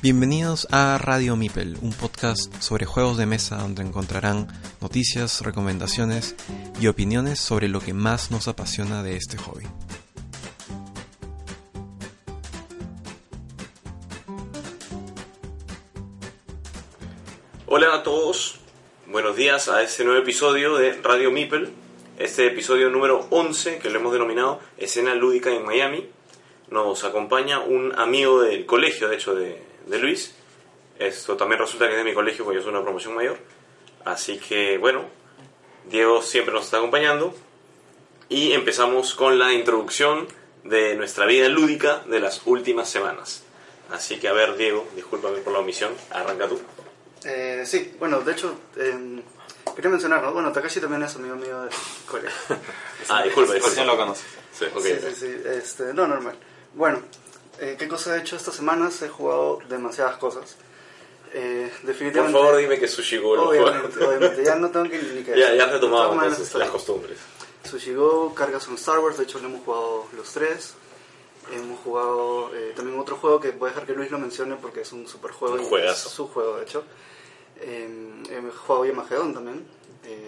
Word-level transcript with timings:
Bienvenidos 0.00 0.68
a 0.70 0.96
Radio 0.96 1.34
Mipel, 1.34 1.76
un 1.82 1.92
podcast 1.92 2.54
sobre 2.62 2.86
juegos 2.86 3.16
de 3.16 3.26
mesa 3.26 3.56
donde 3.56 3.82
encontrarán 3.82 4.46
noticias, 4.80 5.40
recomendaciones 5.40 6.36
y 6.80 6.86
opiniones 6.86 7.40
sobre 7.40 7.66
lo 7.66 7.80
que 7.80 7.94
más 7.94 8.30
nos 8.30 8.46
apasiona 8.46 9.02
de 9.02 9.16
este 9.16 9.36
hobby. 9.38 9.64
Hola 17.66 17.96
a 17.96 18.02
todos, 18.04 18.60
buenos 19.08 19.34
días 19.34 19.68
a 19.68 19.82
este 19.82 20.04
nuevo 20.04 20.20
episodio 20.20 20.76
de 20.76 20.92
Radio 21.02 21.32
Mipel, 21.32 21.72
este 22.20 22.46
episodio 22.46 22.88
número 22.88 23.26
11 23.30 23.80
que 23.80 23.90
lo 23.90 23.98
hemos 23.98 24.12
denominado 24.12 24.60
Escena 24.76 25.16
Lúdica 25.16 25.50
en 25.50 25.66
Miami. 25.66 26.08
Nos 26.70 27.02
acompaña 27.02 27.58
un 27.58 27.98
amigo 27.98 28.42
del 28.42 28.64
colegio, 28.64 29.08
de 29.08 29.16
hecho, 29.16 29.34
de, 29.34 29.66
de 29.88 29.98
Luis. 29.98 30.34
Esto 30.98 31.36
también 31.36 31.60
resulta 31.60 31.86
que 31.86 31.92
es 31.92 31.98
de 31.98 32.04
mi 32.04 32.14
colegio 32.14 32.44
porque 32.44 32.58
yo 32.58 32.62
soy 32.62 32.72
una 32.72 32.82
promoción 32.82 33.14
mayor. 33.14 33.38
Así 34.04 34.38
que 34.38 34.78
bueno, 34.78 35.04
Diego 35.88 36.22
siempre 36.22 36.52
nos 36.52 36.64
está 36.64 36.78
acompañando. 36.78 37.34
Y 38.28 38.52
empezamos 38.52 39.14
con 39.14 39.38
la 39.38 39.52
introducción 39.52 40.28
de 40.64 40.94
nuestra 40.96 41.24
vida 41.24 41.48
lúdica 41.48 42.02
de 42.06 42.20
las 42.20 42.42
últimas 42.44 42.88
semanas. 42.88 43.42
Así 43.90 44.18
que 44.18 44.28
a 44.28 44.32
ver, 44.32 44.56
Diego, 44.56 44.86
discúlpame 44.94 45.38
por 45.38 45.52
la 45.52 45.60
omisión, 45.60 45.94
arranca 46.10 46.46
tú. 46.46 46.60
Eh, 47.24 47.62
sí, 47.64 47.94
bueno, 47.98 48.20
de 48.20 48.32
hecho, 48.32 48.54
eh, 48.76 49.22
quería 49.74 49.90
mencionar, 49.90 50.22
¿no? 50.22 50.32
Bueno, 50.32 50.52
Takashi 50.52 50.80
también 50.80 51.02
es 51.02 51.16
amigo 51.16 51.36
mío 51.36 51.62
de 51.62 51.70
colegio. 52.06 52.30
Ah, 53.08 53.22
disculpa, 53.22 53.54
disculpa. 53.54 53.84
lo 53.84 53.96
conoce. 53.96 54.24
Sí, 54.52 54.66
ok, 54.66 54.82
sí, 54.82 54.92
ok. 54.92 54.98
sí, 55.08 55.14
sí, 55.14 55.36
este, 55.46 55.94
no, 55.94 56.06
normal. 56.06 56.36
Bueno, 56.74 57.00
eh, 57.60 57.76
¿qué 57.78 57.88
cosa 57.88 58.16
he 58.16 58.20
hecho 58.20 58.36
estas 58.36 58.54
semanas? 58.54 59.00
He 59.02 59.08
jugado 59.08 59.58
demasiadas 59.68 60.16
cosas. 60.18 60.56
Eh, 61.32 61.70
Por 61.80 61.86
definitivamente... 61.88 62.38
favor, 62.38 62.56
dime 62.56 62.78
que 62.78 62.88
Sushi 62.88 63.18
Go 63.18 63.36
lo 63.36 63.48
Obviamente, 63.50 63.88
juega. 63.98 64.08
obviamente, 64.08 64.44
ya 64.44 64.54
no 64.54 64.70
tengo 64.70 64.88
que 64.88 64.98
ni 65.02 65.22
que 65.22 65.30
Ya, 65.38 65.54
ya 65.54 65.66
maneras, 65.66 65.78
entonces 65.78 66.40
está 66.46 66.58
las 66.58 66.68
bien. 66.68 66.72
costumbres. 66.72 67.18
Sushi 67.64 67.94
Go, 67.94 68.34
cargas 68.34 68.66
on 68.68 68.74
Star 68.74 68.98
Wars, 69.00 69.18
de 69.18 69.24
hecho 69.24 69.38
lo 69.40 69.46
hemos 69.48 69.62
jugado 69.64 70.06
los 70.16 70.30
tres. 70.32 70.74
Hemos 71.52 71.80
jugado 71.80 72.54
eh, 72.54 72.72
también 72.76 72.98
otro 72.98 73.16
juego 73.16 73.40
que 73.40 73.52
voy 73.52 73.68
a 73.68 73.72
dejar 73.72 73.86
que 73.86 73.94
Luis 73.94 74.10
lo 74.10 74.18
mencione 74.18 74.56
porque 74.56 74.82
es 74.82 74.92
un 74.92 75.06
super 75.08 75.30
juego. 75.30 75.54
Un 75.56 75.80
y 75.80 75.86
es 75.86 75.96
su 75.98 76.28
juego, 76.28 76.56
de 76.56 76.62
hecho. 76.64 76.84
Eh, 77.60 78.22
he 78.30 78.50
jugado 78.56 78.84
Yamagedon 78.84 79.34
también. 79.34 79.66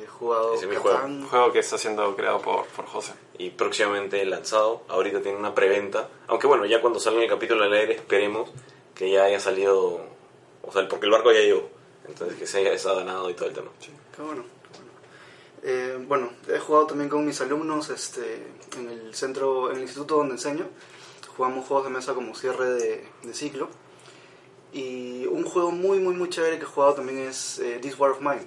Jugado 0.09 0.55
es 0.55 0.67
mi 0.67 0.77
Catán. 0.77 1.23
Un 1.23 1.29
juego 1.29 1.53
que 1.53 1.61
está 1.61 1.79
siendo 1.79 2.15
creado 2.17 2.41
por, 2.41 2.67
por 2.67 2.87
José. 2.87 3.15
y 3.39 3.51
próximamente 3.51 4.25
lanzado. 4.27 4.83
Ahorita 4.89 5.21
tiene 5.23 5.39
una 5.39 5.55
preventa. 5.55 6.09
Aunque 6.29 6.47
bueno, 6.47 6.67
ya 6.67 6.81
cuando 6.81 7.01
salga 7.01 7.23
el 7.23 7.29
capítulo 7.29 7.65
al 7.65 7.73
aire 7.73 7.95
esperemos 7.95 8.51
que 8.95 9.11
ya 9.11 9.25
haya 9.25 9.41
salido. 9.41 10.01
O 10.63 10.73
sea, 10.73 10.87
porque 10.89 11.07
el 11.07 11.13
barco 11.13 11.33
ya 11.33 11.41
llegó. 11.41 11.69
Entonces 12.07 12.39
que 12.39 12.47
se 12.47 12.59
haya 12.59 12.95
ganado 12.95 13.31
y 13.31 13.35
todo 13.35 13.49
el 13.49 13.55
tema. 13.55 13.71
Qué 13.81 14.23
bueno. 14.23 14.45
qué 14.73 14.79
bueno. 14.79 14.93
Eh, 15.63 16.05
bueno, 16.07 16.31
he 16.49 16.59
jugado 16.59 16.87
también 16.89 17.09
con 17.09 17.25
mis 17.25 17.41
alumnos 17.41 17.89
este, 17.91 18.47
en 18.77 18.89
el 18.91 19.15
centro, 19.15 19.71
en 19.71 19.77
el 19.77 19.83
instituto 19.83 20.17
donde 20.17 20.35
enseño. 20.35 20.67
Jugamos 21.37 21.67
juegos 21.67 21.87
de 21.87 21.91
mesa 21.93 22.13
como 22.15 22.35
cierre 22.35 22.71
de, 22.71 23.09
de 23.23 23.35
ciclo. 23.35 23.69
Y 24.73 25.27
un 25.27 25.45
juego 25.45 25.71
muy, 25.71 25.99
muy, 25.99 26.15
muy 26.15 26.29
chévere 26.29 26.59
que 26.59 26.65
he 26.65 26.69
jugado 26.69 26.95
también 26.95 27.19
es 27.21 27.59
eh, 27.59 27.79
This 27.81 27.99
War 27.99 28.11
of 28.11 28.21
Mine. 28.21 28.47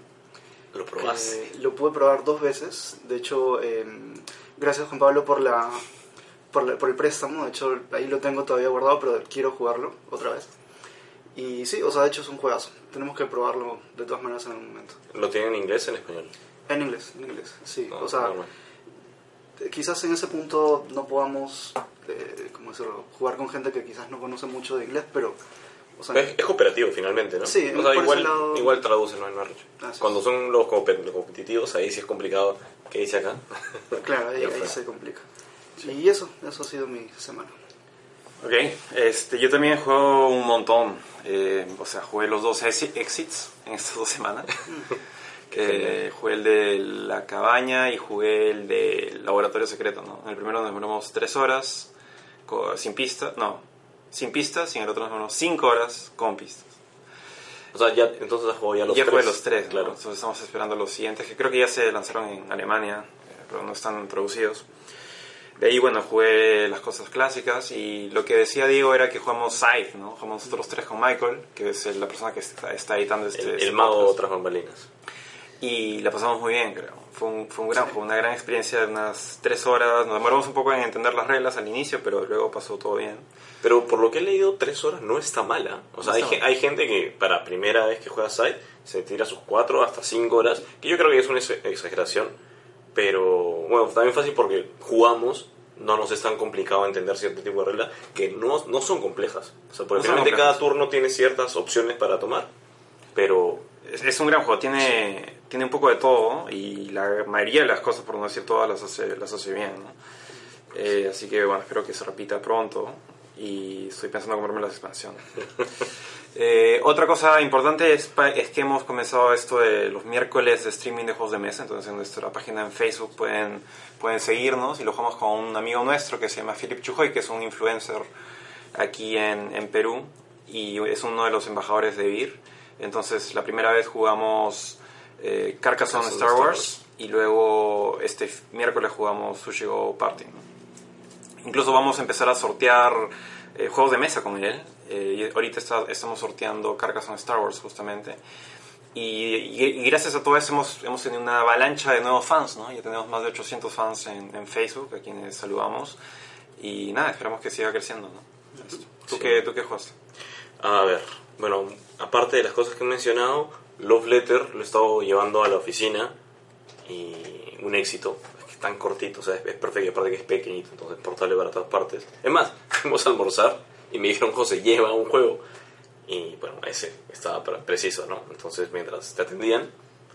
Lo 0.73 0.85
probaste. 0.85 1.49
que 1.53 1.59
lo 1.59 1.75
pude 1.75 1.91
probar 1.91 2.23
dos 2.23 2.41
veces. 2.41 2.97
De 3.07 3.15
hecho, 3.17 3.61
eh, 3.61 3.85
gracias 4.57 4.87
Juan 4.87 4.99
Pablo 4.99 5.23
por 5.25 5.39
la, 5.41 5.69
por 6.51 6.63
la- 6.63 6.77
por 6.77 6.89
el 6.89 6.95
préstamo. 6.95 7.43
De 7.43 7.49
hecho, 7.49 7.79
ahí 7.91 8.07
lo 8.07 8.19
tengo 8.19 8.43
todavía 8.43 8.69
guardado, 8.69 8.99
pero 8.99 9.23
quiero 9.29 9.51
jugarlo 9.51 9.93
otra 10.09 10.31
vez. 10.31 10.47
Y 11.35 11.65
sí, 11.65 11.81
o 11.81 11.91
sea, 11.91 12.03
de 12.03 12.09
hecho 12.09 12.21
es 12.21 12.29
un 12.29 12.37
juegazo. 12.37 12.69
Tenemos 12.91 13.17
que 13.17 13.25
probarlo 13.25 13.79
de 13.97 14.05
todas 14.05 14.21
maneras 14.21 14.45
en 14.45 14.51
algún 14.53 14.67
momento. 14.69 14.93
¿Lo 15.13 15.29
tiene 15.29 15.47
en 15.47 15.55
inglés 15.55 15.87
o 15.87 15.91
en 15.91 15.97
español? 15.97 16.29
En 16.69 16.81
inglés, 16.81 17.11
en 17.17 17.23
inglés, 17.23 17.55
sí. 17.63 17.87
No, 17.89 17.99
o 18.01 18.07
sea, 18.07 18.21
normal. 18.21 18.45
eh, 19.59 19.69
quizás 19.69 20.03
en 20.03 20.13
ese 20.13 20.27
punto 20.27 20.85
no 20.91 21.05
podamos, 21.07 21.73
eh, 22.07 22.49
¿cómo 22.53 22.69
decirlo? 22.71 23.03
Jugar 23.17 23.35
con 23.37 23.49
gente 23.49 23.71
que 23.71 23.83
quizás 23.83 24.09
no 24.11 24.19
conoce 24.19 24.45
mucho 24.45 24.77
de 24.77 24.85
inglés, 24.85 25.03
pero, 25.11 25.33
o 26.09 26.13
sea, 26.13 26.21
Es, 26.21 26.35
es 26.37 26.45
cooperativo 26.45 26.91
finalmente, 26.91 27.39
¿no? 27.39 27.45
Sí, 27.45 27.71
o 27.75 27.81
sea, 27.81 27.95
igual, 27.95 28.23
lado- 28.23 28.57
igual 28.57 28.81
traduce, 28.81 29.15
no 29.17 29.25
hay 29.25 29.33
más 29.33 29.47
dicho. 29.47 29.61
Ah, 29.81 29.91
sí, 29.93 29.99
Cuando 29.99 30.19
sí. 30.19 30.25
son 30.25 30.51
los, 30.51 30.67
compe- 30.67 31.01
los 31.03 31.13
competitivos, 31.13 31.73
ahí 31.75 31.89
sí 31.91 31.99
es 32.01 32.05
complicado. 32.05 32.57
¿Qué 32.89 32.99
dice 32.99 33.17
acá? 33.17 33.35
claro, 34.03 34.29
ahí, 34.29 34.43
ahí 34.61 34.67
se 34.67 34.83
complica. 34.85 35.21
Y 35.87 36.07
eso, 36.09 36.29
eso 36.47 36.61
ha 36.61 36.65
sido 36.65 36.85
mi 36.87 37.07
semana. 37.17 37.49
Ok, 38.45 38.51
este, 38.95 39.39
yo 39.39 39.49
también 39.49 39.77
juego 39.77 40.27
un 40.29 40.45
montón. 40.45 40.97
eh, 41.25 41.65
o 41.79 41.85
sea, 41.85 42.01
jugué 42.01 42.27
los 42.27 42.41
dos 42.43 42.61
exi- 42.63 42.91
exits 42.95 43.49
en 43.65 43.73
estas 43.73 43.95
dos 43.95 44.09
semanas. 44.09 44.45
Eh, 45.55 46.11
jugué 46.19 46.33
el 46.33 46.43
de 46.43 46.79
la 46.79 47.27
cabaña 47.27 47.91
y 47.91 47.97
jugué 47.97 48.49
el 48.49 48.67
de 48.67 49.19
laboratorio 49.23 49.67
secreto, 49.67 50.01
¿no? 50.01 50.21
En 50.23 50.31
el 50.31 50.35
primero 50.35 50.57
nos 50.57 50.67
demoramos 50.67 51.11
tres 51.11 51.35
horas 51.35 51.91
sin 52.75 52.95
pista, 52.95 53.35
no, 53.37 53.59
sin 54.13 54.31
pistas, 54.31 54.73
y 54.75 54.77
en 54.77 54.83
el 54.83 54.89
otro 54.89 55.01
nos 55.01 55.09
demoramos 55.09 55.33
cinco 55.33 55.67
horas 55.67 56.11
con 56.15 56.37
pistas. 56.37 56.65
O 57.73 57.79
sea, 57.79 57.91
ya, 57.93 58.05
entonces 58.21 58.47
has 58.49 58.57
jugado 58.57 58.75
ya 58.75 58.85
los 58.85 58.95
ya 58.95 59.03
tres. 59.03 59.11
jugué 59.11 59.23
los 59.25 59.41
tres, 59.41 59.61
claro. 59.61 59.71
claro. 59.71 59.87
Entonces 59.89 60.13
estamos 60.13 60.39
esperando 60.41 60.75
los 60.75 60.91
siguientes, 60.91 61.25
que 61.25 61.35
creo 61.35 61.49
que 61.49 61.59
ya 61.59 61.67
se 61.67 61.91
lanzaron 61.91 62.29
en 62.29 62.51
Alemania, 62.51 63.03
pero 63.49 63.63
no 63.63 63.73
están 63.73 64.07
traducidos. 64.07 64.65
De 65.59 65.67
ahí, 65.67 65.79
bueno, 65.79 66.01
jugué 66.03 66.67
las 66.67 66.79
cosas 66.81 67.09
clásicas 67.09 67.71
y 67.71 68.09
lo 68.11 68.23
que 68.25 68.35
decía 68.35 68.67
Diego 68.67 68.93
era 68.93 69.09
que 69.09 69.17
jugamos 69.17 69.55
Scythe, 69.55 69.97
¿no? 69.97 70.11
Jugamos 70.11 70.43
nosotros 70.43 70.67
tres 70.67 70.85
con 70.85 70.99
Michael, 70.99 71.41
que 71.55 71.69
es 71.69 71.85
la 71.95 72.07
persona 72.07 72.31
que 72.33 72.39
está, 72.41 72.71
está 72.73 72.97
editando 72.97 73.27
este... 73.27 73.41
El, 73.41 73.49
este 73.55 73.65
el 73.67 73.73
mago 73.73 73.99
podcast. 73.99 74.17
tras 74.17 74.29
bambalinas. 74.31 74.87
Y 75.65 75.99
la 75.99 76.11
pasamos 76.11 76.41
muy 76.41 76.53
bien, 76.53 76.73
creo. 76.73 76.91
Fue 77.13 77.27
un, 77.29 77.47
fue 77.47 77.63
un 77.63 77.71
gran 77.71 77.85
juego, 77.85 78.01
una 78.01 78.17
gran 78.17 78.33
experiencia 78.33 78.81
de 78.81 78.87
unas 78.87 79.39
tres 79.41 79.65
horas. 79.65 80.05
Nos 80.05 80.15
demoramos 80.15 80.45
un 80.47 80.53
poco 80.53 80.73
en 80.73 80.81
entender 80.81 81.13
las 81.13 81.25
reglas 81.27 81.55
al 81.55 81.67
inicio, 81.67 82.01
pero 82.03 82.25
luego 82.25 82.51
pasó 82.51 82.77
todo 82.77 82.95
bien. 82.95 83.15
Pero 83.61 83.85
por 83.87 83.99
lo 83.99 84.11
que 84.11 84.17
he 84.17 84.21
leído, 84.21 84.55
tres 84.55 84.83
horas 84.83 85.01
no 85.01 85.17
está 85.17 85.41
mala. 85.41 85.83
O 85.95 86.03
sea, 86.03 86.11
No 86.13 86.17
hay, 86.17 86.23
mal. 86.23 86.39
hay 86.43 86.55
gente 86.57 86.85
que 86.85 87.15
para 87.17 87.45
primera 87.45 87.85
vez 87.85 87.99
que 87.99 88.09
juega 88.09 88.29
Side 88.29 88.57
se 88.83 89.03
tira 89.03 89.25
sus 89.25 89.39
cuatro 89.39 89.83
hasta 89.83 90.03
cinco 90.03 90.35
horas, 90.37 90.61
que 90.81 90.89
yo 90.89 90.97
creo 90.97 91.09
que 91.11 91.19
es 91.19 91.29
una 91.29 91.39
ex- 91.39 91.51
exageración. 91.63 92.27
Pero 92.93 93.23
bueno, 93.69 93.85
también 93.87 94.13
fácil 94.13 94.33
porque 94.33 94.69
jugamos, 94.81 95.49
no 95.77 95.95
nos 95.97 96.11
es 96.11 96.21
tan 96.21 96.35
complicado 96.37 96.85
entender 96.85 97.15
cierto 97.17 97.41
tipo 97.41 97.63
de 97.63 97.71
reglas 97.71 97.89
que 98.13 98.31
no, 98.31 98.65
no 98.67 98.81
son 98.81 98.99
complejas. 99.01 99.53
O 99.71 99.73
sea, 99.73 99.85
porque 99.87 100.07
No 100.07 100.13
realmente 100.15 100.37
cada 100.37 100.57
turno 100.57 100.89
tiene 100.89 101.09
ciertas 101.09 101.55
opciones 101.55 101.95
para 101.95 102.19
tomar, 102.19 102.47
pero 103.15 103.59
Es, 103.93 104.03
es 104.03 104.19
un 104.19 104.27
gran 104.27 104.43
juego, 104.43 104.59
tiene, 104.59 105.37
tiene 105.47 105.65
un 105.65 105.71
poco 105.71 105.89
de 105.89 105.95
todo 105.95 106.49
y 106.49 106.89
la 106.89 107.23
mayoría 107.27 107.61
de 107.61 107.67
las 107.67 107.79
cosas, 107.79 108.03
por 108.03 108.15
no 108.15 108.23
decir 108.23 108.45
todas, 108.45 108.67
las 108.67 108.81
hace, 108.81 109.15
las 109.15 109.31
hace 109.31 109.53
bien. 109.53 109.71
¿no? 109.75 109.91
Eh, 110.75 111.07
así 111.09 111.29
que 111.29 111.45
bueno, 111.45 111.61
espero 111.61 111.85
que 111.85 111.93
se 111.93 112.03
repita 112.03 112.41
pronto 112.41 112.91
y 113.37 113.87
estoy 113.89 114.09
pensando 114.09 114.35
en 114.35 114.41
comprarme 114.41 114.61
las 114.61 114.71
expansiones. 114.71 115.21
Eh, 116.35 116.81
otra 116.83 117.05
cosa 117.05 117.39
importante 117.41 117.93
es, 117.93 118.11
es 118.35 118.49
que 118.49 118.61
hemos 118.61 118.83
comenzado 118.85 119.35
esto 119.35 119.59
de 119.59 119.89
los 119.89 120.03
miércoles 120.03 120.63
de 120.63 120.71
streaming 120.71 121.05
de 121.05 121.13
juegos 121.13 121.31
de 121.31 121.37
mesa, 121.37 121.61
entonces 121.61 121.87
en 121.87 121.95
nuestra 121.95 122.31
página 122.31 122.61
en 122.61 122.71
Facebook 122.71 123.15
pueden, 123.15 123.61
pueden 124.01 124.19
seguirnos 124.19 124.79
y 124.79 124.83
lo 124.83 124.93
jugamos 124.93 125.15
con 125.17 125.29
un 125.29 125.55
amigo 125.55 125.83
nuestro 125.83 126.19
que 126.19 126.29
se 126.29 126.37
llama 126.37 126.55
Philip 126.55 126.81
Chujoy, 126.81 127.13
que 127.13 127.19
es 127.19 127.29
un 127.29 127.43
influencer 127.43 128.01
aquí 128.73 129.15
en, 129.15 129.55
en 129.55 129.67
Perú 129.67 130.05
y 130.47 130.79
es 130.87 131.03
uno 131.03 131.25
de 131.25 131.29
los 131.29 131.45
embajadores 131.45 131.97
de 131.97 132.07
VIR. 132.07 132.39
Entonces 132.79 133.33
la 133.35 133.43
primera 133.43 133.71
vez 133.71 133.87
jugamos 133.87 134.77
eh, 135.21 135.57
Carcassonne 135.61 136.07
Star 136.09 136.29
Star 136.29 136.39
Wars 136.39 136.81
y 136.97 137.07
luego 137.07 137.99
este 138.01 138.31
miércoles 138.51 138.91
jugamos 138.91 139.39
Sushi 139.39 139.65
Go 139.65 139.97
Party. 139.97 140.25
Incluso 141.45 141.71
vamos 141.73 141.97
a 141.99 142.01
empezar 142.01 142.29
a 142.29 142.35
sortear 142.35 142.93
eh, 143.55 143.67
juegos 143.69 143.91
de 143.91 143.97
mesa 143.97 144.21
con 144.23 144.43
él. 144.43 144.61
Eh, 144.89 145.29
y 145.31 145.33
ahorita 145.35 145.59
está- 145.59 145.85
estamos 145.87 146.19
sorteando 146.19 146.75
Carcassonne 146.77 147.15
Star 147.17 147.39
Wars 147.39 147.59
justamente. 147.59 148.15
Y, 148.95 149.01
y- 149.35 149.63
y 149.81 149.89
gracias 149.89 150.13
a 150.15 150.21
todo 150.23 150.37
eso 150.37 150.53
hemos, 150.53 150.83
hemos 150.83 151.01
tenido 151.01 151.21
una 151.21 151.39
avalancha 151.41 151.93
de 151.93 152.01
nuevos 152.01 152.25
fans, 152.25 152.57
¿no? 152.57 152.71
Ya 152.71 152.81
tenemos 152.81 153.07
más 153.07 153.21
de 153.23 153.29
800 153.29 153.73
fans 153.73 154.05
en, 154.07 154.35
en 154.35 154.45
Facebook, 154.47 154.93
a 154.95 154.99
quienes 154.99 155.35
saludamos. 155.35 155.97
Y 156.61 156.93
nada, 156.93 157.09
esperamos 157.11 157.41
que 157.41 157.49
siga 157.49 157.71
creciendo, 157.71 158.07
¿no? 158.09 158.19
¿Tú, 159.07 159.15
Sí. 159.15 159.19
qué, 159.19 159.41
¿Tú 159.41 159.53
qué 159.53 159.61
juegas? 159.63 159.93
A 160.61 160.81
ver, 160.83 161.01
bueno, 161.39 161.65
aparte 162.03 162.37
de 162.37 162.43
las 162.43 162.53
cosas 162.53 162.75
que 162.75 162.83
he 162.83 162.87
mencionado, 162.87 163.49
Love 163.79 164.05
Letter 164.07 164.53
lo 164.53 164.59
he 164.61 164.63
estado 164.63 165.01
llevando 165.01 165.43
a 165.43 165.47
la 165.47 165.55
oficina 165.57 166.13
y 166.89 167.15
un 167.61 167.75
éxito. 167.75 168.17
Es 168.39 168.45
que 168.45 168.51
es 168.51 168.59
tan 168.59 168.77
cortito, 168.77 169.19
o 169.21 169.23
sea, 169.23 169.35
es, 169.35 169.45
es 169.45 169.55
perfecto, 169.55 169.91
aparte 169.91 170.09
que 170.11 170.17
es 170.17 170.23
pequeñito, 170.23 170.69
entonces 170.71 170.97
portable 171.03 171.35
para 171.35 171.51
todas 171.51 171.69
partes. 171.69 172.05
Es 172.21 172.31
más, 172.31 172.51
fuimos 172.69 173.05
a 173.05 173.09
almorzar 173.09 173.59
y 173.91 173.99
me 173.99 174.09
dijeron, 174.09 174.31
José, 174.31 174.61
lleva 174.61 174.91
un 174.93 175.05
juego. 175.05 175.39
Y 176.07 176.35
bueno, 176.35 176.57
ese 176.67 176.93
estaba 177.11 177.43
pre- 177.43 177.59
preciso, 177.59 178.05
¿no? 178.07 178.23
Entonces, 178.29 178.69
mientras 178.73 179.15
te 179.15 179.21
atendían, 179.21 179.69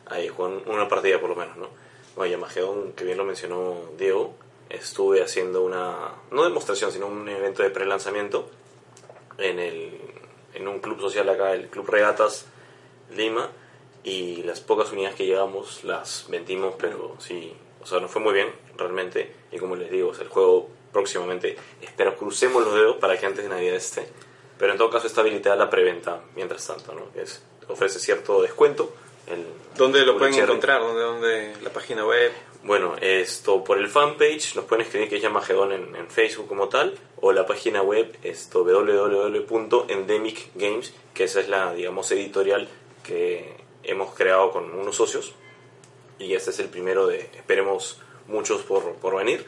ahí 0.06 0.28
juegan 0.28 0.62
una 0.66 0.88
partida 0.88 1.18
por 1.20 1.30
lo 1.30 1.36
menos, 1.36 1.56
¿no? 1.56 1.68
Bueno, 2.14 2.30
Yamagedon, 2.32 2.92
que 2.92 3.04
bien 3.04 3.16
lo 3.16 3.24
mencionó 3.24 3.76
Diego, 3.96 4.34
estuve 4.68 5.22
haciendo 5.22 5.62
una, 5.62 6.12
no 6.30 6.44
demostración, 6.44 6.92
sino 6.92 7.06
un 7.06 7.26
evento 7.28 7.62
de 7.62 7.70
pre-lanzamiento 7.70 8.50
en 9.38 9.58
el 9.60 9.97
en 10.58 10.68
un 10.68 10.80
club 10.80 11.00
social 11.00 11.28
acá, 11.28 11.54
el 11.54 11.68
Club 11.68 11.88
Regatas 11.88 12.46
Lima, 13.16 13.50
y 14.04 14.42
las 14.42 14.60
pocas 14.60 14.92
unidades 14.92 15.16
que 15.16 15.26
llevamos 15.26 15.84
las 15.84 16.26
vendimos, 16.28 16.74
pero 16.78 17.16
sí, 17.18 17.52
o 17.82 17.86
sea, 17.86 18.00
nos 18.00 18.10
fue 18.10 18.22
muy 18.22 18.32
bien 18.32 18.48
realmente, 18.76 19.32
y 19.52 19.58
como 19.58 19.76
les 19.76 19.90
digo, 19.90 20.10
o 20.10 20.14
sea, 20.14 20.24
el 20.24 20.30
juego 20.30 20.68
próximamente, 20.92 21.56
espero 21.82 22.16
crucemos 22.16 22.64
los 22.64 22.74
dedos 22.74 22.96
para 22.96 23.18
que 23.18 23.26
antes 23.26 23.44
de 23.44 23.50
Navidad 23.50 23.74
esté, 23.74 24.08
pero 24.58 24.72
en 24.72 24.78
todo 24.78 24.90
caso 24.90 25.06
está 25.06 25.20
habilitada 25.20 25.56
la 25.56 25.70
preventa 25.70 26.22
mientras 26.34 26.66
tanto, 26.66 26.94
¿no? 26.94 27.12
Que 27.12 27.22
es, 27.22 27.42
ofrece 27.68 27.98
cierto 27.98 28.42
descuento. 28.42 28.92
El, 29.26 29.44
¿Dónde 29.76 30.04
lo 30.04 30.18
pueden 30.18 30.34
encontrar? 30.34 30.80
¿Dónde, 30.80 31.02
dónde? 31.02 31.54
¿La 31.62 31.70
página 31.70 32.04
web? 32.04 32.32
Bueno, 32.64 32.96
esto 33.00 33.62
por 33.62 33.78
el 33.78 33.88
fanpage 33.88 34.56
nos 34.56 34.64
pueden 34.64 34.84
escribir 34.84 35.08
que 35.08 35.16
es 35.16 35.22
Yamagedon 35.22 35.72
en, 35.72 35.96
en 35.96 36.08
Facebook 36.08 36.48
como 36.48 36.68
tal, 36.68 36.98
o 37.20 37.32
la 37.32 37.46
página 37.46 37.82
web 37.82 38.16
esto 38.22 38.64
www.endemic 38.64 40.50
games, 40.54 40.92
que 41.14 41.24
esa 41.24 41.40
es 41.40 41.48
la, 41.48 41.72
digamos, 41.72 42.10
editorial 42.10 42.68
que 43.04 43.56
hemos 43.84 44.14
creado 44.14 44.50
con 44.50 44.74
unos 44.74 44.96
socios, 44.96 45.34
y 46.18 46.34
este 46.34 46.50
es 46.50 46.58
el 46.58 46.68
primero 46.68 47.06
de, 47.06 47.20
esperemos, 47.36 48.00
muchos 48.26 48.62
por, 48.62 48.94
por 48.94 49.16
venir. 49.16 49.46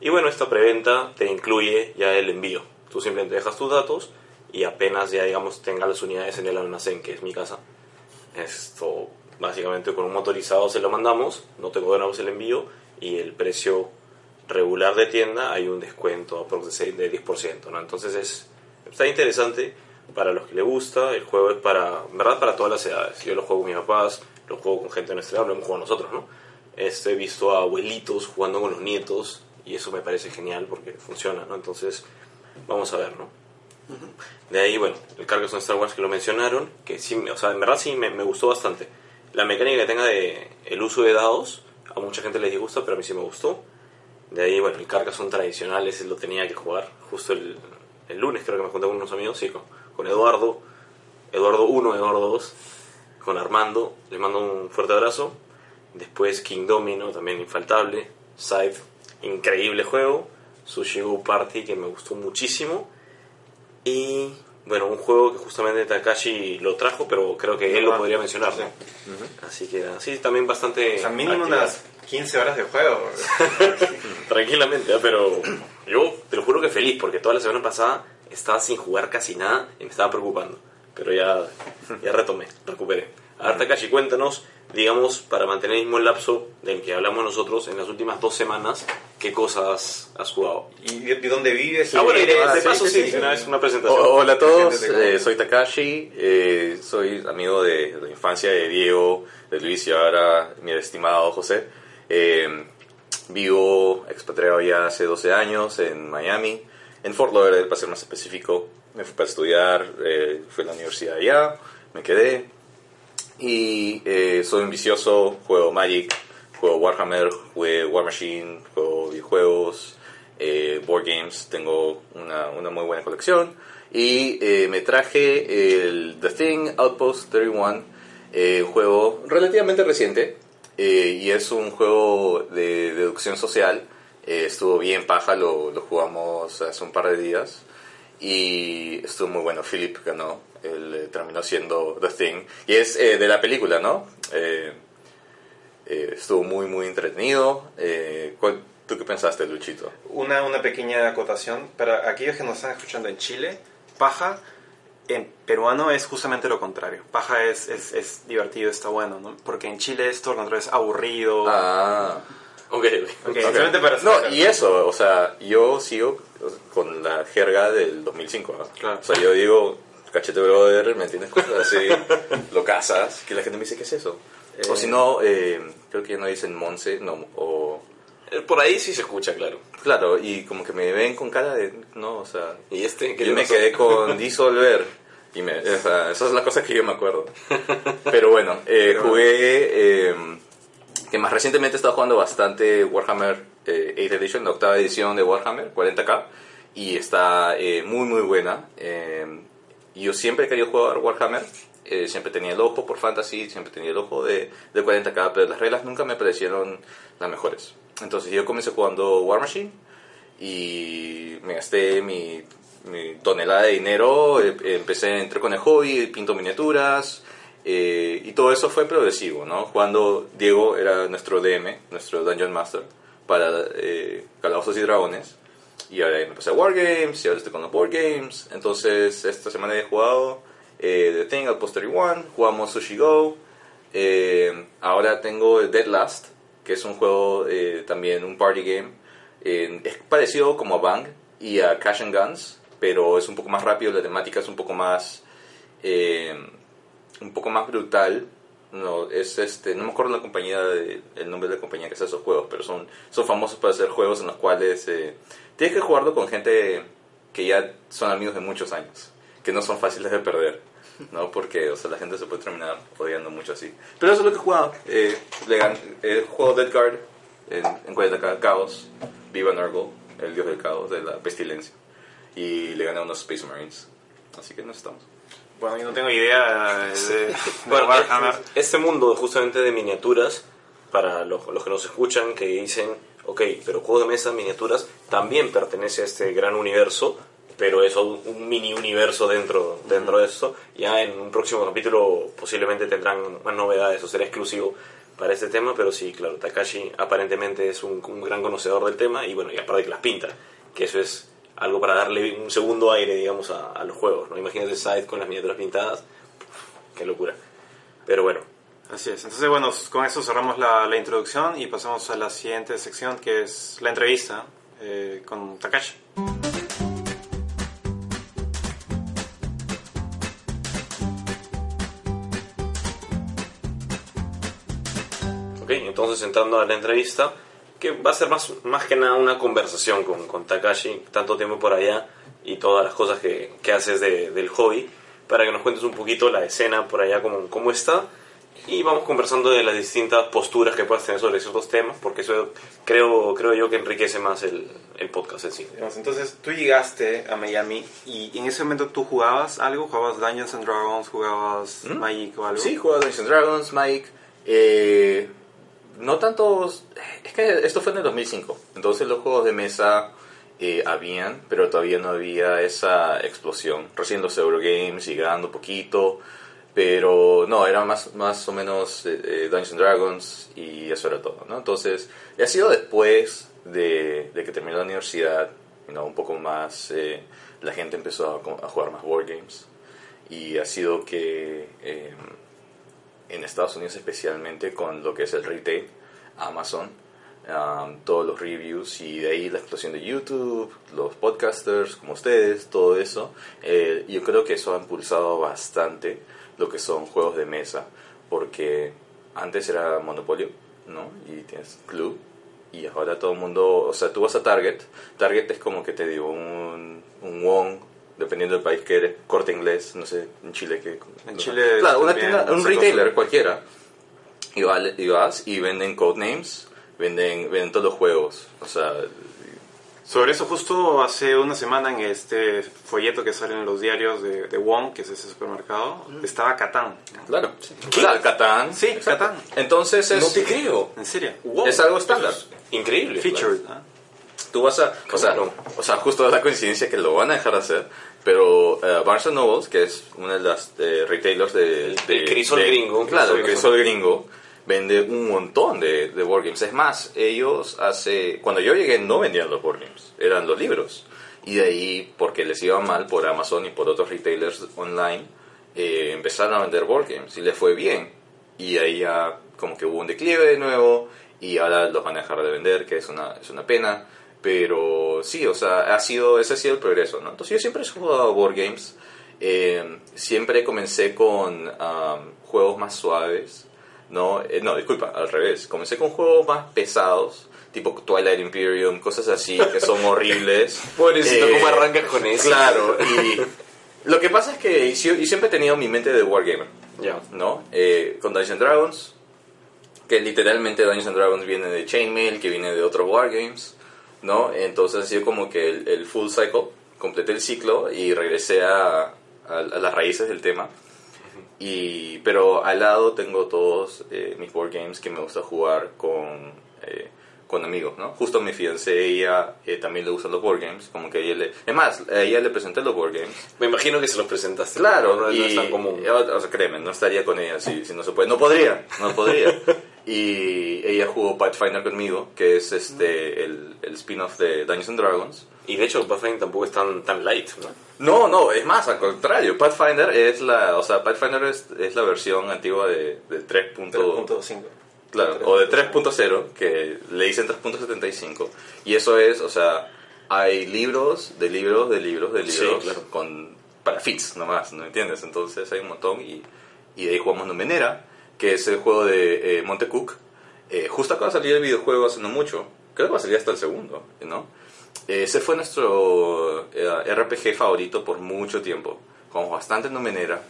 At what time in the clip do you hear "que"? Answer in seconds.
7.02-7.12, 20.48-20.54, 35.94-36.02, 36.84-36.98, 39.82-39.86, 46.46-46.54, 48.58-48.64, 61.64-61.76, 65.32-65.38, 67.58-67.76, 69.66-69.80, 76.60-76.68, 86.82-86.92, 152.36-152.42, 173.26-173.34, 176.02-176.14, 180.64-180.72, 186.64-186.74, 191.10-191.18, 236.64-236.72, 251.88-251.94, 255.74-255.80, 257.32-257.46, 259.42-259.52, 264.32-264.36, 274.54-274.62, 281.64-281.70, 282.34-282.46, 299.82-299.90, 300.72-300.84, 313.18-313.42, 327.78-327.90, 328.86-328.96, 333.20-333.52, 333.62-333.72, 335.44-335.52, 340.74-340.84, 343.70-343.76, 357.32-357.66, 374.44-374.52, 381.04-381.68, 385.14-385.24, 394.44-394.54, 396.68-396.78, 405.82-405.92, 408.82-408.96, 410.80-410.98, 423.22-423.34, 424.94-425.02, 436.88-436.96, 439.70-439.84, 459.78-459.86, 462.84-462.98, 479.72-479.80, 484.20-484.30, 484.58-484.94, 490.08-490.20, 492.40-492.48, 495.50-495.68, 505.00-505.10, 511.10-511.18, 514.00-514.06, 522.34-522.56, 536.54-536.98, 548.38-548.54, 553.08-553.12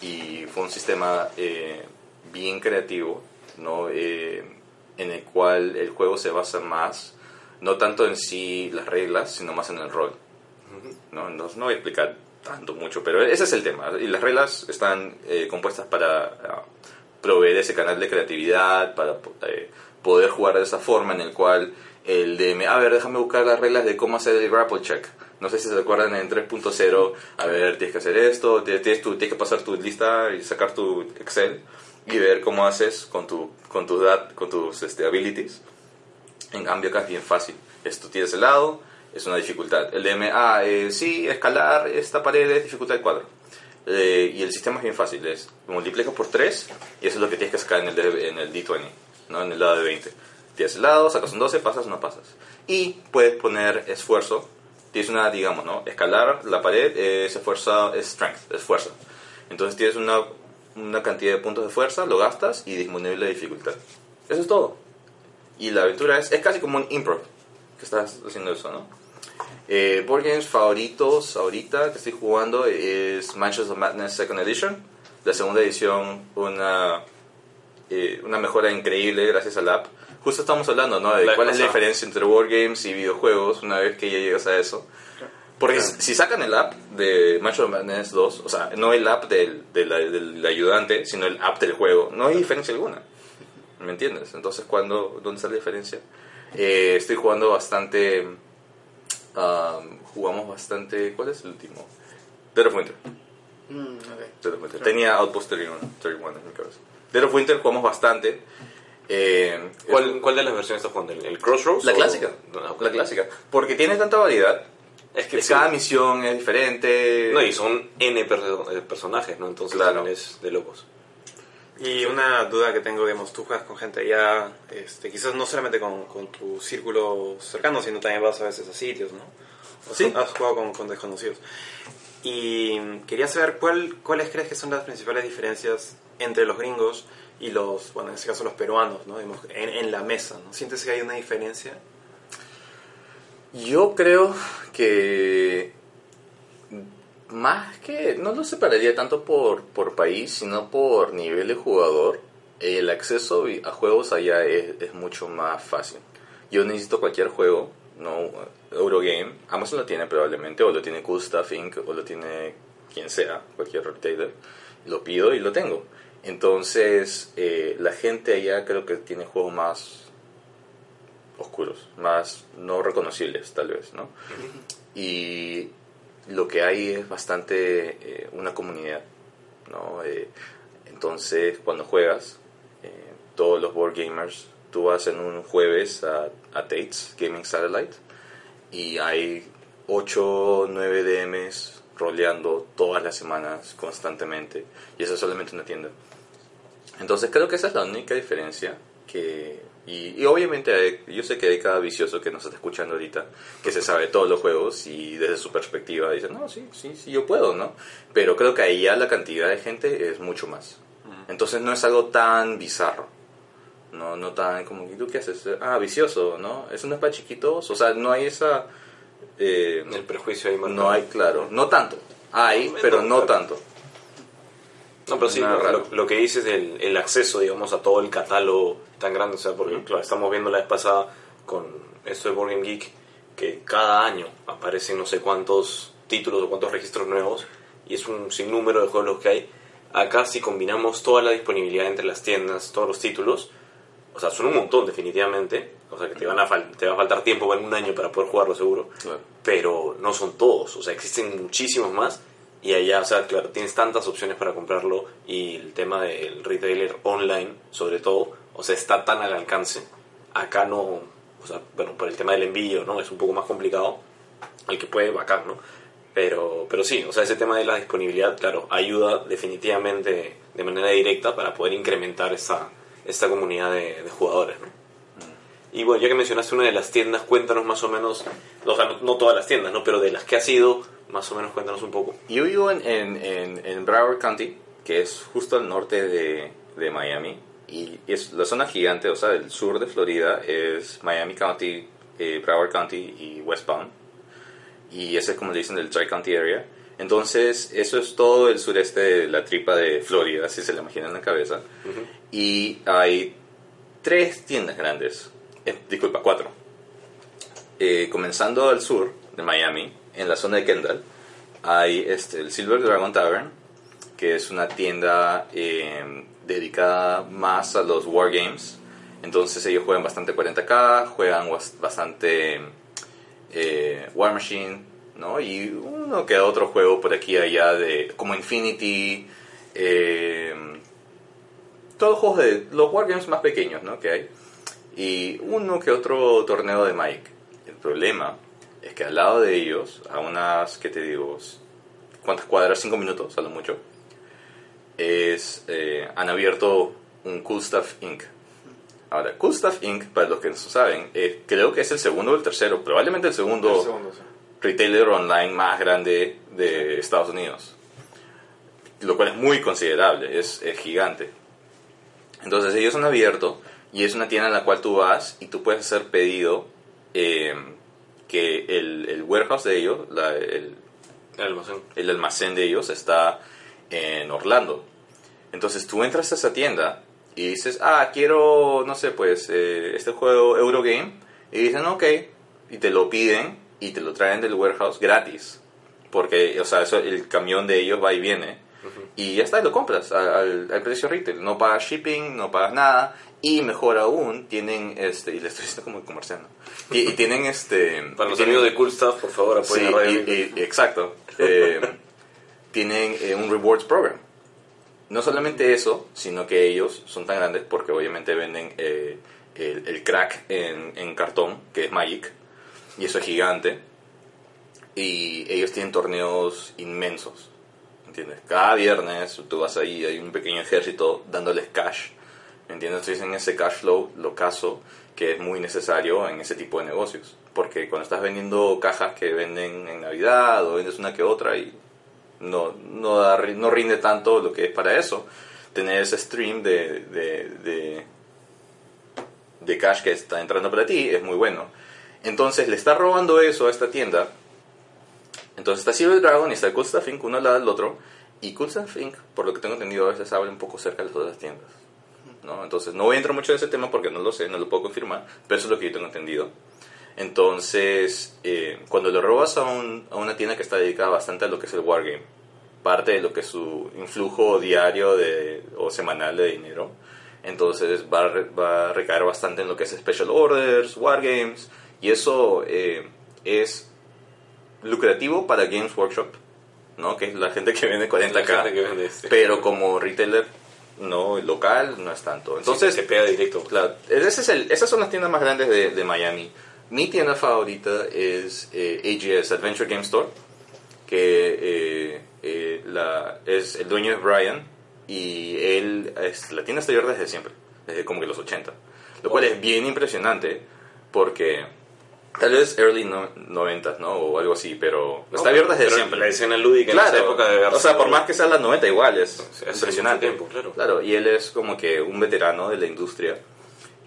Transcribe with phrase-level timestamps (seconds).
[0.00, 1.82] y fue un sistema eh,
[2.32, 3.22] bien creativo,
[3.58, 3.88] ¿no?
[3.88, 7.14] En el cual el juego se basa más,
[7.60, 10.12] no tanto en sí las reglas, sino más en el rol.
[11.12, 11.28] ¿no?
[11.30, 13.92] No, no voy a explicar tanto mucho, pero ese es el tema.
[14.00, 16.62] Y las reglas están eh, compuestas para ah,
[17.26, 19.18] proveer ese canal de creatividad, para
[19.48, 19.68] eh,
[20.02, 21.72] poder jugar de esa forma en el cual
[22.04, 25.04] el DM, a ver, déjame buscar las reglas de cómo hacer el grapple check.
[25.40, 29.16] No sé si se acuerdan en 3.0, a ver, tienes que hacer esto, tienes, tu-
[29.18, 31.60] tienes que pasar tu lista y sacar tu Excel
[32.06, 35.60] y ver cómo haces con, tu, con, tu dat, con tus este, abilities.
[36.52, 37.56] En cambio acá es bien fácil.
[37.84, 38.80] Esto tienes el lado,
[39.12, 39.92] es una dificultad.
[39.92, 43.35] El DM, ah, eh, sí, escalar esta pared es dificultad 4.
[43.86, 46.68] Eh, y el sistema es bien fácil, es multiplicas por 3
[47.00, 48.80] y eso es lo que tienes que sacar en el, en el D20,
[49.28, 49.42] ¿no?
[49.42, 50.12] en el lado de 20.
[50.56, 52.24] Tienes el lado, sacas un 12, pasas o no pasas.
[52.66, 54.48] Y puedes poner esfuerzo.
[54.90, 55.82] Tienes una, digamos, ¿no?
[55.84, 58.90] Escalar la pared es esfuerzo, es strength, es fuerza.
[59.50, 60.24] Entonces tienes una,
[60.74, 63.74] una cantidad de puntos de fuerza, lo gastas y disminuye la dificultad.
[64.28, 64.76] Eso es todo.
[65.58, 67.20] Y la aventura es, es casi como un improv
[67.78, 68.86] que estás haciendo eso, ¿no?
[69.68, 74.76] Eh, board games favoritos ahorita que estoy jugando es Mansions of Madness Second Edition.
[75.24, 77.02] La segunda edición, una,
[77.90, 79.86] eh, una mejora increíble gracias al app.
[80.22, 81.14] Justo estamos hablando, ¿no?
[81.16, 84.18] De La cuál es la diferencia entre board games y videojuegos una vez que ya
[84.18, 84.86] llegas a eso.
[85.58, 85.94] Porque Claro.
[85.98, 89.64] si sacan el app de Mansions of Madness 2, o sea, no el app del,
[89.72, 93.00] del, del ayudante, sino el app del juego, no hay diferencia alguna.
[93.80, 94.34] ¿Me entiendes?
[94.34, 95.98] Entonces, ¿cuándo, ¿dónde está la diferencia?
[96.54, 98.26] Eh, estoy jugando bastante.
[99.36, 101.12] Um, jugamos bastante.
[101.14, 101.86] ¿Cuál es el último?
[102.54, 102.94] Dead of Winter.
[103.68, 104.42] Mm, ok.
[104.42, 104.80] Dead of Winter.
[104.80, 106.78] Tenía Outpost 31, 31 en mi cabeza.
[107.12, 108.40] Dead of Winter jugamos bastante.
[109.08, 111.12] Eh, ¿Cuál, ¿Cuál de las versiones estás jugando?
[111.12, 111.84] ¿El, el Crossroads?
[111.84, 112.30] La o- clásica.
[112.80, 113.26] La clásica.
[113.50, 114.62] Porque tiene tanta variedad.
[115.14, 115.48] Es que sí.
[115.52, 117.30] Cada misión es diferente.
[117.32, 118.24] No, y son N eh,
[118.86, 119.46] personajes, ¿no?
[119.48, 119.94] Entonces Claro.
[119.94, 120.84] también es de locos.
[121.78, 125.78] Y una duda que tengo, digamos, tú juegas con gente ya, este, quizás no solamente
[125.78, 129.24] con, con tu círculo cercano, sino también vas a veces a sitios, ¿no?
[129.90, 130.12] O Sí.
[130.16, 131.38] Has jugado con, con desconocidos.
[132.22, 137.04] Y quería saber cuál, cuáles crees que son las principales diferencias entre los gringos
[137.38, 139.18] y los, bueno, en este caso los peruanos, ¿no?
[139.18, 140.52] Digamos, en, en la mesa, ¿no?
[140.52, 141.78] ¿Sientes que hay una diferencia?
[143.52, 144.34] Yo creo
[144.72, 145.72] que
[147.30, 152.20] más que no lo separaría tanto por, por país, sino por nivel de jugador.
[152.60, 155.98] El acceso a juegos allá es, es mucho más fácil.
[156.50, 158.30] Yo necesito cualquier juego, no
[158.70, 162.54] Eurogame, Amazon lo tiene probablemente, o lo tiene Stuff Inc., o lo tiene
[162.92, 164.32] quien sea, cualquier retailer.
[164.86, 165.84] Lo pido y lo tengo.
[166.22, 170.04] Entonces, eh, la gente allá creo que tiene juegos más
[171.38, 174.08] oscuros, más no reconocibles tal vez, ¿no?
[174.94, 175.68] Y
[176.28, 179.02] lo que hay es bastante eh, una comunidad,
[179.70, 180.02] ¿no?
[180.04, 180.28] Eh,
[180.86, 182.38] entonces, cuando juegas,
[182.82, 182.90] eh,
[183.34, 187.94] todos los board gamers, tú vas en un jueves a, a Tate's Gaming Satellite
[188.72, 189.46] y hay
[189.86, 194.64] 8 9 DMs roleando todas las semanas constantemente
[194.98, 195.90] y eso es solamente una tienda.
[197.00, 199.75] Entonces creo que esa es la única diferencia que...
[199.86, 203.26] Y, y obviamente yo sé que hay cada vicioso que nos está escuchando ahorita
[203.62, 207.12] que se sabe todos los juegos y desde su perspectiva dice, no, sí, sí, sí,
[207.12, 207.72] yo puedo, ¿no?
[208.12, 210.78] Pero creo que ahí ya la cantidad de gente es mucho más.
[211.28, 213.06] Entonces no es algo tan bizarro.
[213.92, 215.48] No, no tan como, ¿y tú qué haces?
[215.60, 216.66] Ah, vicioso, ¿no?
[216.72, 218.66] Es un para chiquitos, o sea, no hay esa...
[219.38, 220.82] eh, El prejuicio ahí marcado.
[220.82, 221.96] no hay, claro, no tanto.
[222.32, 223.58] Hay, pero no tanto.
[225.08, 228.78] No, pero sí, lo, lo- que dices del el acceso, digamos, a todo el catálogo
[228.98, 231.14] tan grande, o sea, porque, claro, estamos viendo la vez pasada
[231.44, 231.66] con
[232.04, 232.90] esto de Board Game Geek,
[233.36, 237.46] que cada año aparecen no sé cuántos títulos o cuántos registros nuevos,
[237.88, 239.50] y es un sinnúmero de juegos los que hay.
[239.92, 243.50] Acá, si combinamos toda la disponibilidad entre las tiendas, todos los títulos,
[244.14, 245.72] o sea, son un montón, definitivamente.
[245.90, 247.94] O sea, que te, van a fal- te va a faltar tiempo en un año
[247.94, 249.20] para poder jugarlo, seguro Claro.
[249.44, 252.20] pero no son todos, o sea, existen muchísimos más
[252.62, 256.96] y allá, o sea, claro, tienes tantas opciones para comprarlo y el tema del retailer
[257.02, 259.86] online, sobre todo, o sea, está tan al alcance.
[260.34, 263.00] Acá no, o sea, bueno, por el tema del envío, ¿no?
[263.00, 263.98] Es un poco más complicado,
[264.68, 265.58] el que puede, bacán, ¿no?
[266.12, 270.88] Pero, pero sí, o sea, ese tema de la disponibilidad, claro, ayuda definitivamente de manera
[270.88, 272.70] directa para poder incrementar esta,
[273.04, 274.85] esta comunidad de, de jugadores, ¿no?
[275.72, 278.24] Y bueno, ya que mencionaste una de las tiendas, cuéntanos más o menos,
[278.64, 279.84] o sea, no, no todas las tiendas, ¿no?
[279.84, 282.14] Pero de las que has ido, más o menos cuéntanos un poco.
[282.28, 286.90] Yo vivo en, en, en, en Broward County, que es justo al norte de, de
[286.90, 287.38] Miami.
[287.68, 292.40] Y es la zona gigante, o sea, el sur de Florida es Miami County, eh,
[292.44, 293.88] Broward County y West Palm.
[294.92, 296.64] Y ese es como le dicen el Tri-County Area.
[296.98, 301.08] Entonces, eso es todo el sureste de la tripa de Florida, si se la imaginan
[301.08, 301.60] en la cabeza.
[302.30, 303.34] Y hay
[304.00, 305.30] tres tiendas grandes,
[305.66, 306.50] eh, disculpa, cuatro.
[307.78, 311.02] Eh, comenzando al sur de Miami, en la zona de Kendall,
[311.62, 313.50] hay este, el Silver Dragon Tavern,
[314.16, 318.78] que es una tienda eh, dedicada más a los wargames.
[319.22, 321.48] Entonces ellos juegan bastante 40k, juegan
[321.80, 322.60] bastante
[323.52, 324.84] eh, War Machine,
[325.16, 325.40] ¿no?
[325.40, 329.26] Y uno que otro juego por aquí y allá de como Infinity,
[329.74, 330.54] eh,
[331.98, 333.98] todos juegos de los wargames más pequeños, ¿no?
[333.98, 334.28] Que hay.
[334.96, 337.30] Y uno que otro torneo de Mike.
[337.66, 338.36] El problema
[338.80, 341.38] es que al lado de ellos, a unas, ¿qué te digo?
[342.24, 342.80] ¿Cuántas cuadras?
[342.80, 343.76] Cinco minutos, a lo mucho.
[344.96, 348.22] Es, eh, han abierto un Cool Stuff Inc.
[349.10, 352.32] Ahora, Cool Stuff Inc., para los que no saben, eh, creo que es el segundo
[352.32, 354.20] o el tercero, probablemente el segundo, El segundo, sí.
[354.62, 357.74] retailer online más grande de Estados Unidos.
[359.00, 361.30] Lo cual es muy considerable, es, es gigante.
[362.42, 363.60] Entonces ellos han abierto
[363.92, 366.66] y es una tienda en la cual tú vas y tú puedes hacer pedido
[367.14, 367.54] eh,
[368.28, 370.74] que el, el warehouse de ellos, la- el,
[371.38, 371.76] El almacén.
[371.94, 373.40] el almacén de ellos está
[373.90, 374.84] en Orlando.
[375.52, 377.02] Entonces tú entras a esa tienda
[377.34, 381.12] y dices, ah, quiero, no sé, pues, eh, este juego Eurogame.
[381.52, 382.02] Y dicen, ok,
[382.70, 385.60] y te lo piden y te lo traen del warehouse gratis.
[386.10, 388.58] Porque, o sea, eso, el camión de ellos va y viene.
[389.16, 391.42] Y ya está, y lo compras al, al- al precio retail.
[391.42, 393.16] No pagas shipping, no pagas nada.
[393.42, 396.96] Y mejor aún, tienen, este, y le estoy diciendo como comercial, ¿no?
[396.96, 398.02] Y, y tienen este...
[398.16, 401.14] Para los amigos de Cool Stuff, por favor, Sí, apoyen a Radio y- y- exacto.
[401.38, 401.80] Eh,
[402.72, 404.16] tienen eh, un rewards program.
[405.08, 409.18] No solamente eso, sino que ellos son tan grandes porque obviamente venden eh,
[409.54, 412.32] el, el crack en, en cartón, que es Magic,
[412.98, 413.78] y eso es gigante.
[414.94, 417.50] Y ellos tienen torneos inmensos,
[418.06, 418.38] ¿entiendes?
[418.48, 422.08] Cada viernes tú vas ahí, hay un pequeño ejército dándoles cash,
[422.68, 423.00] ¿entiendes?
[423.00, 424.80] Entonces en ese cash flow, lo caso,
[425.14, 427.36] que es muy necesario en ese tipo de negocios.
[427.54, 431.72] Porque cuando estás vendiendo cajas que venden en Navidad o vendes una que otra y
[432.40, 435.26] no, no, da- no rinde tanto lo que es para eso,
[435.72, 438.04] tener ese stream de, de, de,
[439.60, 441.64] de cash que está entrando para ti es muy bueno.
[442.24, 444.28] Entonces le está robando eso a esta tienda.
[445.56, 447.24] Entonces está Silver Dragon y está Cool Inc.
[447.24, 447.96] uno al lado del otro.
[448.42, 451.08] Y Cool Inc., por lo que tengo entendido, a veces abre un poco cerca de
[451.08, 451.64] las otras tiendas.
[452.46, 452.62] ¿No?
[452.64, 454.68] Entonces no voy a entrar mucho en ese tema porque no lo sé, no lo
[454.68, 456.48] puedo confirmar, pero eso es lo que yo tengo entendido.
[457.16, 461.48] Entonces, eh, cuando lo robas a, un- a una tienda que está dedicada bastante a
[461.48, 462.22] lo que es el wargame,
[462.82, 466.90] parte de lo que es su influjo diario de, o semanal de dinero,
[467.42, 468.28] entonces va a,
[468.58, 473.08] va a recaer bastante en lo que es special orders, wargames, y eso eh,
[473.44, 473.90] es
[474.82, 476.28] lucrativo para Games Workshop,
[476.98, 477.16] ¿no?
[477.16, 479.28] que es la gente que vende 40k, La gente que vende este.
[479.28, 480.46] pero como retailer
[480.98, 482.58] no local no es tanto.
[482.58, 483.62] Entonces, se pega directo.
[483.64, 486.50] Claro, ese es el- esas son las tiendas más grandes de, de Miami.
[486.90, 490.28] Mi tienda favorita es eh, AGS, Adventure Game Store,
[491.06, 494.64] que eh, eh, la, es el dueño es Brian
[495.08, 497.52] y él es, la tienda está abierta desde siempre,
[497.86, 498.72] desde como que los 80,
[499.22, 500.60] lo cual es bien impresionante
[501.12, 501.64] porque
[502.38, 504.12] tal vez early no, 90 ¿no?
[504.12, 506.18] o algo así, pero está abierta desde siempre.
[506.18, 508.60] La escena lúdica en Claro, esa época de o sea, por más que sean las
[508.60, 510.26] 90 igual, es hace impresionante.
[510.26, 511.02] tiempo, claro.
[511.02, 513.38] y él es como que un veterano de la industria.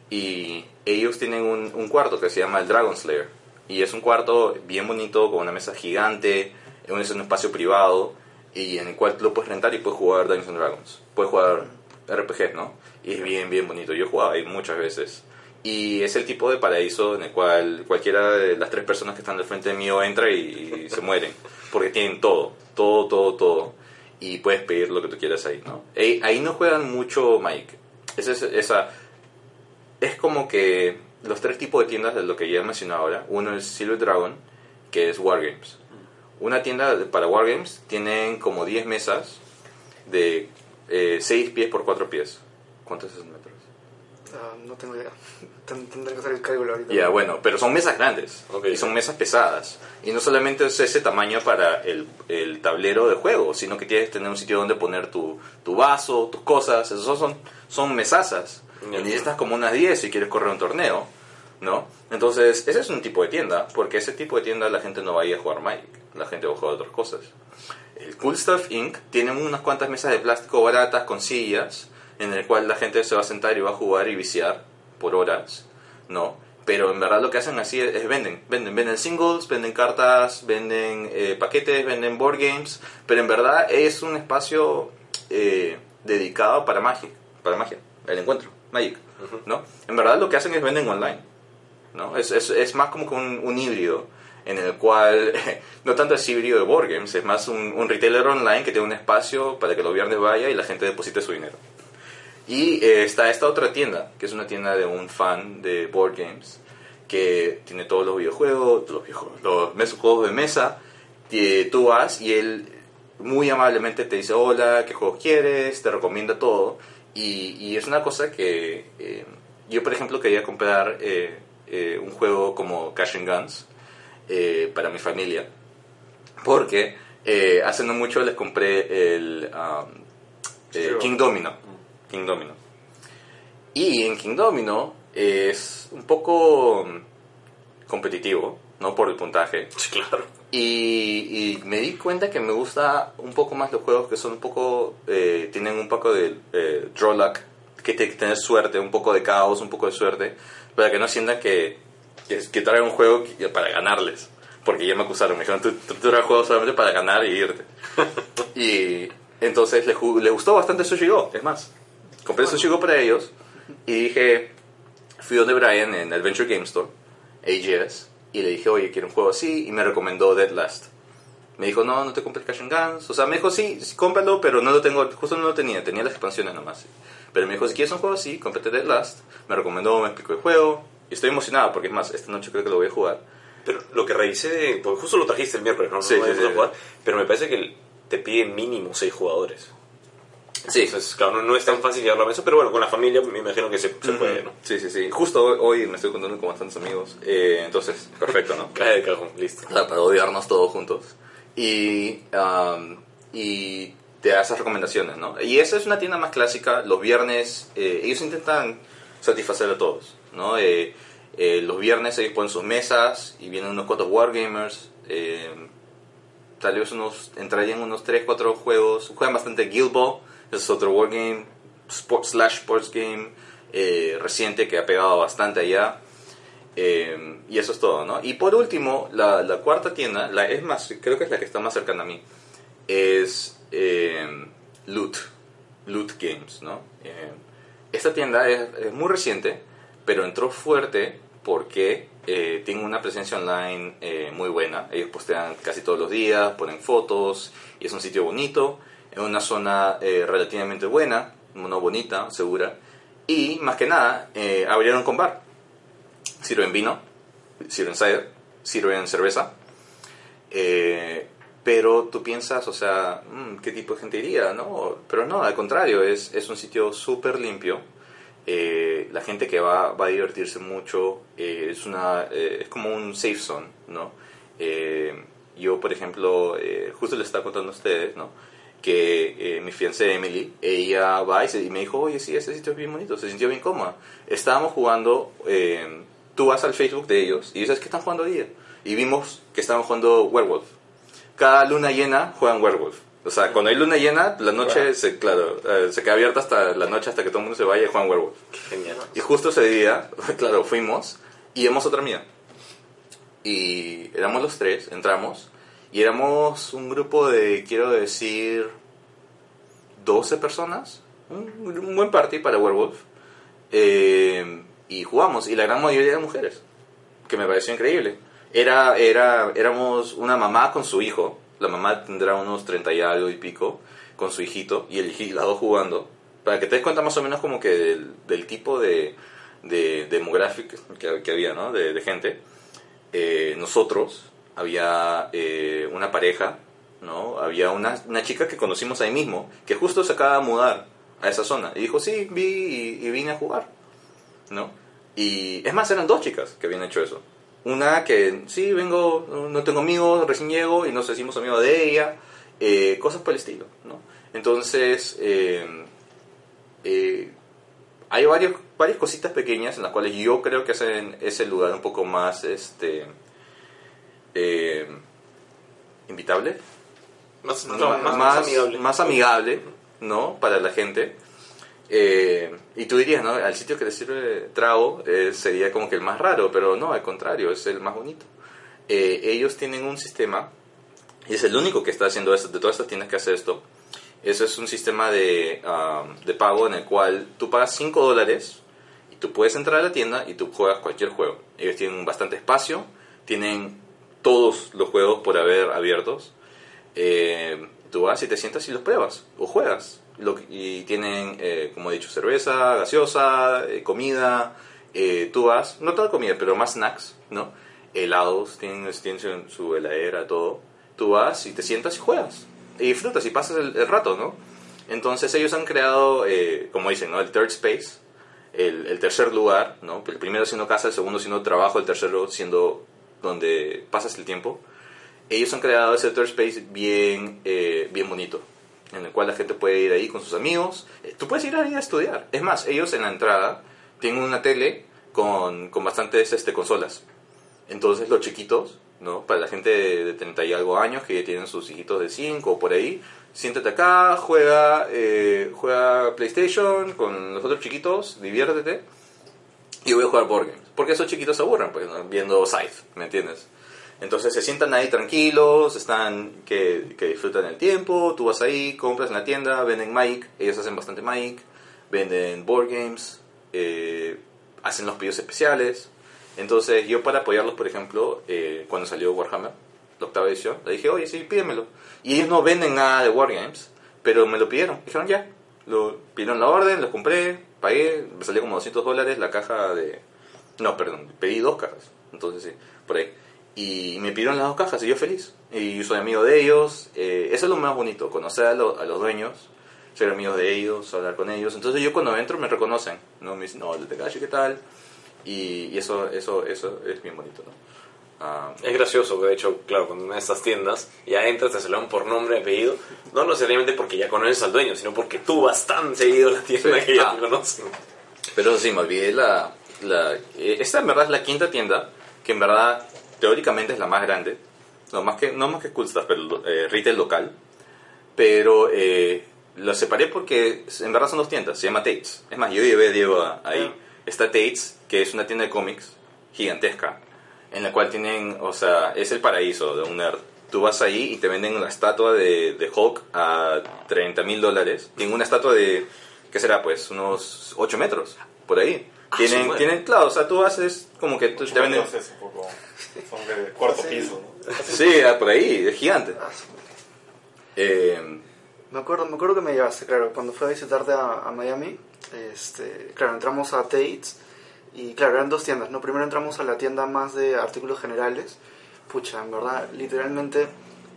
[0.09, 3.29] Y ellos tienen un, un cuarto que se llama el Dragon Slayer.
[3.67, 6.51] Y es un cuarto bien bonito, con una mesa gigante,
[6.83, 8.13] es un, es un espacio privado,
[8.55, 11.01] y en el cual lo puedes rentar y puedes jugar Dungeons and Dragons.
[11.13, 11.65] Puedes jugar
[12.07, 12.73] RPGs, ¿no?
[13.03, 13.93] Y es bien, bien bonito.
[13.93, 15.23] Yo he jugado ahí muchas veces.
[15.61, 19.21] Y es el tipo de paraíso en el cual cualquiera de las tres personas que
[19.21, 21.31] están al frente mío entra y, y se mueren.
[21.71, 23.73] Porque tienen todo, todo, todo, todo.
[24.21, 25.83] Y puedes pedir lo que tú quieras ahí, ¿no?
[25.95, 27.77] Ahí, ahí no juegan mucho Mike.
[28.17, 28.89] Esa es, esa,
[30.01, 33.25] es como que los tres tipos de tiendas de lo que ya he mencionado ahora.
[33.29, 34.35] Uno es Silver Dragon,
[34.91, 35.77] que es Wargames.
[36.39, 39.39] Una tienda para Wargames tienen como 10 mesas
[40.09, 40.49] de
[40.89, 42.39] 6 pies por 4 pies.
[42.85, 43.48] ¿Cuántos es esos metros?
[44.33, 45.09] Ah, no tengo idea.
[45.65, 46.93] Ten- Tendré que hacer el cálculo ahorita.
[46.93, 48.65] Ya, bueno, pero son mesas grandes Ok.
[48.67, 49.79] y son mesas pesadas.
[50.03, 54.07] Y no solamente es ese tamaño para el, el tablero de juego, sino que tienes
[54.07, 56.91] que tener un sitio donde poner tu, tu vaso, tus cosas.
[56.91, 57.35] Esos son,
[57.67, 58.63] son mesazas.
[58.91, 58.99] Ya.
[58.99, 61.05] Y necesitas como unas 10 si quieres correr un torneo,
[61.61, 61.87] ¿no?
[62.11, 65.13] Entonces, ese es un tipo de tienda, porque ese tipo de tienda la gente no
[65.13, 67.19] va a ir a jugar Magic, la gente va a jugar otras cosas.
[67.97, 68.97] El Cool Stuff Inc.
[69.09, 71.88] tiene unas cuantas mesas de plástico baratas con sillas,
[72.19, 74.63] en el cual la gente se va a sentar y va a jugar y viciar
[74.99, 75.65] por horas,
[76.07, 76.37] ¿no?
[76.69, 80.45] pero en verdad lo que hacen así es, es venden, venden, venden singles, venden cartas,
[80.45, 84.91] venden eh, paquetes, venden board games, pero en verdad es un espacio
[85.31, 87.09] eh, dedicado para magia,
[87.41, 88.99] para magia, el encuentro, Magic,
[89.47, 89.63] ¿no?
[89.87, 91.17] En verdad lo que hacen es venden online,
[91.95, 92.15] ¿no?
[92.15, 94.05] Es, es, es más como que un, un híbrido
[94.45, 95.33] en el cual
[95.85, 98.85] no tanto es híbrido de board games, es más un, un retailer online que tiene
[98.85, 101.57] un espacio para que los viernes vaya y la gente deposite su dinero.
[102.49, 106.17] Y eh, está esta otra tienda, que es una tienda de un fan de board
[106.17, 106.59] games,
[107.07, 110.79] que tiene todos los videojuegos, los, videojuegos, los mes- juegos de mesa.
[111.29, 112.65] que tú vas y él
[113.19, 116.79] muy amablemente te dice hola, qué juegos quieres, te recomienda todo.
[117.13, 119.25] Y, y es una cosa que eh,
[119.69, 123.67] yo, por ejemplo, quería comprar eh, eh, un juego como Cash and Guns
[124.27, 125.47] eh, para mi familia.
[126.43, 129.89] Porque eh, hace no mucho les compré el um,
[130.73, 131.68] eh, King Domino.
[132.09, 132.53] King Domino.
[133.73, 138.95] Y en King Domino es un poco mm, competitivo, ¿no?
[138.95, 139.67] Por el puntaje.
[139.75, 140.25] Sí, claro.
[140.51, 144.33] Y, y me di cuenta que me gusta un poco más los juegos que son
[144.33, 147.39] un poco, eh, tienen un poco de eh, draw luck,
[147.83, 150.35] que tienes que tener suerte, un poco de caos, un poco de suerte,
[150.75, 151.77] para que no sientan que,
[152.27, 154.29] que, que traen un juego que- para ganarles.
[154.65, 157.29] Porque ya me acusaron, me dijeron, tú, tú, tú traes juegos solamente para ganar y
[157.29, 157.63] irte.
[158.59, 159.07] y
[159.39, 161.71] entonces les, ju- les gustó bastante Sushi Go, es más.
[162.29, 163.31] Compré Sushi Go para ellos
[163.87, 164.51] y dije,
[165.19, 166.87] fui donde Brian en el Venture Game Store,
[167.41, 170.85] AGS, y le dije, oye, quiero un juego así, y me recomendó Dead Last.
[171.57, 173.09] Me dijo, no, no te compres Cash and Guns.
[173.09, 175.83] O sea, me dijo, sí, sí, cómpralo, pero no lo tengo, justo no lo tenía,
[175.83, 176.85] tenía las expansiones nomás.
[177.33, 179.21] Pero me dijo, si quieres un juego así, cómprate Dead Last.
[179.47, 182.63] Me recomendó, me explicó el juego, y estoy emocionado, porque es más, esta noche creo
[182.63, 183.21] que lo voy a jugar.
[183.65, 186.03] Pero lo que revisé, porque justo lo trajiste el miércoles, ¿no?
[186.03, 186.45] Sí, No sí, sí.
[186.53, 187.75] jugar, pero me parece que
[188.07, 189.71] te piden mínimo 6 jugadores.
[190.67, 192.87] Sí, Entonces, claro, no, no es tan fácil llevarlo a mesa, pero bueno, con la
[192.87, 194.51] familia me imagino que se, se puede, ¿no?
[194.61, 195.09] Sí, sí, sí.
[195.09, 197.17] Justo hoy, hoy me estoy contando con bastantes amigos.
[197.23, 198.69] Eh, entonces, perfecto, ¿no?
[198.73, 199.67] Cae de cajón, listo.
[199.69, 201.15] O sea, para odiarnos todos juntos.
[201.55, 202.97] Y, um,
[203.33, 205.39] y te da esas recomendaciones, ¿no?
[205.41, 206.81] Y esa es una tienda más clásica.
[206.81, 208.79] Los viernes, eh, ellos intentan
[209.21, 210.57] satisfacer a todos, ¿no?
[210.57, 210.93] Eh,
[211.37, 214.89] eh, los viernes ellos ponen sus mesas y vienen unos cuantos wargamers.
[216.59, 219.11] Tal vez unos, entrarían unos 3, 4 juegos.
[219.15, 220.19] Juegan bastante Guild Ball,
[220.51, 221.45] es otro wargame,
[221.89, 223.29] sport, slash sports game
[223.73, 226.01] eh, reciente que ha pegado bastante allá.
[226.75, 228.19] Eh, y eso es todo, ¿no?
[228.23, 231.45] Y por último, la, la cuarta tienda, la, es más, creo que es la que
[231.45, 232.21] está más cercana a mí,
[232.87, 234.45] es eh,
[234.85, 235.17] Loot,
[235.87, 236.79] Loot Games, ¿no?
[237.03, 237.31] Eh,
[237.91, 239.61] esta tienda es, es muy reciente,
[240.05, 244.87] pero entró fuerte porque eh, tiene una presencia online eh, muy buena.
[244.91, 248.79] Ellos postean casi todos los días, ponen fotos, y es un sitio bonito,
[249.11, 252.77] en una zona eh, relativamente buena, no bonita, segura.
[253.27, 255.49] Y más que nada, eh, abrieron con bar
[256.41, 256.99] sirven vino,
[257.67, 258.29] sirven cider,
[258.63, 259.53] sirven cerveza.
[260.51, 261.27] Eh,
[261.63, 264.53] pero tú piensas, o sea, mm, ¿qué tipo de gente iría?
[264.53, 267.81] No, pero no, al contrario, es, es un sitio súper limpio.
[268.47, 271.21] Eh, la gente que va va a divertirse mucho.
[271.37, 274.11] eh, es, una, eh, es como un safe zone, ¿no?
[274.57, 275.13] Eh,
[275.57, 278.29] yo, por ejemplo, eh, justo les estaba contando a ustedes, ¿no?
[278.81, 282.53] Que eh, mi fiancé Emily, ella va y, se- y me dijo, oye, sí, ese
[282.55, 283.95] sitio es bien bonito, se sintió bien cómoda.
[284.27, 286.01] Estábamos jugando, eh,
[286.35, 288.47] tú vas al Facebook de ellos y dices, ¿qué están jugando hoy día?
[288.85, 290.63] Y vimos que estaban jugando Werewolf.
[291.35, 292.97] Cada luna llena juegan Werewolf.
[293.25, 296.73] O sea, cuando hay luna llena, la noche se, claro, eh, se queda abierta hasta
[296.75, 298.35] la noche hasta que todo el mundo se vaya y juegan Werewolf.
[298.69, 298.95] Genial.
[299.13, 301.19] Y justo ese día, claro, fuimos
[301.53, 302.23] y vemos otra mía.
[303.43, 305.49] Y éramos los tres, entramos.
[305.91, 308.69] Y éramos un grupo de, quiero decir,
[310.05, 311.01] 12 personas.
[311.29, 312.99] Un, un buen party para Werewolf.
[313.71, 315.47] Eh, y jugamos.
[315.47, 316.61] Y la gran mayoría de mujeres.
[317.27, 318.17] Que me pareció increíble.
[318.53, 321.39] Era, era, éramos una mamá con su hijo.
[321.59, 323.79] La mamá tendrá unos 30 y algo y pico.
[324.15, 324.87] Con su hijito.
[324.89, 326.07] Y el hij- las dos jugando.
[326.43, 329.15] Para que te des cuenta más o menos como que del, del tipo de,
[329.63, 331.71] de demográfico que, que había, ¿no?
[331.71, 332.39] De, de gente.
[333.13, 336.57] Eh, nosotros, había eh, una pareja,
[337.01, 337.39] ¿no?
[337.39, 340.87] Había una, una chica que conocimos ahí mismo, que justo se acaba de mudar
[341.21, 341.71] a esa zona.
[341.75, 343.67] Y dijo, sí, vi y, vine a jugar,
[344.49, 344.71] ¿no?
[345.15, 347.21] Y es más, eran dos chicas que habían hecho eso.
[347.65, 352.15] Una que, sí, vengo, no tengo amigos, recién llego y nos hicimos amigos de ella,
[352.59, 353.99] eh, cosas por el estilo, ¿no?
[354.33, 355.65] Entonces, eh,
[356.83, 357.31] eh,
[358.09, 361.81] hay varios, varias cositas pequeñas en las cuales yo creo que hacen ese lugar un
[361.81, 363.05] poco más, este,
[364.33, 364.87] eh,
[366.07, 366.57] invitable,
[367.43, 368.77] Más, más, no, más, más más- amigable.
[368.79, 369.59] más amigable,
[370.01, 370.35] ¿no?
[370.39, 371.15] Para la gente.
[371.89, 373.31] Eh, y tú dirías, ¿no?
[373.31, 376.93] Al sitio que le sirve trago eh, sería como que el más raro, pero no,
[376.93, 378.25] al contrario, es el más bonito.
[378.87, 380.49] Ellos tienen un sistema,
[381.27, 383.61] y es el único que está haciendo esto, de todas estas tiendas que hace esto.
[384.23, 388.59] Eso es un sistema de, ah, de pago en el cual tú pagas 5 dólares
[389.11, 391.39] y tú puedes entrar a la tienda y tú juegas cualquier juego.
[391.57, 392.83] Ellos tienen bastante espacio,
[393.25, 393.79] tienen
[394.21, 396.33] todos los juegos por haber abiertos.
[396.95, 400.01] Eh, tú vas y te sientas y los pruebas o juegas.
[400.17, 404.57] Lo y tienen, eh, como he dicho, cerveza, gaseosa, eh, comida.
[404.93, 407.51] eh, tú vas, no toda comida, pero más snacks, ¿no?
[407.93, 410.61] Helados, tienen, tienen su, heladera, todo.
[410.95, 412.45] Tú vas y te sientas y juegas.
[412.79, 414.35] Y disfrutas y pasas el, el rato, ¿no?
[414.89, 416.25] Entonces ellos han creado,
[416.71, 417.13] como dicen.
[417.13, 417.99] El third space,
[418.53, 420.03] el, el tercer lugar, ¿no?
[420.07, 422.85] El primero siendo casa, el segundo siendo trabajo, el tercero siendo
[423.21, 424.59] donde pasas el tiempo.
[425.29, 428.41] Ellos han creado ese third space bien, eh, bien bonito,
[428.93, 430.87] en el cual la gente puede ir ahí con sus amigos.
[431.03, 432.27] Eh, Tú puedes ir ahí a estudiar.
[432.31, 433.63] Es más, ellos en la entrada
[433.99, 437.03] tienen una tele con, con bastantes este, consolas.
[437.69, 439.21] Entonces los chiquitos, ¿no?
[439.27, 442.51] Para la gente de, de 30 y algo años que tienen sus hijitos de 5
[442.51, 443.01] o por ahí,
[443.33, 448.81] siéntate acá, juega, eh, juega PlayStation con los otros chiquitos, diviértete
[449.85, 450.68] y voy a jugar board games.
[450.79, 452.05] Porque esos chiquitos se aburren, pues, ¿no?
[452.05, 453.49] viendo Scythe, ¿me entiendes?
[453.99, 459.09] Entonces se sientan ahí tranquilos, están que, que disfrutan el tiempo, tú vas ahí, compras
[459.09, 461.41] en la tienda, venden Magic, ellos hacen bastante Magic,
[461.91, 463.19] venden board games,
[463.51, 464.21] eh,
[464.63, 465.89] hacen los pedidos especiales.
[466.37, 469.51] Entonces yo para apoyarlos, por ejemplo, eh, cuando salió Warhammer,
[469.99, 471.65] la octava edición, le dije, oye, sí, pídemelo.
[472.03, 473.69] Y ellos no venden nada de Wargames,
[474.01, 474.79] pero me lo pidieron.
[474.85, 475.27] Dijeron, ya.
[475.65, 480.07] Lo pidieron la orden, lo compré, pagué, me salió como 200 dólares la caja de...
[480.59, 481.91] No, perdón, pedí dos cajas.
[482.13, 482.51] Entonces sí,
[482.87, 483.13] por ahí.
[483.55, 485.33] Y me pidieron las dos cajas y yo feliz.
[485.51, 486.89] Y yo soy amigo de ellos.
[486.95, 489.49] eh, eso es lo más bonito, conocer a, lo- a los dueños,
[489.95, 491.55] ser amigos de ellos, hablar con ellos.
[491.55, 492.97] Entonces yo cuando entro me reconocen.
[493.21, 493.35] ¿no?
[493.35, 494.57] Me dicen, no, el Tekashi, ¿qué tal?
[495.25, 497.51] Y, y eso, eso, eso es bien bonito, ¿no?
[498.21, 501.87] Ah, Es gracioso que de hecho, claro, cuando en estas tiendas ya entras, te saludan
[501.89, 502.75] por nombre y apellido,
[503.13, 506.41] no necesariamente porque ya conoces al dueño, sino porque tú vas tan seguido a la
[506.41, 506.85] tienda Sí.
[506.85, 507.15] que ya Ah.
[507.15, 507.65] te conocen.
[508.35, 510.13] Pero sí, me olvidé la, la...
[510.37, 511.89] eh, Esta en verdad es la quinta tienda,
[512.23, 512.87] que en verdad
[513.19, 514.37] teóricamente es la más grande.
[514.91, 517.31] No más que, no más que Cool Stuff, pero eh, retail local.
[518.15, 519.23] Pero eh,
[519.57, 522.23] lo separé porque en verdad son dos tiendas, se llama Tates.
[522.29, 523.71] Es más, yo llevé a Diego a- ahí.
[524.05, 525.93] Está Tates, que es una tienda de cómics
[526.33, 526.99] gigantesca,
[527.51, 530.17] en la cual tienen, o sea, es el paraíso de un nerd.
[530.51, 534.89] Tú vas ahí y te venden una estatua de, de Hulk a 30 mil dólares.
[534.97, 535.85] Tienen una estatua de,
[536.31, 536.63] ¿qué será?
[536.63, 538.87] Pues unos 8 metros, por ahí.
[539.11, 541.81] Ah, Tienen, tienen, claro, o sea, tú haces como que tú te venden...
[541.81, 542.47] Entonces, un poco.
[543.09, 544.53] Son de cuarto piso, ¿no?
[544.63, 546.15] Sí, ah, por ahí, es gigante.
[546.19, 546.29] Ah,
[547.55, 548.21] Eh,
[548.71, 551.77] Me acuerdo, me acuerdo que me llevaste, claro, cuando fui a visitarte a, a Miami,
[552.31, 554.17] este, claro, entramos a Tate's
[554.75, 555.81] y claro, eran dos tiendas, ¿no?
[555.81, 558.37] Primero entramos a la tienda más de artículos generales,
[558.91, 560.47] pucha, en verdad, literalmente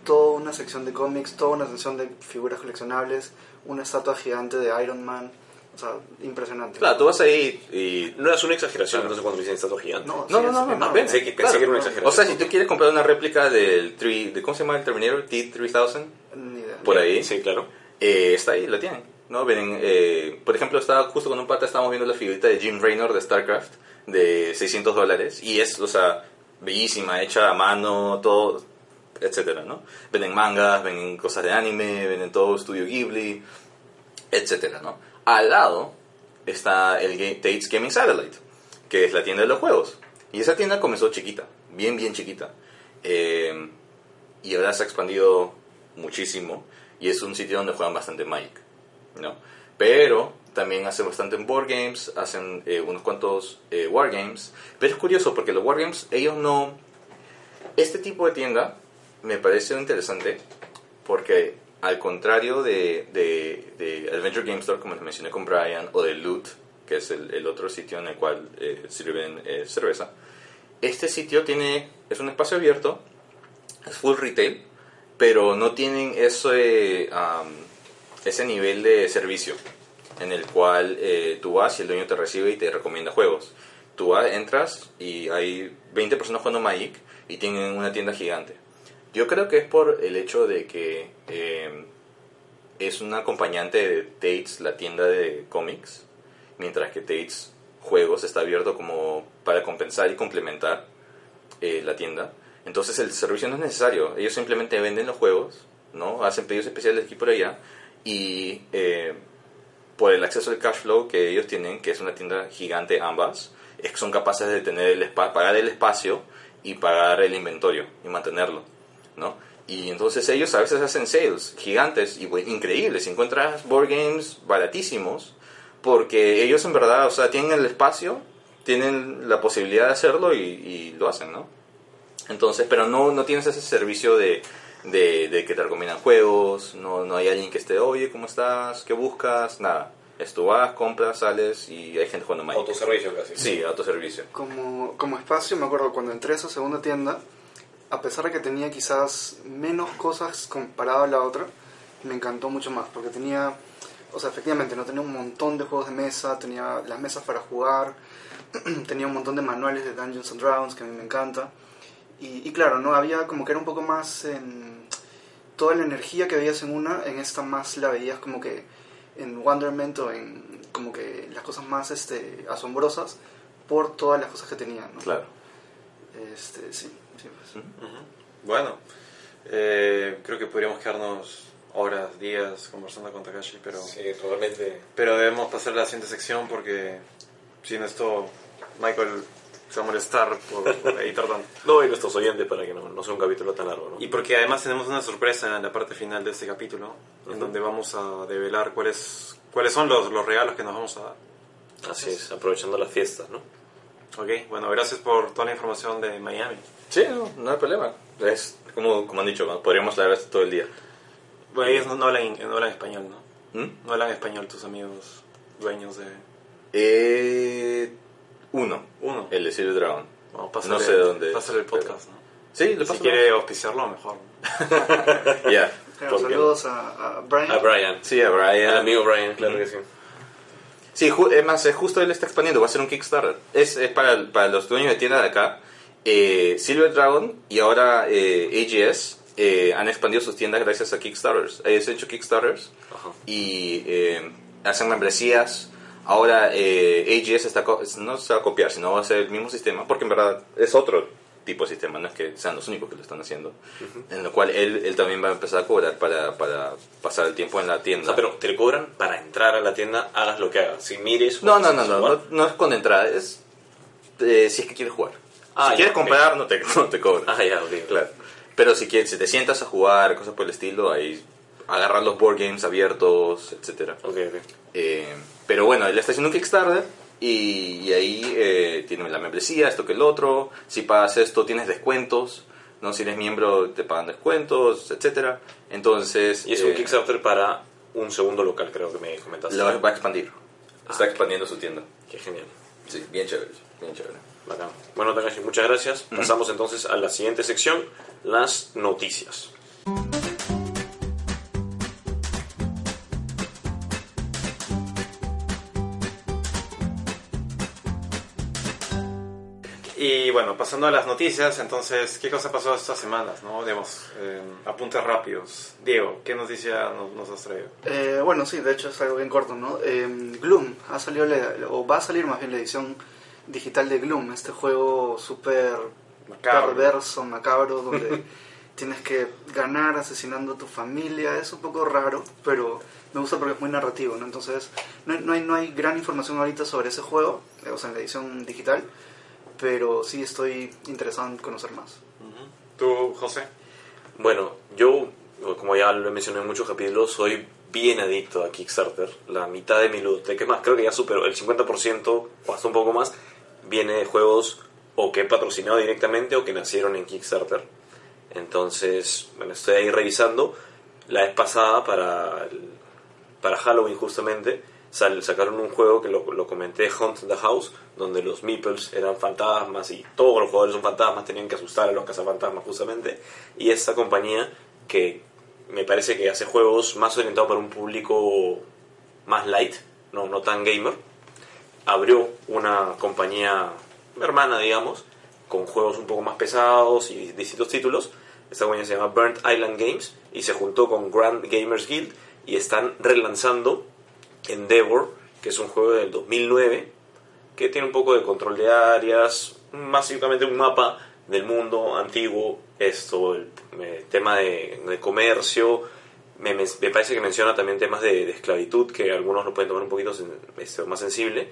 [0.05, 3.33] toda una sección de cómics, toda una sección de figuras coleccionables,
[3.64, 5.33] una estatua gigante de Iron Man,
[5.74, 5.90] o sea,
[6.22, 6.78] impresionante.
[6.78, 8.14] claro, tú vas ahí y...
[8.20, 9.14] No es una exageración, Claro.
[9.14, 10.06] entonces cuando dicen estatua gigante.
[10.08, 10.92] No, No, sí, no, no, no.
[10.92, 12.06] Pensé que- era una exageración.
[12.06, 14.85] O sea, si tú quieres comprar una réplica del 3, de, ¿cómo se llama el
[14.85, 15.22] Terminator?
[15.26, 16.04] T-3000,
[16.37, 16.76] Ni idea.
[16.85, 17.66] por ahí, Sí, claro.
[18.00, 19.02] eh, está ahí, la tienen.
[19.28, 19.46] ¿no?
[19.46, 22.78] Ven, eh, por ejemplo, estaba justo con un pata, estábamos viendo la figurita de Jim
[22.82, 23.72] Raynor de StarCraft
[24.06, 26.24] de 600 dólares y es, o sea,
[26.61, 28.62] bellísima, hecha a mano, todo,
[29.22, 29.85] etcétera, ¿no?
[30.12, 33.42] Venden mangas, venden cosas de anime, venden todo Studio Ghibli,
[34.30, 34.98] etcétera, ¿no?
[35.24, 35.92] Al lado
[36.46, 38.38] está el Tate's Gaming Satellite,
[38.88, 39.98] que es la tienda de los juegos.
[40.32, 42.52] Y esa tienda comenzó chiquita, bien, bien chiquita.
[43.04, 43.70] Eh,
[44.42, 45.52] y ahora se ha expandido
[45.96, 46.64] muchísimo
[47.00, 48.61] y es un sitio donde juegan bastante Magic,
[49.20, 49.37] ¿no?
[49.76, 54.52] Pero también hacen bastante board games, hacen eh, unos cuantos eh, wargames.
[54.78, 56.74] Pero es curioso porque los wargames, ellos no...
[57.76, 58.76] Este tipo de tienda
[59.22, 60.38] me parece interesante
[61.06, 66.02] porque al contrario de, de, de Adventure Game Store, como les mencioné con Brian, o
[66.02, 66.48] de Loot,
[66.87, 70.13] que es el, el otro sitio en el cual eh, sirven eh, cerveza,
[70.81, 73.00] este sitio tiene, es un espacio abierto,
[73.85, 74.63] es full retail,
[75.19, 77.48] pero no tienen ese, am,
[78.25, 79.54] ese nivel de servicio
[80.21, 83.52] en el cual eh, tú vas y el dueño te recibe y te recomienda juegos.
[83.96, 86.94] Tú entras y hay 20 personas jugando Magic
[87.29, 88.62] y tienen una tienda gigante.
[89.13, 91.85] Yo creo que es por el hecho de que eh,
[92.79, 96.04] es un acompañante de Tate's, la tienda de cómics,
[96.58, 97.52] mientras que Tate's
[97.83, 100.87] Juegos está abierto como para compensar y complementar
[101.60, 102.33] eh, la tienda.
[102.65, 104.17] Entonces el servicio no es necesario.
[104.17, 106.25] Ellos simplemente venden los juegos, ¿no?
[106.25, 107.58] Hacen pedidos especiales aquí por allá
[108.04, 109.15] y eh,
[109.96, 113.52] por el acceso al cash flow que ellos tienen, que es una tienda gigante ambas,
[113.79, 116.23] es que son capaces de tener el pagar el espacio
[116.63, 118.63] y pagar el inventario y mantenerlo,
[119.17, 119.35] ¿no?
[119.67, 125.35] Y entonces ellos a veces hacen sales gigantes y increíbles, encuentras board games baratísimos
[125.83, 128.21] porque ellos en verdad, o sea, tienen el espacio,
[128.65, 131.46] tienen la posibilidad de hacerlo y, y lo hacen, ¿no?
[132.29, 134.42] Entonces, pero no, no tienes ese servicio de,
[134.85, 138.83] de, de que te recomiendan juegos, no, no hay alguien que esté, oye, ¿cómo estás?
[138.83, 139.60] ¿Qué buscas?
[139.60, 139.92] Nada.
[140.19, 142.60] Es tú vas, compras, sales y hay gente jugando Magic.
[142.60, 143.37] Autoservicio casi.
[143.37, 144.25] Sí, autoservicio.
[144.31, 147.19] Como, como espacio, me acuerdo cuando entré a esa segunda tienda,
[147.93, 151.45] a pesar de que tenía quizás menos cosas comparado a la otra,
[152.05, 153.55] me encantó mucho más, porque tenía,
[154.15, 157.40] o sea, efectivamente, no tenía un montón de juegos de mesa, tenía las mesas para
[157.40, 157.95] jugar,
[158.88, 161.51] tenía un montón de manuales de Dungeons and Dragons, que a mí me encanta,
[162.19, 164.87] y, claro, no había como que era un poco más en
[165.57, 168.65] toda la energía que veías en una, en esta más la veías como que
[169.17, 173.17] en Wonderment o en como que las cosas más este, asombrosas
[173.69, 175.01] por todas las cosas que tenía, ¿no?
[175.01, 175.42] Claro.
[176.33, 177.65] Este, sí, sí, pues.
[178.44, 178.77] Bueno,
[179.46, 181.44] eh, creo que podríamos quedarnos
[181.75, 184.81] horas, días conversando con Takashi, pero, Sí, totalmente.
[184.94, 186.98] pero debemos pasar a la siguiente sección porque
[187.63, 188.27] sin esto
[188.81, 189.25] Michael
[189.71, 191.48] se va a molestar por, por editar tanto.
[191.65, 194.04] No, y nuestros oyentes para que no, no sea un capítulo tan largo, ¿no?
[194.04, 196.94] Y porque además tenemos una sorpresa en la parte final de este capítulo,
[197.31, 201.00] en donde vamos a develar cuáles cuáles son los, los regalos que nos vamos a
[201.04, 201.15] dar.
[201.90, 203.40] Así es, aprovechando las fiestas, ¿no?
[204.19, 206.56] Ok, bueno, gracias por toda la información de Miami.
[206.90, 207.92] Sí, no, no hay problema.
[208.21, 210.67] Es como, como han dicho, podríamos hablar esto todo el día.
[211.54, 213.60] Bueno, ellos no, no hablan, no hablan español, ¿no?
[213.60, 213.71] ¿Mm?
[213.87, 215.23] No hablan español tus amigos
[215.58, 216.06] dueños de...
[216.75, 217.92] Eh,
[218.52, 218.83] uno.
[219.00, 219.29] Uno.
[219.31, 220.06] El de Silver Dragon.
[220.33, 222.17] Bueno, pásale, No sé dónde Pásale el podcast, ¿no?
[222.52, 224.17] Sí, le Si quiere auspiciarlo, mejor.
[225.50, 225.73] Ya.
[225.98, 227.50] Claro, ¿Por qué saludos a, a Brian.
[227.50, 227.98] A Brian.
[228.02, 228.71] Sí, a Brian.
[228.71, 229.77] Al amigo Brian, claro que sí.
[230.95, 233.37] Sí, es más, es justo él está expandiendo, va a ser un Kickstarter.
[233.55, 235.61] Es, es para, para los dueños de tienda de acá.
[236.05, 241.63] Eh, Silver Dragon y ahora eh, AGS eh, han expandido sus tiendas gracias a Kickstarters.
[241.65, 243.11] Ellos han hecho Kickstarters Ajá.
[243.27, 244.31] y eh,
[244.65, 245.71] hacen membresías.
[246.05, 247.65] Ahora eh, AGS está
[247.99, 250.43] no se va a copiar, sino va a ser el mismo sistema, porque en verdad
[250.57, 251.09] es otro
[251.45, 253.53] tipo de sistema, no es que sean los únicos que lo están haciendo.
[254.11, 257.35] En lo cual él, él también va a empezar a cobrar para, para pasar el
[257.35, 258.07] tiempo en la O tienda.
[258.07, 260.83] sea, pero te cobran para entrar a la tienda, hagas lo que hagas.
[260.85, 261.43] Si mires...
[261.43, 263.40] No, o no, no, no, no, no es con entrada, es
[264.21, 265.13] eh, si es que quieres jugar.
[265.55, 267.25] Ah, si ya, quieres comprar, no te, no te cobran.
[267.27, 267.87] Ah, ya, ok.
[267.88, 268.09] Claro.
[268.55, 271.23] Pero si, quieres, si te sientas a jugar, cosas por el estilo, ahí
[271.69, 273.97] agarrar los board games abiertos, etcétera.
[274.03, 274.40] Ok, ok.
[274.75, 275.15] Eh,
[275.47, 276.85] pero bueno, él está haciendo un Kickstarter
[277.23, 280.50] y, y ahí eh, tiene la membresía, esto que el otro.
[280.66, 282.44] Si pagas esto, tienes descuentos.
[282.81, 282.92] ¿no?
[282.92, 285.40] Si eres miembro, te pagan descuentos, etcétera.
[285.70, 286.46] Entonces.
[286.46, 287.62] Y es un eh, Kickstarter para
[287.94, 289.56] un segundo local, creo que me comentaste.
[289.56, 290.33] Lo va a expandir.
[290.90, 291.83] Está expandiendo su tienda.
[292.10, 292.44] Qué genial.
[292.88, 293.52] Sí, bien chévere.
[293.81, 294.16] Bien chévere.
[294.46, 294.70] Bacán.
[294.96, 296.02] Bueno, Takashi, muchas gracias.
[296.02, 297.85] Pasamos entonces a la siguiente sección,
[298.25, 299.50] las noticias.
[310.33, 313.42] Bueno, pasando a las noticias, entonces, ¿qué cosa pasó estas semanas?
[313.42, 313.62] ¿no?
[313.64, 315.74] Digamos, eh, apuntes rápidos.
[315.85, 317.68] Diego, ¿qué noticia nos, nos has traído?
[317.85, 319.78] Eh, bueno, sí, de hecho es algo bien corto, ¿no?
[319.85, 320.06] Eh,
[320.40, 322.96] Gloom, ha salido, la- o va a salir más bien la edición
[323.46, 325.76] digital de Gloom, este juego súper
[326.40, 328.22] perverso, macabro, donde
[328.74, 331.37] tienes que ganar asesinando a tu familia.
[331.38, 332.80] Es un poco raro, pero
[333.12, 334.24] me gusta porque es muy narrativo, ¿no?
[334.24, 334.70] Entonces,
[335.06, 337.94] no, no, hay, no hay gran información ahorita sobre ese juego, eh, o sea, en
[337.94, 338.83] la edición digital,
[339.63, 341.96] pero sí estoy interesado en conocer más.
[342.77, 343.44] ¿Tú, José?
[344.19, 345.06] Bueno, yo,
[345.56, 349.08] como ya lo he mencionado en muchos capítulos, soy bien adicto a Kickstarter.
[349.29, 352.06] La mitad de mi ludoteca, más, creo que ya superó el 50%
[352.46, 353.15] o hasta un poco más,
[353.69, 354.58] viene de juegos
[354.96, 357.63] o que he patrocinado directamente o que nacieron en Kickstarter.
[358.35, 360.54] Entonces, bueno, estoy ahí revisando.
[361.08, 362.69] La vez pasada, para, el-
[363.40, 364.63] para Halloween justamente,
[364.93, 369.17] sal- sacaron un juego que lo, lo comenté, Hunt the House, donde los meeples eran
[369.17, 373.21] fantasmas y todos los jugadores son fantasmas, tenían que asustar a los cazafantasmas justamente.
[373.59, 374.49] Y esta compañía
[374.87, 375.23] que
[375.71, 378.59] me parece que hace juegos más orientados para un público
[379.27, 379.75] más light,
[380.13, 380.93] no, no tan gamer,
[381.87, 383.73] abrió una compañía
[384.21, 385.05] hermana, digamos,
[385.49, 388.11] con juegos un poco más pesados y distintos títulos.
[388.51, 392.13] Esta compañía se llama Burnt Island Games y se juntó con Grand Gamers Guild
[392.45, 393.87] y están relanzando
[394.49, 396.88] Endeavor, que es un juego del 2009
[397.57, 403.35] que tiene un poco de control de áreas, básicamente un mapa del mundo antiguo, esto,
[403.35, 403.49] el,
[403.81, 405.83] eh, tema de, comercio,
[406.38, 406.55] me,
[406.90, 410.13] parece que menciona también temas de, de esclavitud, que algunos lo pueden tomar un poquito
[410.13, 411.49] sen- este, más sensible.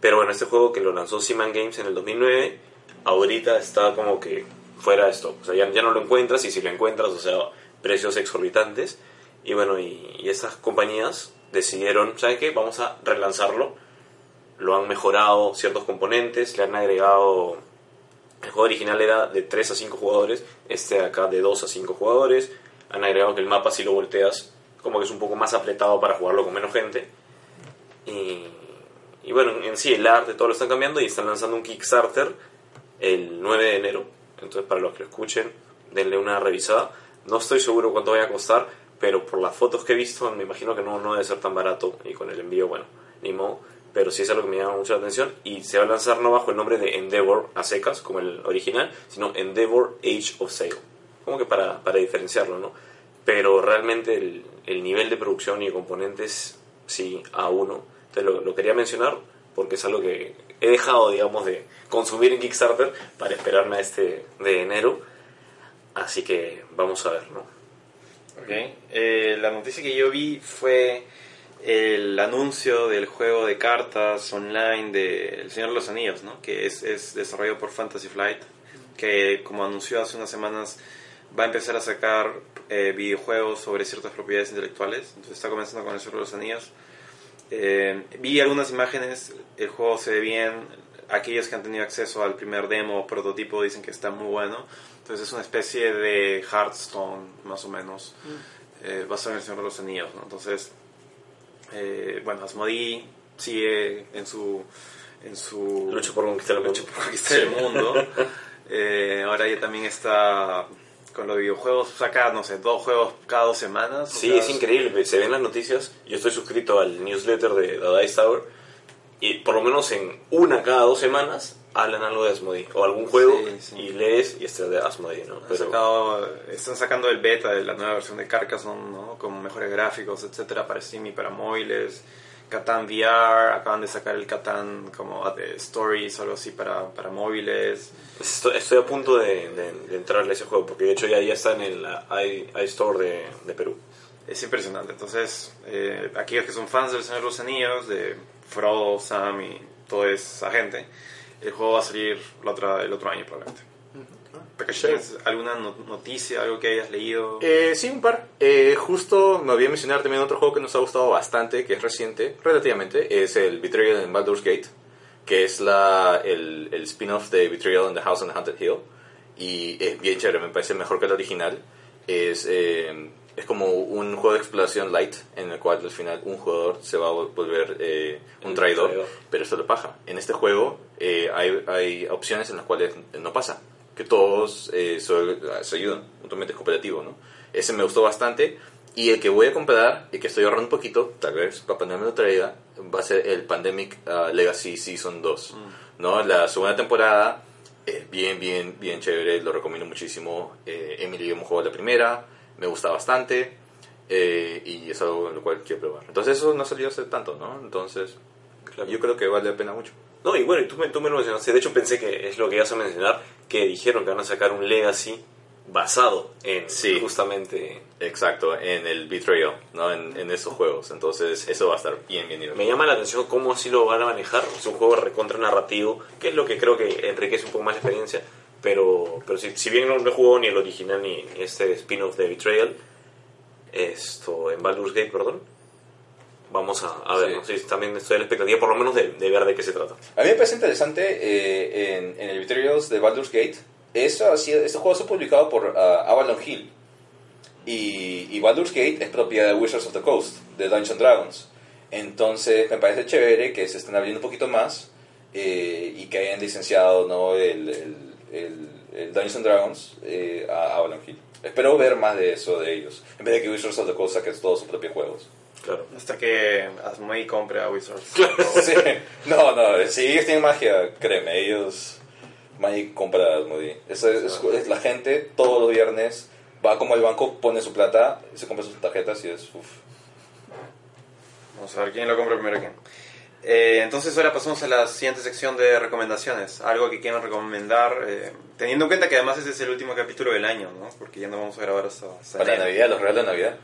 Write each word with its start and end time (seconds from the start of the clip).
Pero 0.00 0.16
bueno, 0.16 0.32
este 0.32 0.44
juego 0.44 0.72
que 0.72 0.80
lo 0.80 0.92
lanzó 0.92 1.20
Seaman 1.20 1.52
Games 1.52 1.78
en 1.78 1.86
el 1.86 1.94
2009, 1.94 2.58
ahorita 3.04 3.58
está 3.58 3.94
como 3.94 4.20
que 4.20 4.44
fuera 4.78 5.06
de 5.06 5.12
stock. 5.12 5.40
O 5.40 5.44
sea, 5.44 5.54
ya, 5.54 5.70
ya 5.70 5.80
no 5.82 5.92
lo 5.92 6.02
encuentras 6.02 6.44
y 6.44 6.50
si 6.50 6.60
lo 6.60 6.68
encuentras, 6.70 7.08
o 7.08 7.18
sea, 7.18 7.38
precios 7.82 8.16
exorbitantes. 8.16 8.98
Y 9.44 9.54
bueno, 9.54 9.78
y, 9.78 10.16
y 10.18 10.28
estas 10.28 10.56
compañías 10.56 11.32
decidieron, 11.52 12.18
¿sabes 12.18 12.38
qué? 12.38 12.50
Vamos 12.50 12.80
a 12.80 12.96
relanzarlo. 13.04 13.74
Lo 14.58 14.76
han 14.76 14.88
mejorado 14.88 15.54
ciertos 15.54 15.84
componentes, 15.84 16.56
le 16.56 16.64
han 16.64 16.74
agregado... 16.74 17.58
El 18.42 18.50
juego 18.50 18.64
original 18.64 19.00
era 19.00 19.26
de 19.26 19.42
3 19.42 19.70
a 19.70 19.74
5 19.74 19.96
jugadores, 19.96 20.44
este 20.68 20.96
de 20.96 21.06
acá 21.06 21.26
de 21.26 21.40
2 21.40 21.64
a 21.64 21.68
5 21.68 21.94
jugadores. 21.94 22.52
Han 22.90 23.02
agregado 23.02 23.34
que 23.34 23.40
el 23.40 23.48
mapa 23.48 23.70
si 23.70 23.82
lo 23.82 23.92
volteas 23.92 24.52
como 24.86 25.00
que 25.00 25.06
es 25.06 25.10
un 25.10 25.18
poco 25.18 25.34
más 25.34 25.52
apretado 25.52 26.00
para 26.00 26.14
jugarlo 26.14 26.44
con 26.44 26.54
menos 26.54 26.72
gente. 26.72 27.08
Y, 28.06 28.44
y 29.24 29.32
bueno, 29.32 29.60
en 29.64 29.76
sí 29.76 29.92
el 29.92 30.06
arte 30.06 30.34
todo 30.34 30.46
lo 30.46 30.54
están 30.54 30.68
cambiando 30.68 31.00
y 31.00 31.06
están 31.06 31.26
lanzando 31.26 31.56
un 31.56 31.64
Kickstarter 31.64 32.32
el 33.00 33.42
9 33.42 33.64
de 33.64 33.76
enero. 33.76 34.04
Entonces 34.40 34.62
para 34.62 34.80
los 34.80 34.92
que 34.92 35.00
lo 35.00 35.08
escuchen, 35.08 35.52
denle 35.90 36.16
una 36.16 36.38
revisada. 36.38 36.92
No 37.24 37.38
estoy 37.38 37.58
seguro 37.58 37.92
cuánto 37.92 38.12
vaya 38.12 38.24
a 38.24 38.28
costar, 38.28 38.68
pero 38.98 39.26
por 39.26 39.40
las 39.40 39.54
fotos 39.54 39.84
que 39.84 39.92
he 39.92 39.96
visto 39.96 40.30
me 40.32 40.44
imagino 40.44 40.74
que 40.74 40.82
no, 40.82 41.00
no 41.00 41.12
debe 41.12 41.24
ser 41.24 41.38
tan 41.38 41.54
barato 41.54 41.98
y 42.04 42.12
con 42.12 42.30
el 42.30 42.40
envío, 42.40 42.68
bueno, 42.68 42.84
ni 43.22 43.32
modo. 43.32 43.60
Pero 43.92 44.10
sí 44.10 44.22
es 44.22 44.30
algo 44.30 44.42
que 44.42 44.48
me 44.48 44.58
llama 44.58 44.76
mucho 44.76 44.92
la 44.92 44.98
atención 44.98 45.32
y 45.42 45.62
se 45.62 45.78
va 45.78 45.84
a 45.84 45.88
lanzar 45.88 46.20
no 46.20 46.30
bajo 46.30 46.50
el 46.50 46.56
nombre 46.56 46.76
de 46.76 46.96
Endeavor 46.96 47.48
a 47.54 47.62
secas, 47.62 48.02
como 48.02 48.18
el 48.18 48.40
original, 48.44 48.92
sino 49.08 49.34
Endeavor 49.34 49.98
Age 50.04 50.34
of 50.38 50.50
Sail. 50.50 50.74
Como 51.24 51.38
que 51.38 51.46
para, 51.46 51.82
para 51.82 51.98
diferenciarlo, 51.98 52.58
¿no? 52.58 52.72
Pero 53.24 53.62
realmente 53.62 54.14
el, 54.14 54.44
el 54.66 54.82
nivel 54.82 55.08
de 55.08 55.16
producción 55.16 55.62
y 55.62 55.66
de 55.66 55.72
componentes, 55.72 56.58
sí, 56.86 57.22
a 57.32 57.48
uno. 57.48 57.84
Entonces 58.08 58.24
lo, 58.24 58.40
lo 58.42 58.54
quería 58.54 58.74
mencionar 58.74 59.16
porque 59.54 59.76
es 59.76 59.84
algo 59.86 60.02
que 60.02 60.34
he 60.60 60.68
dejado, 60.68 61.10
digamos, 61.10 61.46
de 61.46 61.64
consumir 61.88 62.32
en 62.32 62.40
Kickstarter 62.40 62.92
para 63.18 63.34
esperarme 63.34 63.76
a 63.76 63.80
este 63.80 64.26
de 64.38 64.62
enero. 64.62 65.00
Así 65.94 66.22
que 66.22 66.64
vamos 66.76 67.04
a 67.06 67.12
ver, 67.12 67.30
¿no? 67.30 67.55
Ok. 68.42 68.50
Eh, 68.92 69.36
la 69.40 69.50
noticia 69.50 69.82
que 69.82 69.94
yo 69.96 70.10
vi 70.10 70.40
fue 70.40 71.04
el 71.64 72.18
anuncio 72.18 72.88
del 72.88 73.06
juego 73.06 73.46
de 73.46 73.58
cartas 73.58 74.32
online 74.32 74.92
de 74.92 75.28
El 75.40 75.50
Señor 75.50 75.70
de 75.70 75.74
los 75.74 75.88
Anillos, 75.88 76.22
¿no? 76.22 76.40
que 76.42 76.66
es, 76.66 76.82
es 76.82 77.14
desarrollado 77.14 77.58
por 77.58 77.70
Fantasy 77.70 78.08
Flight, 78.08 78.38
que 78.96 79.42
como 79.42 79.64
anunció 79.64 80.00
hace 80.00 80.16
unas 80.16 80.30
semanas 80.30 80.78
va 81.36 81.44
a 81.44 81.46
empezar 81.46 81.76
a 81.76 81.80
sacar 81.80 82.34
eh, 82.68 82.92
videojuegos 82.96 83.60
sobre 83.60 83.84
ciertas 83.84 84.12
propiedades 84.12 84.50
intelectuales. 84.50 85.08
Entonces 85.10 85.36
está 85.36 85.48
comenzando 85.48 85.84
con 85.84 85.94
El 85.94 86.00
Señor 86.00 86.14
de 86.14 86.20
los 86.20 86.34
Anillos. 86.34 86.70
Eh, 87.50 88.02
vi 88.20 88.40
algunas 88.40 88.70
imágenes, 88.70 89.34
el 89.56 89.68
juego 89.68 89.98
se 89.98 90.12
ve 90.12 90.20
bien, 90.20 90.52
aquellos 91.08 91.48
que 91.48 91.54
han 91.54 91.62
tenido 91.62 91.84
acceso 91.84 92.24
al 92.24 92.34
primer 92.34 92.68
demo 92.68 92.98
o 92.98 93.06
prototipo 93.06 93.62
dicen 93.62 93.82
que 93.82 93.90
está 93.90 94.10
muy 94.10 94.26
bueno. 94.26 94.66
Entonces 95.06 95.28
es 95.28 95.32
una 95.34 95.42
especie 95.42 95.94
de 95.94 96.42
Hearthstone, 96.42 97.28
más 97.44 97.64
o 97.64 97.68
menos, 97.68 98.12
eh, 98.82 99.06
basado 99.08 99.30
en 99.30 99.36
el 99.36 99.42
Señor 99.42 99.58
de 99.58 99.62
los 99.62 99.78
Anillos. 99.78 100.08
¿no? 100.16 100.24
Entonces, 100.24 100.72
eh, 101.72 102.20
bueno, 102.24 102.44
Asmodee 102.44 103.04
sigue 103.36 104.08
en 104.12 104.26
su... 104.26 104.64
En 105.22 105.36
su 105.36 105.90
Lucha 105.92 106.12
por 106.12 106.24
conquistar 106.24 106.56
el 106.56 106.64
mundo. 106.64 106.80
lucha 106.80 106.92
por 106.92 107.04
conquistar 107.04 107.38
el 107.38 107.50
mundo. 107.50 107.94
Eh, 108.68 109.22
ahora 109.24 109.46
ya 109.46 109.60
también 109.60 109.84
está 109.84 110.66
con 111.12 111.28
los 111.28 111.36
videojuegos, 111.36 111.90
saca, 111.90 112.32
no 112.32 112.42
sé, 112.42 112.58
dos 112.58 112.82
juegos 112.82 113.14
cada 113.28 113.44
dos 113.44 113.58
semanas. 113.58 114.10
Sí, 114.10 114.30
sea, 114.30 114.40
es 114.40 114.50
increíble. 114.50 115.04
Se 115.04 115.18
ven 115.18 115.30
las 115.30 115.40
noticias. 115.40 115.92
Yo 116.04 116.16
estoy 116.16 116.32
suscrito 116.32 116.80
al 116.80 117.04
newsletter 117.04 117.52
de 117.52 117.78
The 117.78 118.00
Dice 118.00 118.16
Tower. 118.16 118.42
Y 119.20 119.34
por 119.34 119.54
lo 119.54 119.62
menos 119.62 119.92
en 119.92 120.20
una 120.32 120.64
cada 120.64 120.80
dos 120.80 120.98
semanas 120.98 121.54
hablan 121.82 122.02
algo 122.02 122.24
de 122.24 122.30
Asmodee. 122.32 122.68
O 122.74 122.84
algún 122.84 123.06
juego 123.06 123.38
Sí, 123.46 123.56
sí. 123.60 123.78
y 123.80 123.88
lees 123.90 124.36
y 124.40 124.44
este 124.44 124.68
de 124.68 124.78
Asmodee, 124.78 125.24
¿no? 125.26 125.40
Pero- 125.48 125.64
sacado- 125.66 126.28
están 126.50 126.76
sacando 126.76 127.08
el 127.08 127.18
beta 127.18 127.52
de 127.52 127.64
la 127.64 127.74
nueva 127.74 127.94
versión 127.94 128.16
de 128.18 128.26
Carcassonne, 128.26 128.90
¿no? 128.90 129.16
Con 129.18 129.42
mejores 129.42 129.70
gráficos, 129.70 130.24
etcétera, 130.24 130.66
para 130.66 130.80
Steam 130.80 131.06
y 131.06 131.12
para 131.12 131.30
móviles. 131.30 132.02
Catan 132.48 132.84
VR, 132.86 133.54
acaban 133.54 133.80
de 133.80 133.88
sacar 133.88 134.14
el 134.14 134.24
Catan 134.24 134.92
como 134.96 135.28
de 135.32 135.56
Stories 135.56 136.16
o 136.20 136.22
algo 136.22 136.34
así 136.34 136.52
para, 136.52 136.88
para 136.90 137.10
móviles. 137.10 137.90
Estoy, 138.20 138.56
estoy 138.56 138.78
a 138.78 138.86
punto 138.86 139.16
de, 139.18 139.48
de, 139.50 139.72
de 139.88 139.96
entrarle 139.96 140.30
a 140.30 140.32
ese 140.34 140.44
juego, 140.44 140.64
porque 140.64 140.84
de 140.84 140.92
hecho 140.92 141.08
ya, 141.08 141.20
ya 141.20 141.34
está 141.34 141.54
en 141.56 141.62
el 141.62 141.84
iStore 142.64 142.98
de, 143.04 143.26
de 143.46 143.54
Perú. 143.54 143.76
Es 144.28 144.40
impresionante. 144.44 144.92
Entonces, 144.92 145.52
eh, 145.66 146.12
aquellos 146.16 146.44
que 146.44 146.52
son 146.52 146.68
fans 146.68 146.92
del 146.92 147.02
Señor 147.02 147.18
de 147.20 147.24
los 147.26 147.40
Anillos, 147.40 147.88
de 147.88 148.14
Frodo, 148.48 149.00
Sam 149.00 149.40
y 149.42 149.60
toda 149.88 150.08
esa 150.10 150.48
gente, 150.52 150.86
el 151.40 151.52
juego 151.52 151.72
va 151.72 151.78
a 151.80 151.82
salir 151.82 152.18
la 152.44 152.50
otra, 152.52 152.82
el 152.82 152.92
otro 152.92 153.10
año 153.10 153.24
probablemente. 153.24 153.62
¿tienes 154.80 155.16
¿Alguna 155.24 155.54
no- 155.56 155.76
noticia, 155.86 156.42
algo 156.42 156.58
que 156.58 156.68
hayas 156.68 156.90
leído? 156.90 157.38
Eh, 157.42 157.72
sí, 157.74 157.88
un 157.90 158.00
par. 158.00 158.26
Eh, 158.40 158.74
justo 158.76 159.38
me 159.44 159.52
a 159.66 159.68
mencionar 159.68 160.02
también 160.02 160.22
otro 160.22 160.38
juego 160.38 160.54
que 160.54 160.60
nos 160.60 160.74
ha 160.74 160.78
gustado 160.78 161.10
bastante, 161.10 161.64
que 161.66 161.74
es 161.74 161.82
reciente, 161.82 162.36
relativamente, 162.42 163.22
es 163.22 163.36
el 163.36 163.60
Betrayal 163.60 164.02
in 164.04 164.12
Baldur's 164.12 164.42
Gate, 164.42 164.66
que 165.26 165.44
es 165.44 165.60
la, 165.60 166.20
el, 166.24 166.68
el 166.72 166.82
spin-off 166.84 167.30
de 167.30 167.48
Betrayal 167.48 167.88
in 167.88 167.94
the 167.94 168.00
House 168.02 168.22
on 168.22 168.28
the 168.28 168.34
Haunted 168.34 168.60
Hill. 168.60 168.76
Y 169.38 169.76
es 169.84 170.00
bien 170.00 170.18
chévere, 170.18 170.38
me 170.40 170.48
parece 170.48 170.72
mejor 170.74 170.98
que 170.98 171.06
el 171.06 171.12
original. 171.12 171.58
Es, 172.06 172.46
eh, 172.48 173.10
es 173.36 173.44
como 173.44 173.66
un 173.66 174.16
juego 174.16 174.32
de 174.32 174.38
exploración 174.38 174.92
light, 174.92 175.14
en 175.36 175.50
el 175.50 175.58
cual 175.58 175.78
al 175.82 175.90
final 175.90 176.20
un 176.24 176.38
jugador 176.38 176.78
se 176.82 176.96
va 176.96 177.08
a 177.08 177.12
vol- 177.12 177.34
volver 177.34 177.76
eh, 177.80 178.20
un 178.44 178.54
traidor, 178.54 178.88
traidor. 178.88 179.06
pero 179.30 179.44
esto 179.44 179.56
lo 179.56 179.66
paja. 179.66 179.96
En 180.06 180.16
este 180.18 180.32
juego 180.32 180.78
eh, 180.98 181.30
hay, 181.34 181.62
hay 181.66 182.06
opciones 182.08 182.48
en 182.50 182.56
las 182.56 182.64
cuales 182.66 182.94
no 183.20 183.32
pasa, 183.32 183.60
que 183.94 184.04
todos 184.04 184.70
eh, 184.72 184.98
se, 185.00 185.64
se 185.64 185.76
ayudan, 185.76 186.04
mutuamente 186.22 186.52
es 186.52 186.56
cooperativo, 186.56 187.02
¿no? 187.02 187.14
Ese 187.52 187.72
me 187.72 187.82
gustó 187.82 188.02
bastante. 188.02 188.58
Y 188.94 189.10
el 189.10 189.20
que 189.20 189.28
voy 189.28 189.46
a 189.48 189.52
comprar, 189.52 190.08
y 190.10 190.18
que 190.18 190.28
estoy 190.28 190.44
ahorrando 190.44 190.64
un 190.64 190.70
poquito, 190.70 191.12
tal 191.20 191.34
vez 191.34 191.60
Papá 191.60 191.84
Noel 191.84 192.00
me 192.00 192.06
lo 192.06 192.14
traiga, 192.14 192.54
va 192.94 193.00
a 193.00 193.02
ser 193.02 193.26
el 193.26 193.42
Pandemic 193.44 193.98
ah, 194.06 194.30
Legacy 194.32 194.78
Season 194.78 195.20
2. 195.20 195.54
¿no? 195.98 196.22
La 196.24 196.48
segunda 196.48 196.74
temporada 196.74 197.42
es 197.84 198.10
bien, 198.10 198.40
bien, 198.40 198.76
bien 198.80 199.00
chévere, 199.00 199.42
lo 199.42 199.52
recomiendo 199.52 199.84
muchísimo. 199.84 200.56
Eh, 200.64 200.96
Emily 201.00 201.30
hemos 201.30 201.46
jugado 201.46 201.68
la 201.68 201.72
primera, 201.74 202.24
me 202.58 202.66
gusta 202.66 202.90
bastante, 202.90 203.52
eh, 204.08 204.62
y 204.64 204.90
es 204.90 205.00
algo 205.02 205.28
en 205.28 205.34
lo 205.36 205.42
cual 205.42 205.62
quiero 205.64 205.80
probar. 205.80 206.04
Entonces 206.08 206.38
eso 206.38 206.54
no 206.54 206.64
salió 206.64 206.88
hace 206.88 207.04
tanto, 207.04 207.36
¿no? 207.36 207.58
Entonces 207.60 208.16
Claro. 208.64 208.90
yo 208.90 209.00
creo 209.00 209.16
que 209.16 209.26
vale 209.26 209.50
la 209.50 209.56
pena 209.56 209.72
mucho. 209.72 209.92
No, 210.24 210.34
y 210.36 210.42
bueno, 210.42 210.66
tú 210.68 210.76
me, 210.76 210.88
tú 210.88 211.00
me 211.00 211.08
lo 211.08 211.16
mencionaste. 211.16 211.52
De 211.52 211.58
hecho, 211.58 211.72
pensé 211.72 211.98
que 212.00 212.28
es 212.28 212.36
lo 212.38 212.48
que 212.48 212.56
ibas 212.56 212.70
a 212.72 212.76
mencionar, 212.76 213.22
que 213.48 213.64
dijeron 213.66 214.04
que 214.04 214.10
van 214.10 214.20
a 214.20 214.24
sacar 214.24 214.52
un 214.52 214.68
Legacy 214.68 215.20
basado 215.68 216.30
en 216.42 216.68
Sí. 216.70 216.98
justamente... 217.00 217.82
Exacto, 217.98 218.54
en 218.58 218.86
el 218.86 219.08
Betrayal, 219.08 219.54
¿no? 219.72 219.90
En, 219.92 220.16
en 220.18 220.30
esos 220.30 220.52
juegos. 220.52 220.90
Entonces 220.90 221.48
eso 221.48 221.68
va 221.68 221.74
a 221.74 221.76
estar 221.78 221.96
bien, 222.08 222.28
bien. 222.28 222.54
Me 222.56 222.66
llama 222.66 222.84
la 222.86 222.92
atención 222.92 223.24
cómo 223.26 223.52
así 223.52 223.70
lo 223.70 223.86
van 223.86 224.02
a 224.02 224.04
manejar. 224.04 224.42
Es 224.56 224.66
un 224.66 224.74
juego 224.74 224.96
recontra 224.96 225.38
narrativo, 225.38 226.00
que 226.20 226.28
es 226.28 226.34
lo 226.34 226.44
que 226.44 226.58
creo 226.58 226.76
que 226.76 227.08
enriquece 227.08 227.46
un 227.46 227.52
poco 227.52 227.64
más 227.64 227.74
la 227.74 227.80
experiencia. 227.80 228.22
Pero, 228.66 229.22
pero 229.24 229.38
si, 229.38 229.56
si 229.56 229.70
bien 229.70 229.86
no, 229.86 229.96
no 229.96 230.10
jugado 230.10 230.40
ni 230.40 230.48
el 230.48 230.56
original 230.56 231.00
ni 231.00 231.24
este 231.38 231.72
spin-off 231.74 232.16
de 232.16 232.26
Betrayal, 232.26 232.74
esto 233.72 234.50
en 234.50 234.60
Baldur's 234.60 234.92
Gate, 234.92 235.12
perdón, 235.12 235.40
vamos 236.50 236.82
a, 236.82 236.88
a 237.06 237.16
ver. 237.16 237.30
Sí. 237.30 237.36
¿no? 237.36 237.44
Sí, 237.44 237.64
también 237.68 237.96
estoy 237.96 238.16
a 238.16 238.18
la 238.18 238.24
expectativa, 238.24 238.58
por 238.58 238.70
lo 238.70 238.74
menos, 238.74 238.92
de, 238.96 239.12
de 239.12 239.30
ver 239.30 239.44
de 239.44 239.54
qué 239.54 239.62
se 239.62 239.70
trata. 239.70 239.94
A 240.16 240.22
mí 240.22 240.30
me 240.30 240.34
parece 240.34 240.56
interesante 240.56 241.00
eh, 241.06 241.96
en, 241.96 242.16
en 242.18 242.28
el 242.28 242.40
Betrayals 242.40 242.88
de 242.88 242.98
Baldur's 242.98 243.30
Gate. 243.30 243.54
Esto 243.94 244.32
ha 244.32 244.36
sido, 244.36 244.64
este 244.64 244.78
juego 244.78 244.94
ha 244.94 244.96
sido 244.96 245.06
publicado 245.06 245.48
por 245.48 245.72
ah, 245.76 246.04
Avalon 246.08 246.38
Hill. 246.44 246.68
Y, 247.66 248.26
y 248.32 248.40
Baldur's 248.40 248.72
Gate 248.72 248.98
es 248.98 249.10
propiedad 249.10 249.46
de 249.46 249.54
Wizards 249.54 249.86
of 249.86 249.92
the 249.92 250.00
Coast, 250.00 250.38
de 250.58 250.68
Dungeons 250.68 250.98
Dragons. 250.98 251.48
Entonces 251.92 252.68
me 252.68 252.78
parece 252.78 253.06
chévere 253.06 253.52
que 253.52 253.68
se 253.68 253.78
estén 253.78 253.94
abriendo 253.94 254.18
un 254.18 254.22
poquito 254.22 254.48
más 254.48 254.90
eh, 255.32 255.94
y 255.96 256.06
que 256.06 256.18
hayan 256.18 256.40
licenciado 256.40 257.06
¿no? 257.06 257.36
el, 257.36 257.68
el, 257.68 258.15
el, 258.32 258.68
el 258.94 259.12
Dungeons 259.12 259.42
Dragons 259.42 259.92
eh, 260.02 260.46
a 260.50 260.76
Avalon 260.76 261.00
Hill. 261.06 261.18
Espero 261.42 261.76
ver 261.78 261.96
más 261.96 262.16
de 262.16 262.32
eso 262.32 262.58
de 262.60 262.72
ellos, 262.72 263.02
en 263.18 263.24
vez 263.24 263.34
de 263.34 263.42
que 263.42 263.50
Wizards 263.50 263.78
of 263.78 263.86
the 263.86 263.94
Coast 263.94 264.14
saque 264.14 264.32
todos 264.32 264.60
sus 264.60 264.68
propios 264.68 264.92
juegos. 264.92 265.28
Claro. 265.62 265.86
Hasta 265.96 266.16
que 266.18 266.68
Asmodee 266.84 267.26
compre 267.26 267.60
a 267.60 267.68
Wizards. 267.70 268.02
Sí. 268.62 268.72
No, 269.26 269.54
no, 269.54 269.86
si 269.88 270.06
ellos 270.06 270.24
tienen 270.24 270.42
magia, 270.42 270.94
créeme, 270.98 271.38
ellos 271.40 271.98
Magic 272.58 272.94
compra 272.94 273.36
Asmodee. 273.38 273.76
Eso 273.88 274.10
es, 274.10 274.22
es- 274.22 274.40
es 274.54 274.68
la 274.68 274.76
gente 274.78 275.30
todos 275.36 275.60
los 275.60 275.70
viernes 275.70 276.28
va 276.64 276.78
como 276.78 276.94
al 276.94 277.02
banco, 277.02 277.34
pone 277.40 277.60
su 277.60 277.72
plata, 277.72 278.20
se 278.34 278.46
compra 278.48 278.64
sus 278.64 278.80
tarjetas 278.80 279.24
y 279.24 279.28
es 279.30 279.42
uf. 279.54 279.66
Vamos 281.56 281.76
a 281.76 281.84
ver 281.84 281.92
quién 281.92 282.08
lo 282.08 282.16
compra 282.16 282.36
primero 282.36 282.58
quién. 282.60 282.72
Eh, 283.48 283.80
entonces 283.84 284.16
ahora 284.16 284.32
pasamos 284.32 284.60
a 284.64 284.66
la 284.66 284.88
siguiente 284.88 285.20
sección 285.20 285.56
de 285.56 285.78
recomendaciones. 285.78 286.60
Algo 286.62 286.90
que 286.90 286.98
quieran 286.98 287.22
recomendar, 287.22 287.96
eh, 288.04 288.32
teniendo 288.58 288.86
en 288.86 288.88
cuenta 288.88 289.08
que 289.08 289.14
además 289.14 289.38
este 289.38 289.50
es 289.50 289.60
el 289.60 289.70
último 289.70 289.94
capítulo 289.94 290.32
del 290.32 290.44
año, 290.44 290.72
¿no? 290.80 290.88
Porque 290.98 291.20
ya 291.20 291.28
no 291.28 291.38
vamos 291.38 291.56
a 291.56 291.60
grabar 291.60 291.86
hasta, 291.86 292.06
hasta 292.20 292.38
Para 292.38 292.54
enero. 292.54 292.68
Navidad, 292.68 292.88
los 292.90 293.00
regalos 293.00 293.22
de 293.24 293.30
Navidad. 293.30 293.56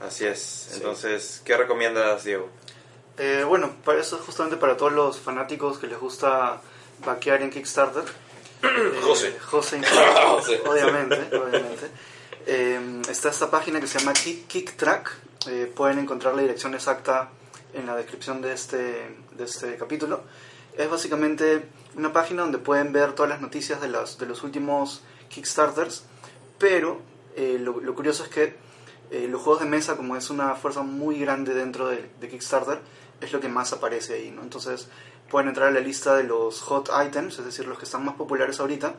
Así 0.00 0.26
es. 0.26 0.72
Entonces, 0.74 1.40
¿qué 1.44 1.56
recomiendas, 1.56 2.24
Diego? 2.24 2.50
Eh, 3.16 3.44
bueno, 3.46 3.76
para 3.84 4.00
eso 4.00 4.16
es 4.16 4.22
justamente 4.22 4.56
para 4.56 4.76
todos 4.76 4.92
los 4.92 5.20
fanáticos 5.20 5.78
que 5.78 5.86
les 5.86 6.00
gusta 6.00 6.60
vaquear 7.04 7.40
en 7.42 7.50
Kickstarter. 7.50 8.04
Eh, 8.60 9.00
José. 9.02 9.36
José, 9.38 9.80
José. 10.26 10.60
obviamente, 10.66 11.14
obviamente. 11.36 11.86
Eh, 12.44 13.02
está 13.08 13.28
esta 13.28 13.48
página 13.48 13.80
que 13.80 13.86
se 13.86 14.00
llama 14.00 14.12
Kick, 14.14 14.48
Kick 14.48 14.76
Track. 14.76 15.12
Eh, 15.46 15.72
pueden 15.72 16.00
encontrar 16.00 16.34
la 16.34 16.42
dirección 16.42 16.74
exacta 16.74 17.28
en 17.72 17.86
la 17.86 17.96
descripción 17.96 18.40
de 18.40 18.52
este, 18.52 19.16
de 19.36 19.44
este 19.44 19.76
capítulo. 19.76 20.22
Es 20.76 20.90
básicamente 20.90 21.68
una 21.96 22.12
página 22.12 22.42
donde 22.42 22.58
pueden 22.58 22.92
ver 22.92 23.12
todas 23.14 23.30
las 23.30 23.40
noticias 23.40 23.80
de, 23.80 23.88
las, 23.88 24.18
de 24.18 24.26
los 24.26 24.42
últimos 24.42 25.02
Kickstarters, 25.28 26.04
pero 26.58 27.00
eh, 27.36 27.58
lo, 27.60 27.80
lo 27.80 27.94
curioso 27.94 28.24
es 28.24 28.28
que 28.28 28.56
eh, 29.10 29.26
los 29.28 29.42
juegos 29.42 29.62
de 29.62 29.68
mesa, 29.68 29.96
como 29.96 30.16
es 30.16 30.30
una 30.30 30.54
fuerza 30.54 30.82
muy 30.82 31.18
grande 31.18 31.54
dentro 31.54 31.88
de, 31.88 32.10
de 32.20 32.28
Kickstarter, 32.28 32.80
es 33.20 33.32
lo 33.32 33.40
que 33.40 33.48
más 33.48 33.72
aparece 33.72 34.14
ahí, 34.14 34.30
¿no? 34.30 34.42
Entonces 34.42 34.88
pueden 35.30 35.48
entrar 35.48 35.68
a 35.68 35.70
la 35.70 35.80
lista 35.80 36.14
de 36.14 36.24
los 36.24 36.60
hot 36.62 36.90
items, 37.06 37.38
es 37.38 37.44
decir, 37.44 37.66
los 37.66 37.78
que 37.78 37.84
están 37.84 38.04
más 38.04 38.14
populares 38.14 38.60
ahorita, 38.60 38.94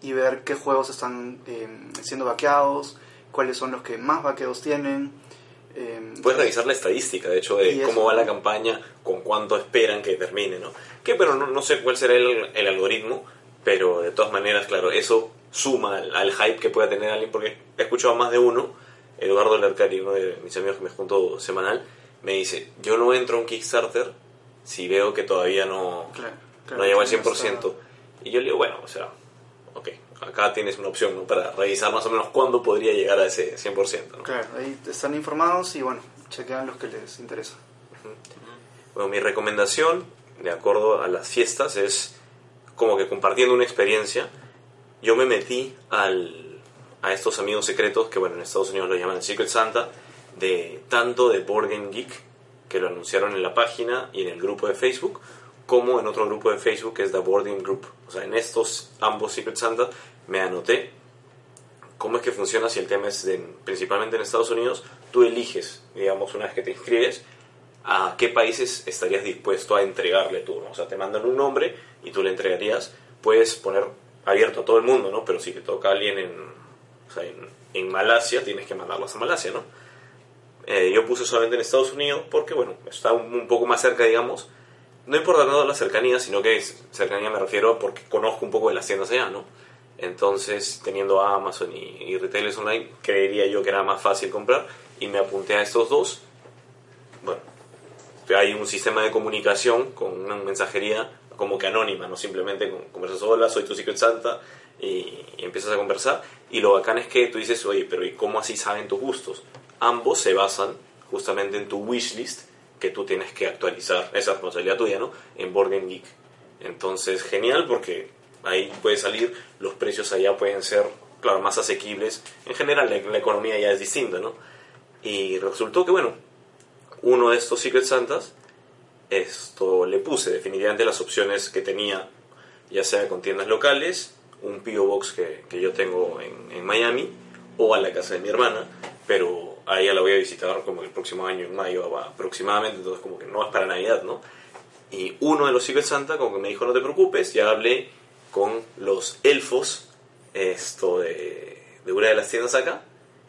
y 0.00 0.12
ver 0.12 0.42
qué 0.42 0.54
juegos 0.54 0.90
están 0.90 1.40
eh, 1.46 1.68
siendo 2.02 2.24
vaqueados, 2.24 2.98
cuáles 3.30 3.56
son 3.56 3.70
los 3.70 3.82
que 3.82 3.98
más 3.98 4.22
vaqueos 4.22 4.60
tienen. 4.60 5.12
Eh, 5.74 6.14
Puedes 6.22 6.38
revisar 6.38 6.66
la 6.66 6.72
estadística, 6.72 7.28
de 7.28 7.38
hecho, 7.38 7.56
de 7.56 7.82
cómo 7.82 8.04
va 8.04 8.14
la 8.14 8.26
campaña, 8.26 8.80
con 9.02 9.22
cuánto 9.22 9.56
esperan 9.56 10.02
que 10.02 10.14
termine, 10.14 10.58
¿no? 10.58 10.72
Que, 11.02 11.14
pero 11.14 11.34
no, 11.34 11.46
no 11.46 11.62
sé 11.62 11.80
cuál 11.80 11.96
será 11.96 12.14
el, 12.14 12.50
el 12.54 12.66
algoritmo, 12.68 13.24
pero 13.64 14.00
de 14.02 14.10
todas 14.10 14.32
maneras, 14.32 14.66
claro, 14.66 14.90
eso 14.92 15.30
suma 15.50 15.98
al, 15.98 16.14
al 16.14 16.32
hype 16.32 16.56
que 16.56 16.70
pueda 16.70 16.88
tener 16.88 17.10
alguien, 17.10 17.30
porque 17.30 17.56
he 17.78 17.82
escuchado 17.82 18.14
a 18.14 18.16
más 18.16 18.30
de 18.30 18.38
uno, 18.38 18.72
Eduardo 19.18 19.56
Lercari, 19.58 20.00
uno 20.00 20.12
de 20.12 20.36
mis 20.42 20.56
amigos 20.56 20.76
que 20.78 20.84
me 20.84 20.90
junto 20.90 21.38
semanal, 21.40 21.84
me 22.22 22.32
dice, 22.32 22.70
yo 22.82 22.96
no 22.96 23.12
entro 23.14 23.36
a 23.36 23.40
un 23.40 23.46
Kickstarter 23.46 24.12
si 24.64 24.88
veo 24.88 25.12
que 25.14 25.22
todavía 25.24 25.66
no, 25.66 26.08
Claro, 26.14 26.34
claro, 26.66 26.82
no 26.82 26.88
llegó 26.88 27.00
al 27.00 27.08
que 27.08 27.16
no 27.16 27.22
100%. 27.24 27.34
está- 27.54 27.68
Y 28.24 28.30
yo 28.30 28.38
le 28.40 28.44
digo, 28.46 28.56
bueno, 28.58 28.76
o 28.82 28.86
sea, 28.88 29.08
ok, 29.74 29.88
acá 30.26 30.52
tienes 30.52 30.78
una 30.78 30.88
opción 30.88 31.14
¿no? 31.14 31.22
para 31.24 31.52
revisar 31.52 31.92
más 31.92 32.06
o 32.06 32.10
menos 32.10 32.28
cuándo 32.28 32.62
podría 32.62 32.92
llegar 32.92 33.18
a 33.18 33.26
ese 33.26 33.56
100%. 33.56 34.18
¿no? 34.18 34.22
Claro, 34.22 34.48
ahí 34.58 34.78
están 34.86 35.14
informados 35.14 35.74
y 35.76 35.82
bueno, 35.82 36.00
chequean 36.30 36.66
los 36.66 36.76
que 36.76 36.88
les 36.88 37.18
interesa. 37.18 37.54
Bueno, 38.94 39.08
mi 39.08 39.20
recomendación, 39.20 40.04
de 40.42 40.50
acuerdo 40.50 41.02
a 41.02 41.08
las 41.08 41.28
fiestas, 41.28 41.76
es 41.76 42.14
como 42.76 42.96
que 42.96 43.08
compartiendo 43.08 43.54
una 43.54 43.64
experiencia, 43.64 44.28
yo 45.02 45.16
me 45.16 45.24
metí 45.24 45.74
al, 45.90 46.60
a 47.02 47.12
estos 47.12 47.38
amigos 47.38 47.66
secretos, 47.66 48.08
que 48.08 48.18
bueno, 48.18 48.36
en 48.36 48.42
Estados 48.42 48.70
Unidos 48.70 48.88
lo 48.88 48.96
llaman 48.96 49.22
Secret 49.22 49.48
Santa, 49.48 49.90
de 50.38 50.82
tanto 50.88 51.28
de 51.28 51.40
Board 51.40 51.68
Game 51.68 51.90
Geek, 51.90 52.10
que 52.68 52.80
lo 52.80 52.88
anunciaron 52.88 53.32
en 53.32 53.42
la 53.42 53.54
página 53.54 54.08
y 54.12 54.22
en 54.22 54.28
el 54.28 54.40
grupo 54.40 54.66
de 54.66 54.74
Facebook, 54.74 55.20
como 55.66 56.00
en 56.00 56.06
otro 56.06 56.26
grupo 56.26 56.50
de 56.50 56.58
Facebook 56.58 56.94
que 56.94 57.04
es 57.04 57.12
The 57.12 57.18
Board 57.18 57.44
Game 57.44 57.62
Group. 57.62 57.86
O 58.08 58.10
sea, 58.10 58.24
en 58.24 58.34
estos 58.34 58.90
ambos 59.00 59.32
Secret 59.32 59.56
Santa 59.56 59.88
me 60.26 60.40
anoté 60.40 60.90
cómo 62.02 62.16
es 62.16 62.24
que 62.24 62.32
funciona 62.32 62.68
si 62.68 62.80
el 62.80 62.88
tema 62.88 63.06
es 63.06 63.30
principalmente 63.64 64.16
en 64.16 64.22
Estados 64.22 64.50
Unidos, 64.50 64.82
tú 65.12 65.22
eliges, 65.22 65.84
digamos, 65.94 66.34
una 66.34 66.46
vez 66.46 66.54
que 66.54 66.62
te 66.62 66.72
inscribes, 66.72 67.22
a 67.84 68.16
qué 68.18 68.28
países 68.28 68.88
estarías 68.88 69.22
dispuesto 69.22 69.76
a 69.76 69.82
entregarle 69.82 70.40
tú, 70.40 70.60
¿no? 70.60 70.72
O 70.72 70.74
sea, 70.74 70.88
te 70.88 70.96
mandan 70.96 71.24
un 71.24 71.36
nombre 71.36 71.76
y 72.02 72.10
tú 72.10 72.24
le 72.24 72.30
entregarías, 72.30 72.92
puedes 73.20 73.54
poner 73.54 73.84
abierto 74.24 74.62
a 74.62 74.64
todo 74.64 74.78
el 74.78 74.82
mundo, 74.82 75.12
¿no? 75.12 75.24
Pero 75.24 75.38
si 75.38 75.52
te 75.52 75.60
toca 75.60 75.90
a 75.90 75.92
alguien 75.92 76.18
en, 76.18 76.32
en, 77.72 77.88
Malasia, 77.88 78.42
tienes 78.42 78.66
que 78.66 78.74
mandarlos 78.74 79.14
a 79.14 79.18
Malasia, 79.20 79.52
¿no? 79.52 79.62
Eh, 80.66 80.90
yo 80.92 81.06
puse 81.06 81.24
solamente 81.24 81.54
en 81.54 81.62
Estados 81.62 81.92
Unidos 81.92 82.22
porque, 82.28 82.52
bueno, 82.52 82.74
está 82.90 83.12
un, 83.12 83.46
poco 83.46 83.64
más 83.66 83.80
cerca, 83.80 84.04
digamos. 84.04 84.48
No 85.06 85.16
importa 85.16 85.42
tanto 85.42 85.64
la 85.64 85.74
cercanía, 85.76 86.18
sino 86.18 86.42
que 86.42 86.60
cercanía 86.90 87.30
me 87.30 87.38
refiero 87.38 87.78
porque 87.78 88.02
conozco 88.08 88.44
un 88.44 88.50
poco 88.50 88.70
de 88.70 88.74
las 88.74 88.88
tiendas 88.88 89.12
allá, 89.12 89.30
¿no? 89.30 89.44
Entonces, 90.02 90.82
teniendo 90.84 91.22
Amazon 91.22 91.74
y, 91.74 91.96
y 92.04 92.18
retailers 92.18 92.58
online, 92.58 92.88
creería 93.02 93.46
yo 93.46 93.62
que 93.62 93.70
era 93.70 93.82
más 93.82 94.02
fácil 94.02 94.28
comprar 94.30 94.66
y 95.00 95.06
me 95.06 95.18
apunté 95.18 95.54
a 95.54 95.62
estos 95.62 95.88
dos. 95.88 96.20
Bueno, 97.22 97.40
hay 98.36 98.52
un 98.52 98.66
sistema 98.66 99.02
de 99.02 99.10
comunicación 99.10 99.92
con 99.92 100.20
una 100.20 100.36
mensajería 100.36 101.10
como 101.36 101.56
que 101.56 101.68
anónima, 101.68 102.08
no 102.08 102.16
simplemente 102.16 102.68
con- 102.68 102.82
conversas, 102.92 103.22
hola, 103.22 103.48
soy 103.48 103.62
tu 103.62 103.74
Secret 103.74 103.96
Santa, 103.96 104.40
y, 104.80 105.18
y 105.38 105.44
empiezas 105.44 105.72
a 105.72 105.76
conversar. 105.76 106.22
Y 106.50 106.60
lo 106.60 106.72
bacán 106.72 106.98
es 106.98 107.06
que 107.06 107.28
tú 107.28 107.38
dices, 107.38 107.64
oye, 107.64 107.86
pero 107.88 108.04
¿y 108.04 108.12
cómo 108.12 108.38
así 108.40 108.56
saben 108.56 108.88
tus 108.88 109.00
gustos? 109.00 109.42
Ambos 109.80 110.18
se 110.18 110.34
basan 110.34 110.74
justamente 111.10 111.56
en 111.56 111.68
tu 111.68 111.78
wishlist 111.78 112.48
que 112.80 112.90
tú 112.90 113.04
tienes 113.04 113.32
que 113.32 113.46
actualizar, 113.46 114.10
esa 114.12 114.32
responsabilidad 114.32 114.76
tuya, 114.76 114.98
¿no? 114.98 115.12
En 115.36 115.52
Board 115.52 115.70
Game 115.70 115.86
Geek. 115.86 116.04
Entonces, 116.60 117.22
genial 117.22 117.66
porque 117.68 118.10
ahí 118.44 118.72
puede 118.82 118.96
salir, 118.96 119.34
los 119.60 119.74
precios 119.74 120.12
allá 120.12 120.36
pueden 120.36 120.62
ser, 120.62 120.84
claro, 121.20 121.40
más 121.40 121.58
asequibles. 121.58 122.22
En 122.46 122.54
general, 122.54 122.90
la, 122.90 122.98
la 123.10 123.18
economía 123.18 123.58
ya 123.58 123.70
es 123.70 123.80
distinta, 123.80 124.18
¿no? 124.18 124.34
Y 125.02 125.38
resultó 125.38 125.84
que, 125.84 125.90
bueno, 125.90 126.14
uno 127.02 127.30
de 127.30 127.36
estos 127.36 127.60
Secret 127.60 127.84
Santas, 127.84 128.32
esto 129.10 129.86
le 129.86 129.98
puse 129.98 130.30
definitivamente 130.30 130.84
las 130.84 131.00
opciones 131.00 131.50
que 131.50 131.60
tenía, 131.60 132.08
ya 132.70 132.84
sea 132.84 133.08
con 133.08 133.20
tiendas 133.20 133.48
locales, 133.48 134.14
un 134.42 134.60
P.O. 134.60 134.86
Box 134.86 135.12
que, 135.12 135.44
que 135.48 135.60
yo 135.60 135.72
tengo 135.72 136.20
en, 136.20 136.56
en 136.56 136.64
Miami, 136.64 137.10
o 137.58 137.74
a 137.74 137.80
la 137.80 137.92
casa 137.92 138.14
de 138.14 138.20
mi 138.20 138.28
hermana, 138.28 138.66
pero 139.06 139.58
a 139.66 139.80
ella 139.80 139.94
la 139.94 140.00
voy 140.00 140.12
a 140.12 140.16
visitar 140.16 140.62
como 140.64 140.82
el 140.82 140.90
próximo 140.90 141.26
año, 141.26 141.44
en 141.46 141.54
mayo 141.54 141.96
aproximadamente, 141.98 142.78
entonces 142.78 143.02
como 143.02 143.18
que 143.18 143.26
no 143.26 143.44
es 143.44 143.52
para 143.52 143.66
Navidad, 143.66 144.02
¿no? 144.02 144.20
Y 144.90 145.16
uno 145.20 145.46
de 145.46 145.52
los 145.52 145.64
Secret 145.64 145.84
Santa 145.84 146.18
como 146.18 146.36
que 146.36 146.42
me 146.42 146.48
dijo, 146.48 146.64
no 146.64 146.72
te 146.72 146.80
preocupes, 146.80 147.32
ya 147.32 147.50
hablé 147.50 147.88
con 148.32 148.62
los 148.76 149.20
elfos 149.22 149.88
esto 150.34 150.98
de, 150.98 151.62
de 151.84 151.92
una 151.92 152.08
de 152.08 152.14
las 152.14 152.28
tiendas 152.28 152.56
acá, 152.56 152.82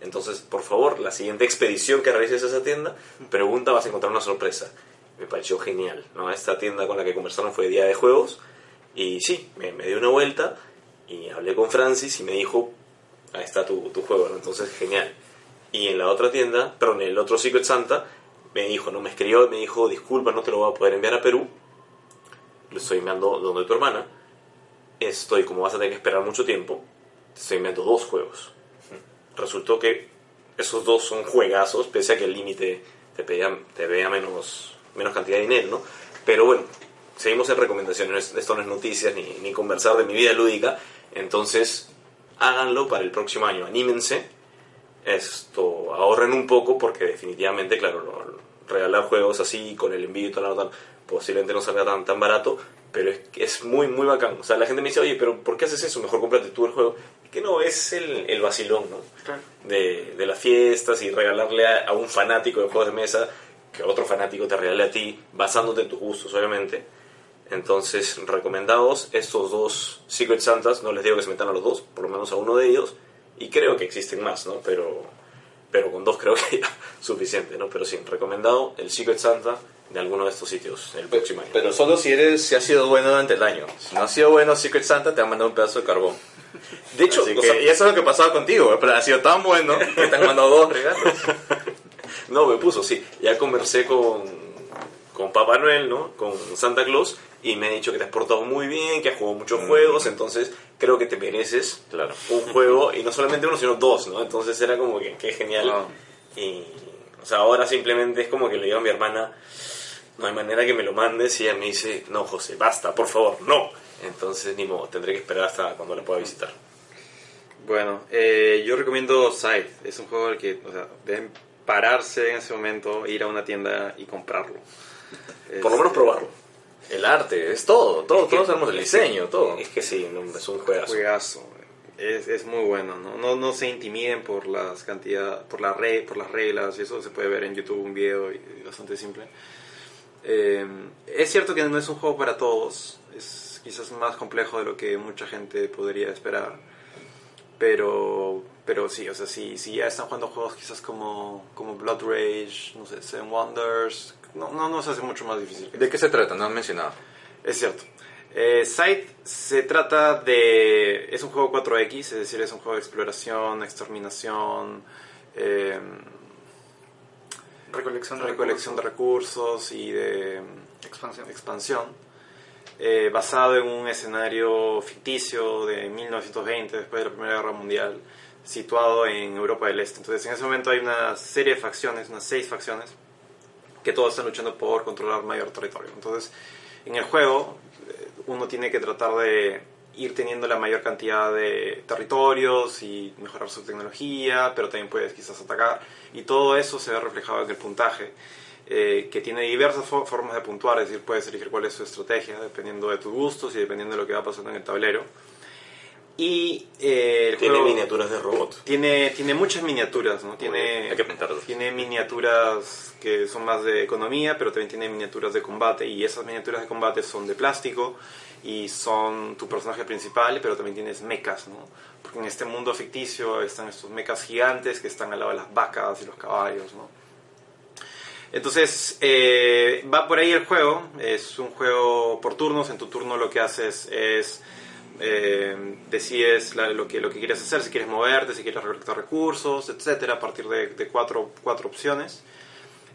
entonces, 0.04 0.40
por 0.40 0.64
favor, 0.64 1.00
la 1.00 1.12
siguiente 1.12 1.46
expedición 1.46 2.02
que 2.02 2.12
realices 2.12 2.44
a 2.44 2.48
esa 2.48 2.62
tienda, 2.62 2.96
pregunta, 3.30 3.72
vas 3.72 3.86
a 3.86 3.88
encontrar 3.88 4.12
una 4.12 4.20
sorpresa. 4.20 4.74
Me 5.18 5.28
pareció 5.28 5.58
genial, 5.60 6.04
¿no? 6.14 6.30
Esta 6.30 6.58
tienda 6.58 6.88
con 6.88 6.98
la 6.98 7.06
que 7.06 7.14
conversaron 7.14 7.54
fue 7.54 7.70
Día 7.70 7.86
de 7.86 7.94
Juegos, 7.94 8.40
y 8.96 9.22
sí, 9.22 9.50
me, 9.56 9.72
me 9.72 9.88
dio 9.88 10.00
una 10.00 10.10
vuelta, 10.10 10.58
y 11.08 11.30
hablé 11.30 11.56
con 11.56 11.72
Francis 11.72 12.20
y 12.20 12.24
me 12.24 12.34
dijo, 12.34 12.72
ahí 13.32 13.46
está 13.46 13.66
tu, 13.66 13.90
tu 13.90 14.02
juego. 14.02 14.30
Entonces, 14.36 14.70
genial. 14.72 15.14
Y 15.72 15.88
en 15.88 15.98
la 15.98 16.10
otra 16.10 16.32
tienda, 16.32 16.76
perdón, 16.78 17.02
en 17.02 17.10
el 17.10 17.18
otro 17.18 17.38
Secret 17.38 17.64
Santa, 17.64 18.06
me 18.54 18.68
dijo, 18.68 18.92
no 18.92 19.00
me 19.00 19.10
escribió, 19.10 19.50
me 19.50 19.58
dijo, 19.58 19.88
disculpa, 19.88 20.34
no 20.34 20.44
te 20.44 20.52
lo 20.52 20.58
voy 20.58 20.72
a 20.72 20.74
poder 20.78 20.96
enviar 20.96 21.14
a 21.14 21.22
Perú, 21.22 21.48
lo 22.72 22.78
estoy 22.78 22.98
enviando 23.00 23.40
donde 23.40 23.66
tu 23.66 23.74
hermana, 23.74 24.06
estoy, 25.00 25.44
como 25.44 25.62
vas 25.62 25.74
a 25.74 25.78
tener 25.78 25.90
que 25.92 25.98
esperar 25.98 26.22
mucho 26.22 26.46
tiempo, 26.46 26.84
te 27.34 27.42
estoy 27.42 27.58
enviando 27.58 27.84
dos 27.84 28.06
juegos. 28.06 28.52
Resultó 29.36 29.80
que 29.80 30.08
esos 30.58 30.86
dos 30.86 31.04
son 31.04 31.24
juegazos, 31.24 31.88
pese 31.88 32.14
a 32.14 32.18
que 32.18 32.26
el 32.26 32.34
límite 32.34 32.84
te 33.16 33.24
pedía, 33.24 33.58
te 33.76 33.88
pedía 33.88 34.10
menos, 34.10 34.76
menos 34.96 35.14
cantidad 35.14 35.38
de 35.38 35.44
dinero, 35.44 35.68
¿no? 35.70 35.82
Pero 36.26 36.46
bueno, 36.46 36.64
seguimos 37.18 37.50
en 37.50 37.58
recomendaciones, 37.58 38.34
esto 38.36 38.56
no 38.56 38.62
es 38.62 38.68
noticias 38.68 39.14
ni, 39.16 39.52
conversar 39.52 39.98
de 39.98 40.06
mi 40.06 40.14
vida 40.14 40.34
lúdica, 40.34 40.80
entonces 41.14 41.90
háganlo 42.40 42.88
para 42.88 43.04
el 43.04 43.12
próximo 43.12 43.46
año, 43.46 43.66
anímense, 43.66 44.28
esto, 45.06 45.94
ahorren 45.94 46.32
un 46.32 46.48
poco 46.48 46.78
porque 46.78 47.06
definitivamente, 47.06 47.78
claro, 47.78 48.02
lo- 48.02 48.44
regalar 48.68 49.04
juegos 49.04 49.40
así 49.42 49.76
con 49.76 49.94
el 49.94 50.06
envío 50.06 50.30
y 50.30 50.34
la 50.34 50.42
nota 50.42 50.70
posiblemente 51.06 51.54
no 51.54 51.62
salga 51.62 51.84
tan, 51.84 52.06
tan 52.06 52.20
barato, 52.20 52.58
pero 52.94 53.10
es, 53.10 53.20
es 53.36 53.64
muy, 53.66 53.88
muy 53.88 54.06
bacán. 54.06 54.38
O 54.40 54.44
sea, 54.44 54.56
la 54.58 54.66
gente 54.66 54.82
me 54.82 54.88
dice, 54.88 55.02
oye, 55.02 55.16
pero 55.16 55.42
¿por 55.42 55.58
qué 55.58 55.66
haces 55.66 55.84
eso? 55.84 56.00
Mejor 56.00 56.22
cómprate 56.22 56.50
tú 56.50 56.66
el 56.66 56.72
juego. 56.72 56.96
Que 57.30 57.42
no, 57.42 57.60
es 57.60 57.92
el, 57.92 58.30
el 58.30 58.42
vacilón, 58.42 58.86
¿no? 58.90 59.02
Claro. 59.26 59.42
De, 59.66 60.14
de 60.16 60.26
las 60.26 60.40
fiestas 60.40 61.02
y 61.02 61.10
regalarle 61.10 61.68
a, 61.68 61.88
a 61.88 61.94
un 61.94 62.08
fanático 62.08 62.62
de 62.62 62.68
juegos 62.68 62.86
de 62.86 62.94
mesa 62.94 63.30
que 63.74 63.84
otro 63.84 64.06
fanático 64.06 64.48
te 64.48 64.56
regale 64.56 64.84
a 64.84 64.92
ti, 64.92 65.20
basándote 65.34 65.82
en 65.82 65.90
tus 65.90 66.00
gustos, 66.00 66.34
obviamente. 66.34 66.86
Entonces, 67.50 68.20
recomendados 68.26 69.10
estos 69.12 69.52
dos 69.52 70.02
Secret 70.08 70.40
Santas, 70.40 70.84
no 70.84 70.94
les 70.94 71.04
digo 71.04 71.18
que 71.18 71.24
se 71.24 71.30
metan 71.30 71.50
a 71.50 71.52
los 71.52 71.64
dos, 71.64 71.82
por 71.82 72.04
lo 72.04 72.10
menos 72.10 72.32
a 72.32 72.36
uno 72.36 72.56
de 72.56 72.68
ellos, 72.68 72.96
y 73.38 73.50
creo 73.50 73.76
que 73.76 73.84
existen 73.84 74.24
más, 74.24 74.46
¿no? 74.46 74.62
Pero, 74.64 75.04
pero 75.72 75.92
con 75.92 76.04
dos 76.04 76.18
creo 76.18 76.36
que 76.36 76.60
ya 76.62 76.78
suficiente, 77.02 77.58
¿no? 77.58 77.68
Pero 77.68 77.84
sí, 77.84 78.00
recomendado 78.06 78.76
el 78.78 78.92
Secret 78.92 79.18
Santa 79.18 79.58
de 79.94 80.00
alguno 80.00 80.26
de 80.26 80.32
estos 80.32 80.50
sitios 80.50 80.94
el 80.96 81.08
próximo 81.08 81.42
año. 81.42 81.52
Pero 81.54 81.72
solo 81.72 81.96
si 81.98 82.12
eres 82.12 82.44
si 82.46 82.56
has 82.56 82.64
sido 82.64 82.88
bueno 82.88 83.10
durante 83.10 83.36
el 83.36 83.44
año. 83.44 83.66
Si 83.80 83.94
no 83.96 84.02
has 84.04 84.12
sido 84.14 84.32
bueno, 84.32 84.56
Secret 84.56 84.84
Santa 84.84 85.14
te 85.14 85.22
ha 85.22 85.26
mandado 85.26 85.50
un 85.50 85.56
pedazo 85.56 85.80
de 85.82 85.86
carbón. 85.86 86.16
de 86.98 87.04
hecho, 87.06 87.22
o 87.22 87.26
que- 87.26 87.42
sea, 87.42 87.60
y 87.62 87.68
eso 87.68 87.86
es 87.86 87.92
lo 87.92 87.96
que 87.96 88.02
pasaba 88.04 88.32
contigo, 88.34 88.76
pero 88.80 88.94
ha 88.96 89.02
sido 89.02 89.20
tan 89.22 89.44
bueno 89.44 89.78
que 89.78 90.08
te 90.08 90.16
han 90.16 90.26
mandado 90.26 90.50
dos 90.50 90.74
regalos. 90.74 91.14
No, 92.30 92.48
me 92.48 92.58
puso, 92.58 92.82
sí. 92.84 93.04
Ya 93.22 93.38
conversé 93.38 93.86
con, 93.86 94.24
con 95.14 95.32
Papá 95.32 95.58
Noel, 95.58 95.90
¿no? 95.90 96.12
Con 96.16 96.34
Santa 96.56 96.84
Claus, 96.86 97.18
y 97.44 97.56
me 97.56 97.68
ha 97.68 97.72
dicho 97.72 97.92
que 97.92 97.98
te 97.98 98.06
has 98.06 98.10
portado 98.10 98.42
muy 98.42 98.68
bien, 98.68 99.02
que 99.02 99.10
has 99.10 99.18
jugado 99.18 99.38
muchos 99.38 99.62
juegos, 99.68 100.06
entonces 100.08 100.52
creo 100.80 100.98
que 100.98 101.06
te 101.06 101.18
mereces 101.18 101.82
Claro. 101.92 102.14
un 102.30 102.42
juego, 102.54 102.94
y 102.94 103.04
no 103.04 103.12
solamente 103.12 103.46
uno, 103.46 103.58
sino 103.58 103.76
dos, 103.76 104.08
¿no? 104.08 104.22
Entonces 104.22 104.60
era 104.62 104.78
como 104.78 105.00
que, 105.00 105.16
que 105.18 105.34
genial. 105.34 105.70
Ah. 105.72 105.86
Y, 106.40 106.64
O 107.22 107.26
sea, 107.26 107.40
ahora 107.40 107.66
simplemente 107.68 108.22
es 108.24 108.28
como 108.30 108.50
que 108.50 108.58
le 108.58 108.66
digo 108.66 108.78
a 108.78 108.82
mi 108.82 108.90
hermana, 108.90 109.36
no 110.18 110.28
hay 110.28 110.34
manera 110.34 110.66
que 110.66 110.74
me 110.74 110.84
lo 110.84 110.94
mandes 110.94 111.40
y 111.42 111.48
ella 111.48 111.58
me 111.58 111.66
dice, 111.66 112.06
no, 112.10 112.24
José, 112.26 112.56
basta, 112.56 112.94
por 112.94 113.08
favor, 113.08 113.42
no. 113.42 113.72
Entonces, 114.04 114.56
ni 114.56 114.66
modo, 114.66 114.88
tendré 114.88 115.14
que 115.14 115.20
esperar 115.20 115.46
hasta 115.46 115.76
cuando 115.76 115.96
la 115.96 116.04
pueda 116.04 116.20
visitar. 116.20 116.52
Bueno, 117.66 118.02
eh, 118.12 118.64
yo 118.66 118.76
recomiendo 118.76 119.32
Scythe. 119.32 119.72
Es 119.84 119.98
un 120.00 120.08
juego 120.08 120.28
al 120.28 120.38
que 120.38 120.60
o 120.66 120.72
sea, 120.72 120.88
deben 121.06 121.32
pararse 121.66 122.32
en 122.32 122.38
ese 122.38 122.54
momento, 122.54 123.08
ir 123.08 123.24
a 123.24 123.28
una 123.28 123.46
tienda 123.46 123.96
y 123.98 124.06
comprarlo. 124.06 124.56
Por 125.62 125.72
lo 125.72 125.78
menos 125.78 125.86
Este, 125.88 125.94
probarlo. 125.94 126.28
El 126.90 127.06
arte, 127.06 127.52
es 127.52 127.66
todo, 127.66 128.04
todo, 128.04 128.26
Es 128.26 128.30
todos 128.30 128.48
sabemos 128.48 128.70
el 128.70 128.80
diseño, 128.80 129.26
todo. 129.26 129.58
Es 129.58 129.70
que 129.70 129.82
sí, 129.82 130.06
es 130.06 130.48
un 130.50 130.60
juegazo. 130.60 130.94
Juegazo. 130.94 131.50
Es, 131.98 132.28
es 132.28 132.46
muy 132.46 132.66
bueno, 132.66 132.98
¿no? 132.98 133.18
¿no? 133.18 133.36
No 133.36 133.54
se 133.54 133.70
intimiden 133.70 134.24
por 134.24 134.48
las 134.48 134.84
cantidad, 134.84 135.46
por 135.46 135.62
la 135.62 135.78
por 136.06 136.18
las 136.18 136.32
reglas, 136.32 136.78
y 136.78 136.82
eso 136.82 137.02
se 137.02 137.10
puede 137.12 137.30
ver 137.30 137.46
en 137.46 137.56
YouTube 137.56 137.80
un 137.80 137.94
video 137.94 138.32
y, 138.32 138.42
y 138.60 138.64
bastante 138.66 138.98
simple. 138.98 139.28
Eh, 140.24 140.66
es 141.08 141.32
cierto 141.32 141.54
que 141.54 141.64
no 141.64 141.78
es 141.78 141.90
un 141.90 141.96
juego 141.96 142.18
para 142.18 142.38
todos, 142.38 143.00
es 143.16 143.62
quizás 143.64 143.92
más 143.92 144.16
complejo 144.16 144.60
de 144.60 144.66
lo 144.66 144.78
que 144.78 144.98
mucha 144.98 145.26
gente 145.28 145.68
podría 145.68 146.10
esperar. 146.10 146.60
Pero, 147.60 148.44
pero 148.66 148.90
sí, 148.90 149.08
o 149.08 149.14
sea, 149.14 149.26
si, 149.26 149.58
si 149.58 149.76
ya 149.76 149.88
están 149.88 150.08
jugando 150.08 150.28
juegos 150.28 150.56
quizás 150.56 150.82
como, 150.82 151.46
como 151.54 151.76
Blood 151.76 152.02
Rage, 152.02 152.78
no 152.78 152.86
sé, 152.86 153.02
Seven 153.02 153.30
Wonders, 153.30 154.16
no, 154.34 154.52
no 154.52 154.70
nos 154.70 154.88
hace 154.88 155.02
mucho 155.02 155.26
más 155.26 155.40
difícil. 155.40 155.72
¿De 155.72 155.90
qué 155.90 155.98
se 155.98 156.10
trata? 156.10 156.36
No 156.36 156.46
han 156.46 156.54
mencionado. 156.54 156.92
es 157.44 157.58
cierto. 157.58 157.84
Eh, 158.36 158.66
Sight 158.66 159.10
se 159.24 159.62
trata 159.64 160.16
de... 160.16 161.14
Es 161.14 161.22
un 161.22 161.30
juego 161.30 161.52
4X, 161.52 162.00
es 162.00 162.12
decir, 162.12 162.42
es 162.42 162.52
un 162.52 162.60
juego 162.60 162.74
de 162.74 162.80
exploración, 162.80 163.64
exterminación, 163.64 164.84
eh, 165.36 165.80
Recolección 167.74 168.20
de 168.20 168.26
recolección 168.26 168.76
de 168.76 168.84
recursos 168.84 169.72
y 169.72 169.92
de 169.92 170.42
Expansión. 170.86 171.28
expansión. 171.30 171.86
eh, 172.78 173.10
basado 173.12 173.58
en 173.58 173.68
un 173.68 173.88
escenario 173.88 174.80
ficticio 174.82 175.66
de 175.66 175.90
1920, 175.90 176.78
después 176.78 177.04
de 177.04 177.10
la 177.10 177.16
Primera 177.16 177.36
Guerra 177.38 177.52
Mundial, 177.52 178.00
situado 178.44 179.08
en 179.08 179.38
Europa 179.38 179.68
del 179.68 179.80
Este. 179.80 180.00
Entonces, 180.00 180.26
en 180.28 180.34
ese 180.34 180.44
momento 180.44 180.70
hay 180.70 180.80
una 180.80 181.16
serie 181.16 181.56
de 181.56 181.62
facciones, 181.62 182.10
unas 182.10 182.24
seis 182.24 182.48
facciones, 182.48 182.94
que 183.84 183.92
todos 183.92 184.10
están 184.10 184.26
luchando 184.26 184.56
por 184.56 184.84
controlar 184.84 185.24
mayor 185.24 185.50
territorio. 185.50 185.90
Entonces, 185.96 186.32
en 186.86 186.96
el 186.96 187.04
juego, 187.06 187.58
eh, 187.90 188.08
uno 188.28 188.48
tiene 188.48 188.70
que 188.70 188.80
tratar 188.80 189.16
de 189.16 189.62
ir 189.96 190.16
teniendo 190.16 190.48
la 190.48 190.58
mayor 190.58 190.82
cantidad 190.82 191.34
de 191.34 191.84
territorios 191.88 192.82
y 192.84 193.14
mejorar 193.20 193.50
su 193.50 193.64
tecnología, 193.64 194.54
pero 194.56 194.70
también 194.70 194.90
puedes 194.90 195.14
quizás 195.14 195.40
atacar. 195.42 195.82
Y 196.14 196.22
todo 196.24 196.58
eso 196.58 196.80
se 196.80 196.92
ve 196.92 197.00
reflejado 197.00 197.44
en 197.44 197.50
el 197.50 197.56
puntaje, 197.56 198.12
eh, 198.68 199.10
que 199.12 199.22
tiene 199.22 199.42
diversas 199.42 199.84
fo- 199.90 200.06
formas 200.06 200.34
de 200.36 200.42
puntuar, 200.42 200.80
es 200.80 200.90
decir, 200.90 201.04
puedes 201.04 201.28
elegir 201.28 201.50
cuál 201.50 201.66
es 201.66 201.74
su 201.74 201.84
estrategia, 201.84 202.40
dependiendo 202.40 202.90
de 202.90 202.98
tus 202.98 203.12
gustos 203.12 203.56
y 203.56 203.60
dependiendo 203.60 203.96
de 203.96 204.02
lo 204.02 204.08
que 204.08 204.14
va 204.14 204.24
pasando 204.24 204.50
en 204.52 204.58
el 204.58 204.64
tablero. 204.64 205.04
Y 206.16 206.68
eh, 206.80 207.30
el 207.32 207.38
Tiene 207.38 207.56
juego- 207.56 207.70
miniaturas 207.70 208.10
de 208.12 208.20
robot. 208.20 208.64
tiene, 208.64 209.10
tiene 209.16 209.34
muchas 209.34 209.64
miniaturas, 209.64 210.24
¿no? 210.24 210.36
Tiene, 210.38 210.92
Hay 210.92 210.96
que 210.96 211.06
tiene 211.48 211.72
miniaturas 211.72 212.94
que 213.02 213.28
son 213.28 213.44
más 213.46 213.64
de 213.64 213.82
economía, 213.84 214.38
pero 214.38 214.52
también 214.52 214.70
tiene 214.70 214.90
miniaturas 214.90 215.34
de 215.34 215.42
combate. 215.42 215.88
Y 215.88 216.04
esas 216.04 216.24
miniaturas 216.24 216.62
de 216.62 216.68
combate 216.68 217.02
son 217.02 217.26
de 217.26 217.34
plástico 217.34 217.96
y 218.44 218.70
son 218.70 219.36
tu 219.38 219.48
personaje 219.48 219.86
principal, 219.86 220.40
pero 220.40 220.56
también 220.56 220.76
tienes 220.76 221.02
mechas, 221.02 221.48
¿no? 221.48 221.68
En 222.16 222.26
este 222.26 222.46
mundo 222.46 222.74
ficticio 222.74 223.42
están 223.42 223.70
estos 223.70 223.90
mechas 223.90 224.24
gigantes 224.24 224.80
que 224.80 224.88
están 224.88 225.12
al 225.14 225.20
lado 225.20 225.32
de 225.32 225.38
las 225.38 225.54
vacas 225.54 226.02
y 226.02 226.06
los 226.06 226.16
caballos, 226.16 226.74
¿no? 226.74 226.90
Entonces, 228.32 228.98
eh, 229.02 229.88
va 229.94 230.08
por 230.08 230.18
ahí 230.18 230.32
el 230.32 230.46
juego. 230.46 230.90
Es 231.00 231.38
un 231.40 231.52
juego 231.52 232.20
por 232.20 232.36
turnos. 232.36 232.70
En 232.70 232.78
tu 232.78 232.88
turno 232.88 233.16
lo 233.16 233.30
que 233.30 233.40
haces 233.40 233.88
es 233.92 234.42
eh, 235.00 235.56
decides 235.90 236.56
lo, 236.56 236.88
que, 236.88 237.02
lo 237.02 237.10
que 237.10 237.20
quieres 237.20 237.42
hacer, 237.42 237.62
si 237.62 237.70
quieres 237.70 237.90
moverte, 237.90 238.34
si 238.34 238.44
quieres 238.44 238.62
recolectar 238.62 238.96
recursos, 238.96 239.70
etcétera, 239.70 240.14
a 240.14 240.20
partir 240.20 240.48
de, 240.48 240.68
de 240.68 240.88
cuatro, 240.88 241.32
cuatro 241.42 241.68
opciones. 241.68 242.24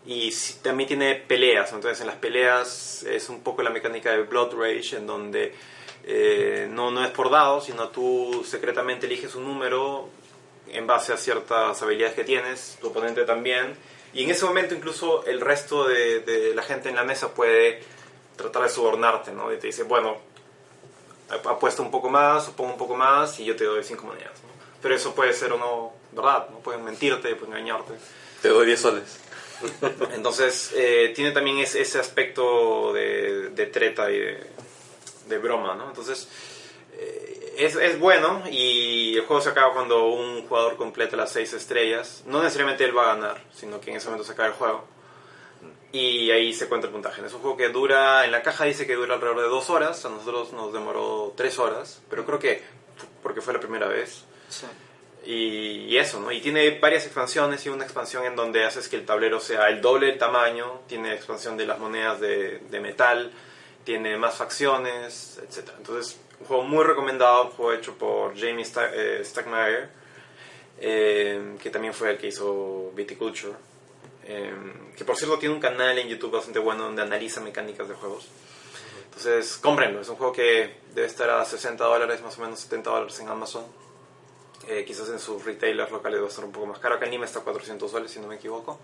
Y 0.07 0.33
también 0.63 0.89
tiene 0.89 1.17
peleas, 1.17 1.73
entonces 1.73 2.01
en 2.01 2.07
las 2.07 2.17
peleas 2.17 3.03
es 3.03 3.29
un 3.29 3.41
poco 3.43 3.63
la 3.63 3.71
mecánica 3.71 4.13
de 4.13 4.23
Blood 4.23 4.55
Rage, 4.55 4.97
en 4.97 5.07
donde 5.07 5.55
eh, 6.05 6.69
no, 6.71 6.91
no 6.91 7.05
es 7.05 7.11
por 7.11 7.31
dados, 7.31 7.65
sino 7.65 7.89
tú 7.89 8.45
secretamente 8.47 9.07
eliges 9.07 9.35
un 9.35 9.45
número 9.45 10.09
en 10.69 10.87
base 10.87 11.13
a 11.13 11.17
ciertas 11.17 11.81
habilidades 11.83 12.15
que 12.15 12.25
tienes, 12.25 12.79
tu 12.81 12.89
oponente 12.89 13.25
también, 13.25 13.75
y 14.13 14.25
en 14.25 14.31
ese 14.31 14.45
momento 14.45 14.75
incluso 14.75 15.25
el 15.27 15.41
resto 15.41 15.87
de, 15.87 16.21
de 16.21 16.55
la 16.55 16.63
gente 16.63 16.89
en 16.89 16.97
la 16.97 17.05
mesa 17.05 17.35
puede 17.35 17.83
tratar 18.37 18.63
de 18.63 18.69
sobornarte, 18.69 19.33
¿no? 19.33 19.53
Y 19.53 19.59
te 19.59 19.67
dice, 19.67 19.83
bueno, 19.83 20.17
apuesta 21.29 21.83
un 21.83 21.91
poco 21.91 22.09
más 22.09 22.49
o 22.49 22.53
pongo 22.53 22.73
un 22.73 22.79
poco 22.79 22.97
más 22.97 23.39
y 23.41 23.45
yo 23.45 23.57
te 23.57 23.65
doy 23.65 23.85
cinco 23.85 24.07
monedas, 24.07 24.43
¿no? 24.43 24.49
Pero 24.81 24.95
eso 24.95 25.15
puede 25.15 25.33
ser 25.33 25.53
o 25.53 25.59
no 25.59 25.93
verdad, 26.13 26.49
¿no? 26.51 26.59
Pueden 26.61 26.85
mentirte, 26.85 27.35
pueden 27.35 27.55
engañarte. 27.55 27.95
Te 28.41 28.49
doy 28.49 28.67
10 28.67 28.81
soles. 28.81 29.21
Entonces, 30.15 30.73
eh, 30.77 31.13
tiene 31.15 31.33
también 31.33 31.59
ese, 31.59 31.81
ese 31.81 31.99
aspecto 31.99 32.93
de, 32.93 33.51
de 33.51 33.67
treta 33.67 34.11
y 34.11 34.19
de, 34.19 34.47
de 35.29 35.39
broma, 35.39 35.75
¿no? 35.75 35.89
Entonces, 35.89 36.29
eh, 36.95 37.55
es, 37.59 37.77
es 37.77 37.99
bueno 37.99 38.43
y 38.51 39.17
el 39.17 39.27
juego 39.27 39.43
se 39.43 39.51
acaba 39.51 39.75
cuando 39.75 40.07
un 40.07 40.47
jugador 40.47 40.77
completa 40.77 41.17
las 41.17 41.33
seis 41.33 41.53
estrellas. 41.53 42.23
No 42.27 42.43
necesariamente 42.43 42.85
él 42.85 42.97
va 42.97 43.13
a 43.13 43.15
ganar, 43.15 43.43
sino 43.53 43.81
que 43.81 43.91
en 43.91 43.97
ese 43.97 44.07
momento 44.07 44.25
se 44.25 44.33
acaba 44.33 44.49
el 44.49 44.55
juego. 44.55 44.85
Y 45.91 46.31
ahí 46.31 46.53
se 46.53 46.69
cuenta 46.69 46.87
el 46.87 46.93
puntaje. 46.93 47.25
Es 47.25 47.33
un 47.33 47.41
juego 47.41 47.57
que 47.57 47.71
dura, 47.71 48.25
en 48.25 48.31
la 48.31 48.43
caja 48.43 48.65
dice 48.65 48.87
que 48.87 48.95
dura 48.95 49.15
alrededor 49.15 49.41
de 49.41 49.49
dos 49.49 49.71
horas, 49.71 50.05
a 50.05 50.11
nosotros 50.11 50.53
nos 50.53 50.73
demoró 50.73 51.33
tres 51.37 51.59
horas, 51.59 52.03
pero 52.11 52.27
creo 52.27 52.39
que 52.39 52.63
porque 53.23 53.41
fue 53.41 53.55
la 53.55 53.61
primera 53.61 53.89
vez. 53.89 54.25
Sí. 54.49 54.67
Y, 55.25 55.87
y 55.87 55.99
eso, 55.99 56.21
¿no? 56.21 56.31
Y 56.31 56.41
tiene 56.41 56.79
varias 56.79 57.05
expansiones 57.05 57.65
y 57.67 57.71
una 57.71 57.85
expansión 57.85 58.25
en 58.25 58.37
donde 58.37 58.65
haces 58.65 58.89
que 58.89 58.97
el 58.97 59.05
tablero 59.05 59.41
sea 59.41 59.69
el 59.69 59.81
doble 59.81 60.07
del 60.07 60.19
tamaño, 60.19 60.81
tiene 60.87 61.15
expansión 61.15 61.57
de 61.57 61.67
las 61.67 61.79
monedas 61.79 62.21
de, 62.21 62.59
de 62.59 62.81
metal, 62.81 63.33
tiene 63.89 64.19
más 64.19 64.35
facciones, 64.37 65.41
etc. 65.43 65.71
Entonces, 65.79 66.19
un 66.41 66.47
juego 66.47 66.63
muy 66.63 66.85
recomendado, 66.85 67.45
un 67.45 67.51
juego 67.53 67.73
hecho 67.73 67.95
por 67.97 68.37
Jamie 68.39 68.63
Sta- 68.67 68.91
eh, 68.93 69.25
Stackmeyer, 69.25 69.89
eh, 70.79 71.57
que 71.63 71.71
también 71.71 71.95
fue 71.95 72.11
el 72.11 72.19
que 72.19 72.27
hizo 72.27 72.93
Viticulture, 72.95 73.55
eh, 74.25 74.55
que 74.95 75.07
por 75.07 75.17
cierto 75.17 75.39
tiene 75.39 75.55
un 75.55 75.61
canal 75.63 75.99
en 75.99 76.07
YouTube 76.07 76.33
bastante 76.33 76.59
bueno 76.59 76.85
donde 76.85 77.01
analiza 77.01 77.41
mecánicas 77.41 77.89
de 77.89 77.95
juegos. 77.95 78.29
Entonces, 79.07 79.57
cómprenlo, 79.57 80.03
es 80.03 80.09
un 80.11 80.17
juego 80.17 80.35
que 80.35 80.81
debe 80.95 81.07
estar 81.07 81.31
a 81.31 81.43
60 81.47 81.83
dólares, 81.83 82.21
más 82.21 82.37
o 82.37 82.43
menos 82.43 82.61
70 82.61 82.91
dólares 82.91 83.19
en 83.21 83.29
Amazon. 83.29 83.65
Eh, 84.69 84.85
quizás 84.87 85.09
en 85.09 85.19
sus 85.19 85.43
retailers 85.47 85.91
locales 85.91 86.21
va 86.21 86.27
a 86.27 86.29
estar 86.29 86.45
un 86.45 86.53
poco 86.53 86.67
más 86.67 86.79
caro. 86.79 86.97
Acá 86.97 87.07
en 87.07 87.13
Lima 87.13 87.25
está 87.25 87.39
a 87.39 87.43
400 87.43 87.91
soles, 87.91 88.11
si 88.11 88.21
no 88.21 88.27
me 88.29 88.35
equivoco. 88.35 88.79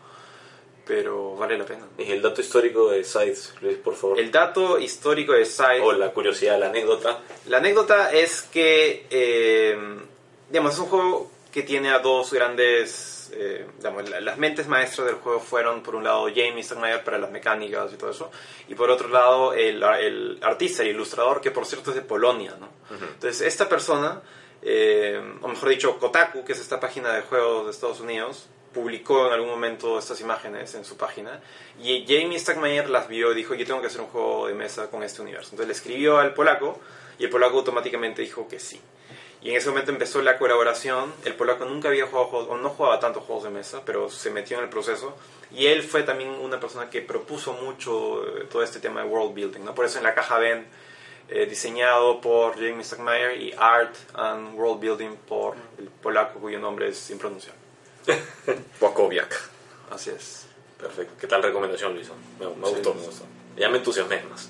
Pero 0.87 1.35
vale 1.37 1.57
la 1.57 1.65
pena. 1.65 1.87
Y 1.97 2.11
el 2.13 2.21
dato 2.21 2.41
histórico 2.41 2.91
de 2.91 3.05
Sides, 3.05 3.55
Luis, 3.63 3.79
por 3.79 3.95
favor. 3.95 4.19
El 4.21 4.31
dato 4.31 4.79
histórico 4.79 5.33
de 5.33 5.47
Side. 5.47 5.81
O 5.81 5.93
la 5.93 6.11
curiosidad, 6.11 6.59
la 6.59 6.67
anécdota. 6.67 7.21
La 7.47 7.57
anécdota 7.59 8.13
es 8.13 8.43
que, 8.43 9.07
eh, 9.09 9.79
digamos, 10.51 10.75
es 10.75 10.79
un 10.81 10.87
juego 10.87 11.31
que 11.51 11.63
tiene 11.63 11.91
a 11.91 12.01
dos 12.01 12.33
grandes, 12.33 13.31
eh, 13.35 13.65
digamos, 13.79 14.09
la- 14.11 14.21
las 14.21 14.37
mentes 14.39 14.67
maestras 14.67 15.07
del 15.07 15.17
juego 15.17 15.41
fueron, 15.41 15.83
por 15.83 15.95
un 15.95 16.05
lado, 16.05 16.27
Jamie 16.27 16.63
Steinmeier 16.63 17.03
para 17.05 17.17
las 17.19 17.31
mecánicas 17.31 17.93
y 17.93 17.97
todo 17.97 18.11
eso, 18.11 18.31
y 18.69 18.75
por 18.75 18.91
otro 18.91 19.09
lado, 19.09 19.53
el, 19.55 19.83
el 19.83 20.39
artista 20.43 20.83
y 20.85 20.89
ilustrador, 20.89 21.41
que 21.41 21.51
por 21.53 21.65
cierto 21.65 21.91
es 21.91 21.97
de 21.97 22.03
Polonia, 22.03 22.57
¿no? 22.59 22.69
Entonces, 23.01 23.41
esta 23.43 23.69
persona, 23.69 24.21
eh, 24.63 25.21
o 25.43 25.49
mejor 25.49 25.69
dicho, 25.69 25.97
Kotaku, 25.99 26.45
que 26.45 26.53
es 26.53 26.61
esta 26.61 26.81
página 26.81 27.13
de 27.15 27.23
juegos 27.23 27.67
de 27.67 27.71
Estados 27.71 28.01
Unidos, 28.01 28.49
publicó 28.75 29.29
en 29.29 29.33
algún 29.33 29.51
momento 29.51 29.99
estas 29.99 30.21
imágenes 30.21 30.75
en 30.75 30.85
su 30.85 30.97
página 30.97 31.41
y 31.81 32.05
Jamie 32.07 32.39
Stackmeyer 32.39 32.91
las 32.91 33.09
vio 33.09 33.33
y 33.33 33.35
dijo 33.37 33.55
yo 33.55 33.65
tengo 33.65 33.81
que 33.81 33.87
hacer 33.87 34.01
un 34.01 34.09
juego 34.09 34.49
de 34.49 34.55
mesa 34.55 34.91
con 34.91 35.03
este 35.03 35.23
universo 35.23 35.51
entonces 35.53 35.69
le 35.69 35.73
escribió 35.73 36.19
al 36.19 36.35
polaco 36.35 36.81
y 37.19 37.25
el 37.25 37.31
polaco 37.31 37.59
automáticamente 37.59 38.23
dijo 38.23 38.49
que 38.49 38.59
sí. 38.59 38.81
Y 39.43 39.51
en 39.51 39.57
ese 39.57 39.69
momento 39.69 39.91
empezó 39.91 40.23
la 40.23 40.39
colaboración. 40.39 41.13
El 41.25 41.35
polaco 41.35 41.67
nunca 41.67 41.89
había 41.89 42.07
jugado 42.07 42.49
o 42.49 42.57
no 42.57 42.71
jugaba 42.71 42.99
tantos 42.99 43.25
juegos 43.25 43.45
de 43.45 43.51
mesa 43.51 43.83
pero 43.85 44.09
se 44.09 44.31
metió 44.31 44.57
en 44.59 44.65
el 44.65 44.71
proceso. 44.71 45.17
Y 45.53 45.67
él 45.67 45.83
fue 45.83 46.03
también 46.03 46.31
una 46.31 46.59
persona 46.59 46.89
que 46.89 47.03
propuso 47.03 47.53
mucho 47.53 48.27
eh, 48.27 48.47
todo 48.51 48.63
este 48.63 48.81
tema 48.81 49.03
de 49.03 49.09
world 49.09 49.35
building 49.35 49.61
¿no? 49.61 49.75
por 49.75 49.85
eso 49.85 49.99
en 49.99 50.05
la 50.05 50.15
caja 50.15 50.39
ven 50.39 50.67
eh, 51.29 51.47
diseñado 51.47 52.21
por 52.21 52.55
Jamie 52.55 52.83
Stackmeyer 52.83 53.41
y 53.41 53.55
art 53.57 53.95
and 54.15 54.59
world 54.59 54.81
building 54.81 55.15
por 55.29 55.55
el 55.79 55.89
polaco 55.89 56.41
cuyo 56.41 56.59
nombre 56.59 56.89
es 56.89 57.11
impronunciable 57.11 57.64
Wakowiak. 58.81 59.35
Así 59.91 60.11
es. 60.11 60.47
Perfecto. 60.79 61.15
¿Qué 61.21 61.27
tal 61.27 61.43
recomendación, 61.43 61.95
Luis? 61.95 62.09
Me, 62.39 62.47
me 62.47 62.55
Sí. 62.67 62.73
gustó, 62.75 62.95
me 62.95 63.03
gustó. 63.03 63.25
Ya 63.57 63.69
me 63.69 63.79
entusiasmé 63.79 64.23
más. 64.25 64.49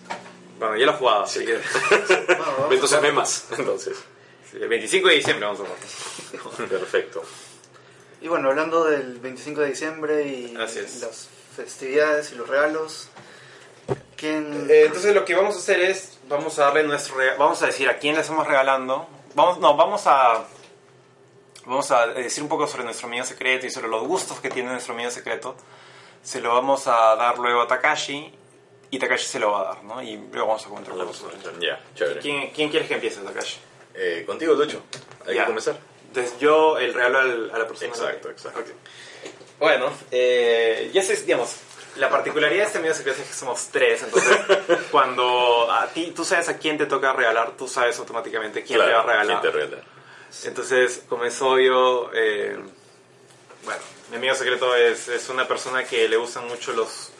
Bueno, 0.59 0.76
ya 0.76 0.86
lo 0.86 0.92
he 0.92 0.96
jugado, 0.96 1.24
así 1.24 1.44
que 1.44 1.55
Bueno, 1.57 2.66
Me 2.68 2.74
entusiasmé 2.76 3.12
más, 3.12 3.46
entonces. 3.59 3.96
sí, 4.50 4.57
el 4.61 4.68
25 4.68 5.09
de 5.09 5.14
diciembre 5.16 5.46
vamos 5.46 5.61
a 5.61 5.64
jugar. 5.64 6.68
Perfecto. 6.68 7.22
Y 8.20 8.28
bueno, 8.28 8.48
hablando 8.48 8.84
del 8.84 9.18
25 9.18 9.61
de 9.61 9.66
diciembre 9.68 10.26
y 10.26 10.48
las 10.55 11.28
festividades 11.55 12.32
y 12.32 12.36
los 12.36 12.48
regalos, 12.48 13.09
¿quién...? 14.16 14.66
Eh, 14.70 14.84
entonces 14.86 15.14
lo 15.14 15.24
que 15.26 15.34
vamos 15.34 15.57
a 15.57 15.59
hacer 15.59 15.80
es, 15.80 16.18
vamos 16.28 16.59
a 16.59 16.64
darle 16.64 16.84
nuestro 16.84 17.16
vamos 17.38 17.61
a 17.62 17.66
decir 17.66 17.88
a 17.88 17.98
quién 17.98 18.14
le 18.14 18.22
estamos 18.22 18.46
regalando. 18.46 19.07
Vamos, 19.34 19.59
no, 19.59 19.76
vamos 19.76 20.02
a 20.07 20.44
vamos 21.67 21.91
a 21.91 22.07
decir 22.09 22.43
un 22.43 22.49
poco 22.49 22.67
sobre 22.67 22.85
nuestro 22.85 23.07
amigo 23.09 23.25
secreto 23.25 23.67
y 23.67 23.71
sobre 23.71 23.89
los 23.89 24.07
gustos 24.07 24.41
que 24.41 24.51
tiene 24.51 24.71
nuestro 24.71 24.95
amigo 24.95 25.11
secreto. 25.11 25.57
Se 26.23 26.41
lo 26.41 26.55
vamos 26.55 26.87
a 26.87 27.15
dar 27.17 27.39
luego 27.39 27.62
a 27.62 27.67
Takashi 27.69 28.33
y 28.91 28.99
Takashi 28.99 29.27
se 29.27 29.39
lo 29.39 29.51
va 29.53 29.61
a 29.61 29.65
dar, 29.75 29.85
¿no? 29.85 30.03
Y 30.03 30.17
luego 30.17 30.49
vamos 30.49 30.65
a 30.65 30.69
comentar 30.69 30.93
un 30.95 31.01
poco 31.01 31.12
sobre. 31.15 31.37
Ya, 31.61 31.81
chévere. 31.95 32.21
¿Quién, 32.21 32.51
¿Quién 32.51 32.71
quieres 32.71 32.89
que 32.89 32.95
empiece, 32.95 33.21
Takashi? 33.21 33.59
Eh, 33.95 34.25
contigo, 34.27 34.55
Lucho. 34.55 34.83
Hay 35.27 35.35
Ya. 35.35 35.43
que 35.43 35.47
comenzar. 35.49 35.77
Entonces 36.09 36.39
yo 36.39 36.79
el 36.79 36.95
regalo 36.95 37.19
al- 37.19 37.51
a 37.55 37.59
la 37.59 37.67
persona. 37.67 37.89
Exacto, 37.91 38.31
exacto. 38.31 38.61
Ok. 38.61 38.67
Bueno, 39.59 39.91
eh, 40.11 40.91
ya 40.93 41.03
sé, 41.03 41.17
digamos, 41.23 41.57
la 41.97 42.09
particularidad 42.09 42.62
de 42.62 42.67
este 42.67 42.79
medio 42.81 42.95
secreto 42.95 43.23
es 43.23 43.29
que 43.29 43.35
somos 43.35 43.69
tres, 43.69 44.03
entonces 44.03 44.37
cuando 44.91 45.71
a 45.71 45.87
ti, 45.89 46.12
tú 46.15 46.25
sabes 46.25 46.49
a 46.49 46.59
quién 46.59 46.77
te 46.79 46.87
toca 46.87 47.12
regalar, 47.12 47.53
tú 47.57 47.69
sabes 47.69 47.99
automáticamente 47.99 48.62
quién 48.65 48.81
te 48.81 48.93
va 48.93 49.01
a 49.01 49.03
regalar. 49.03 49.41
¿Quién 49.41 49.53
te 49.53 49.59
regala? 49.59 49.85
Entonces, 50.45 51.03
como 51.09 51.24
es 51.24 51.41
obvio, 51.43 52.11
eh, 52.14 52.57
bueno, 53.64 53.80
mi 54.11 54.16
amigo 54.16 54.35
secreto 54.35 54.74
es, 54.74 55.09
es 55.09 55.28
una 55.28 55.47
persona 55.49 55.85
que 55.85 56.09
le 56.09 56.16
gustan 56.16 56.47
mucho 56.49 56.72
los, 56.72 57.11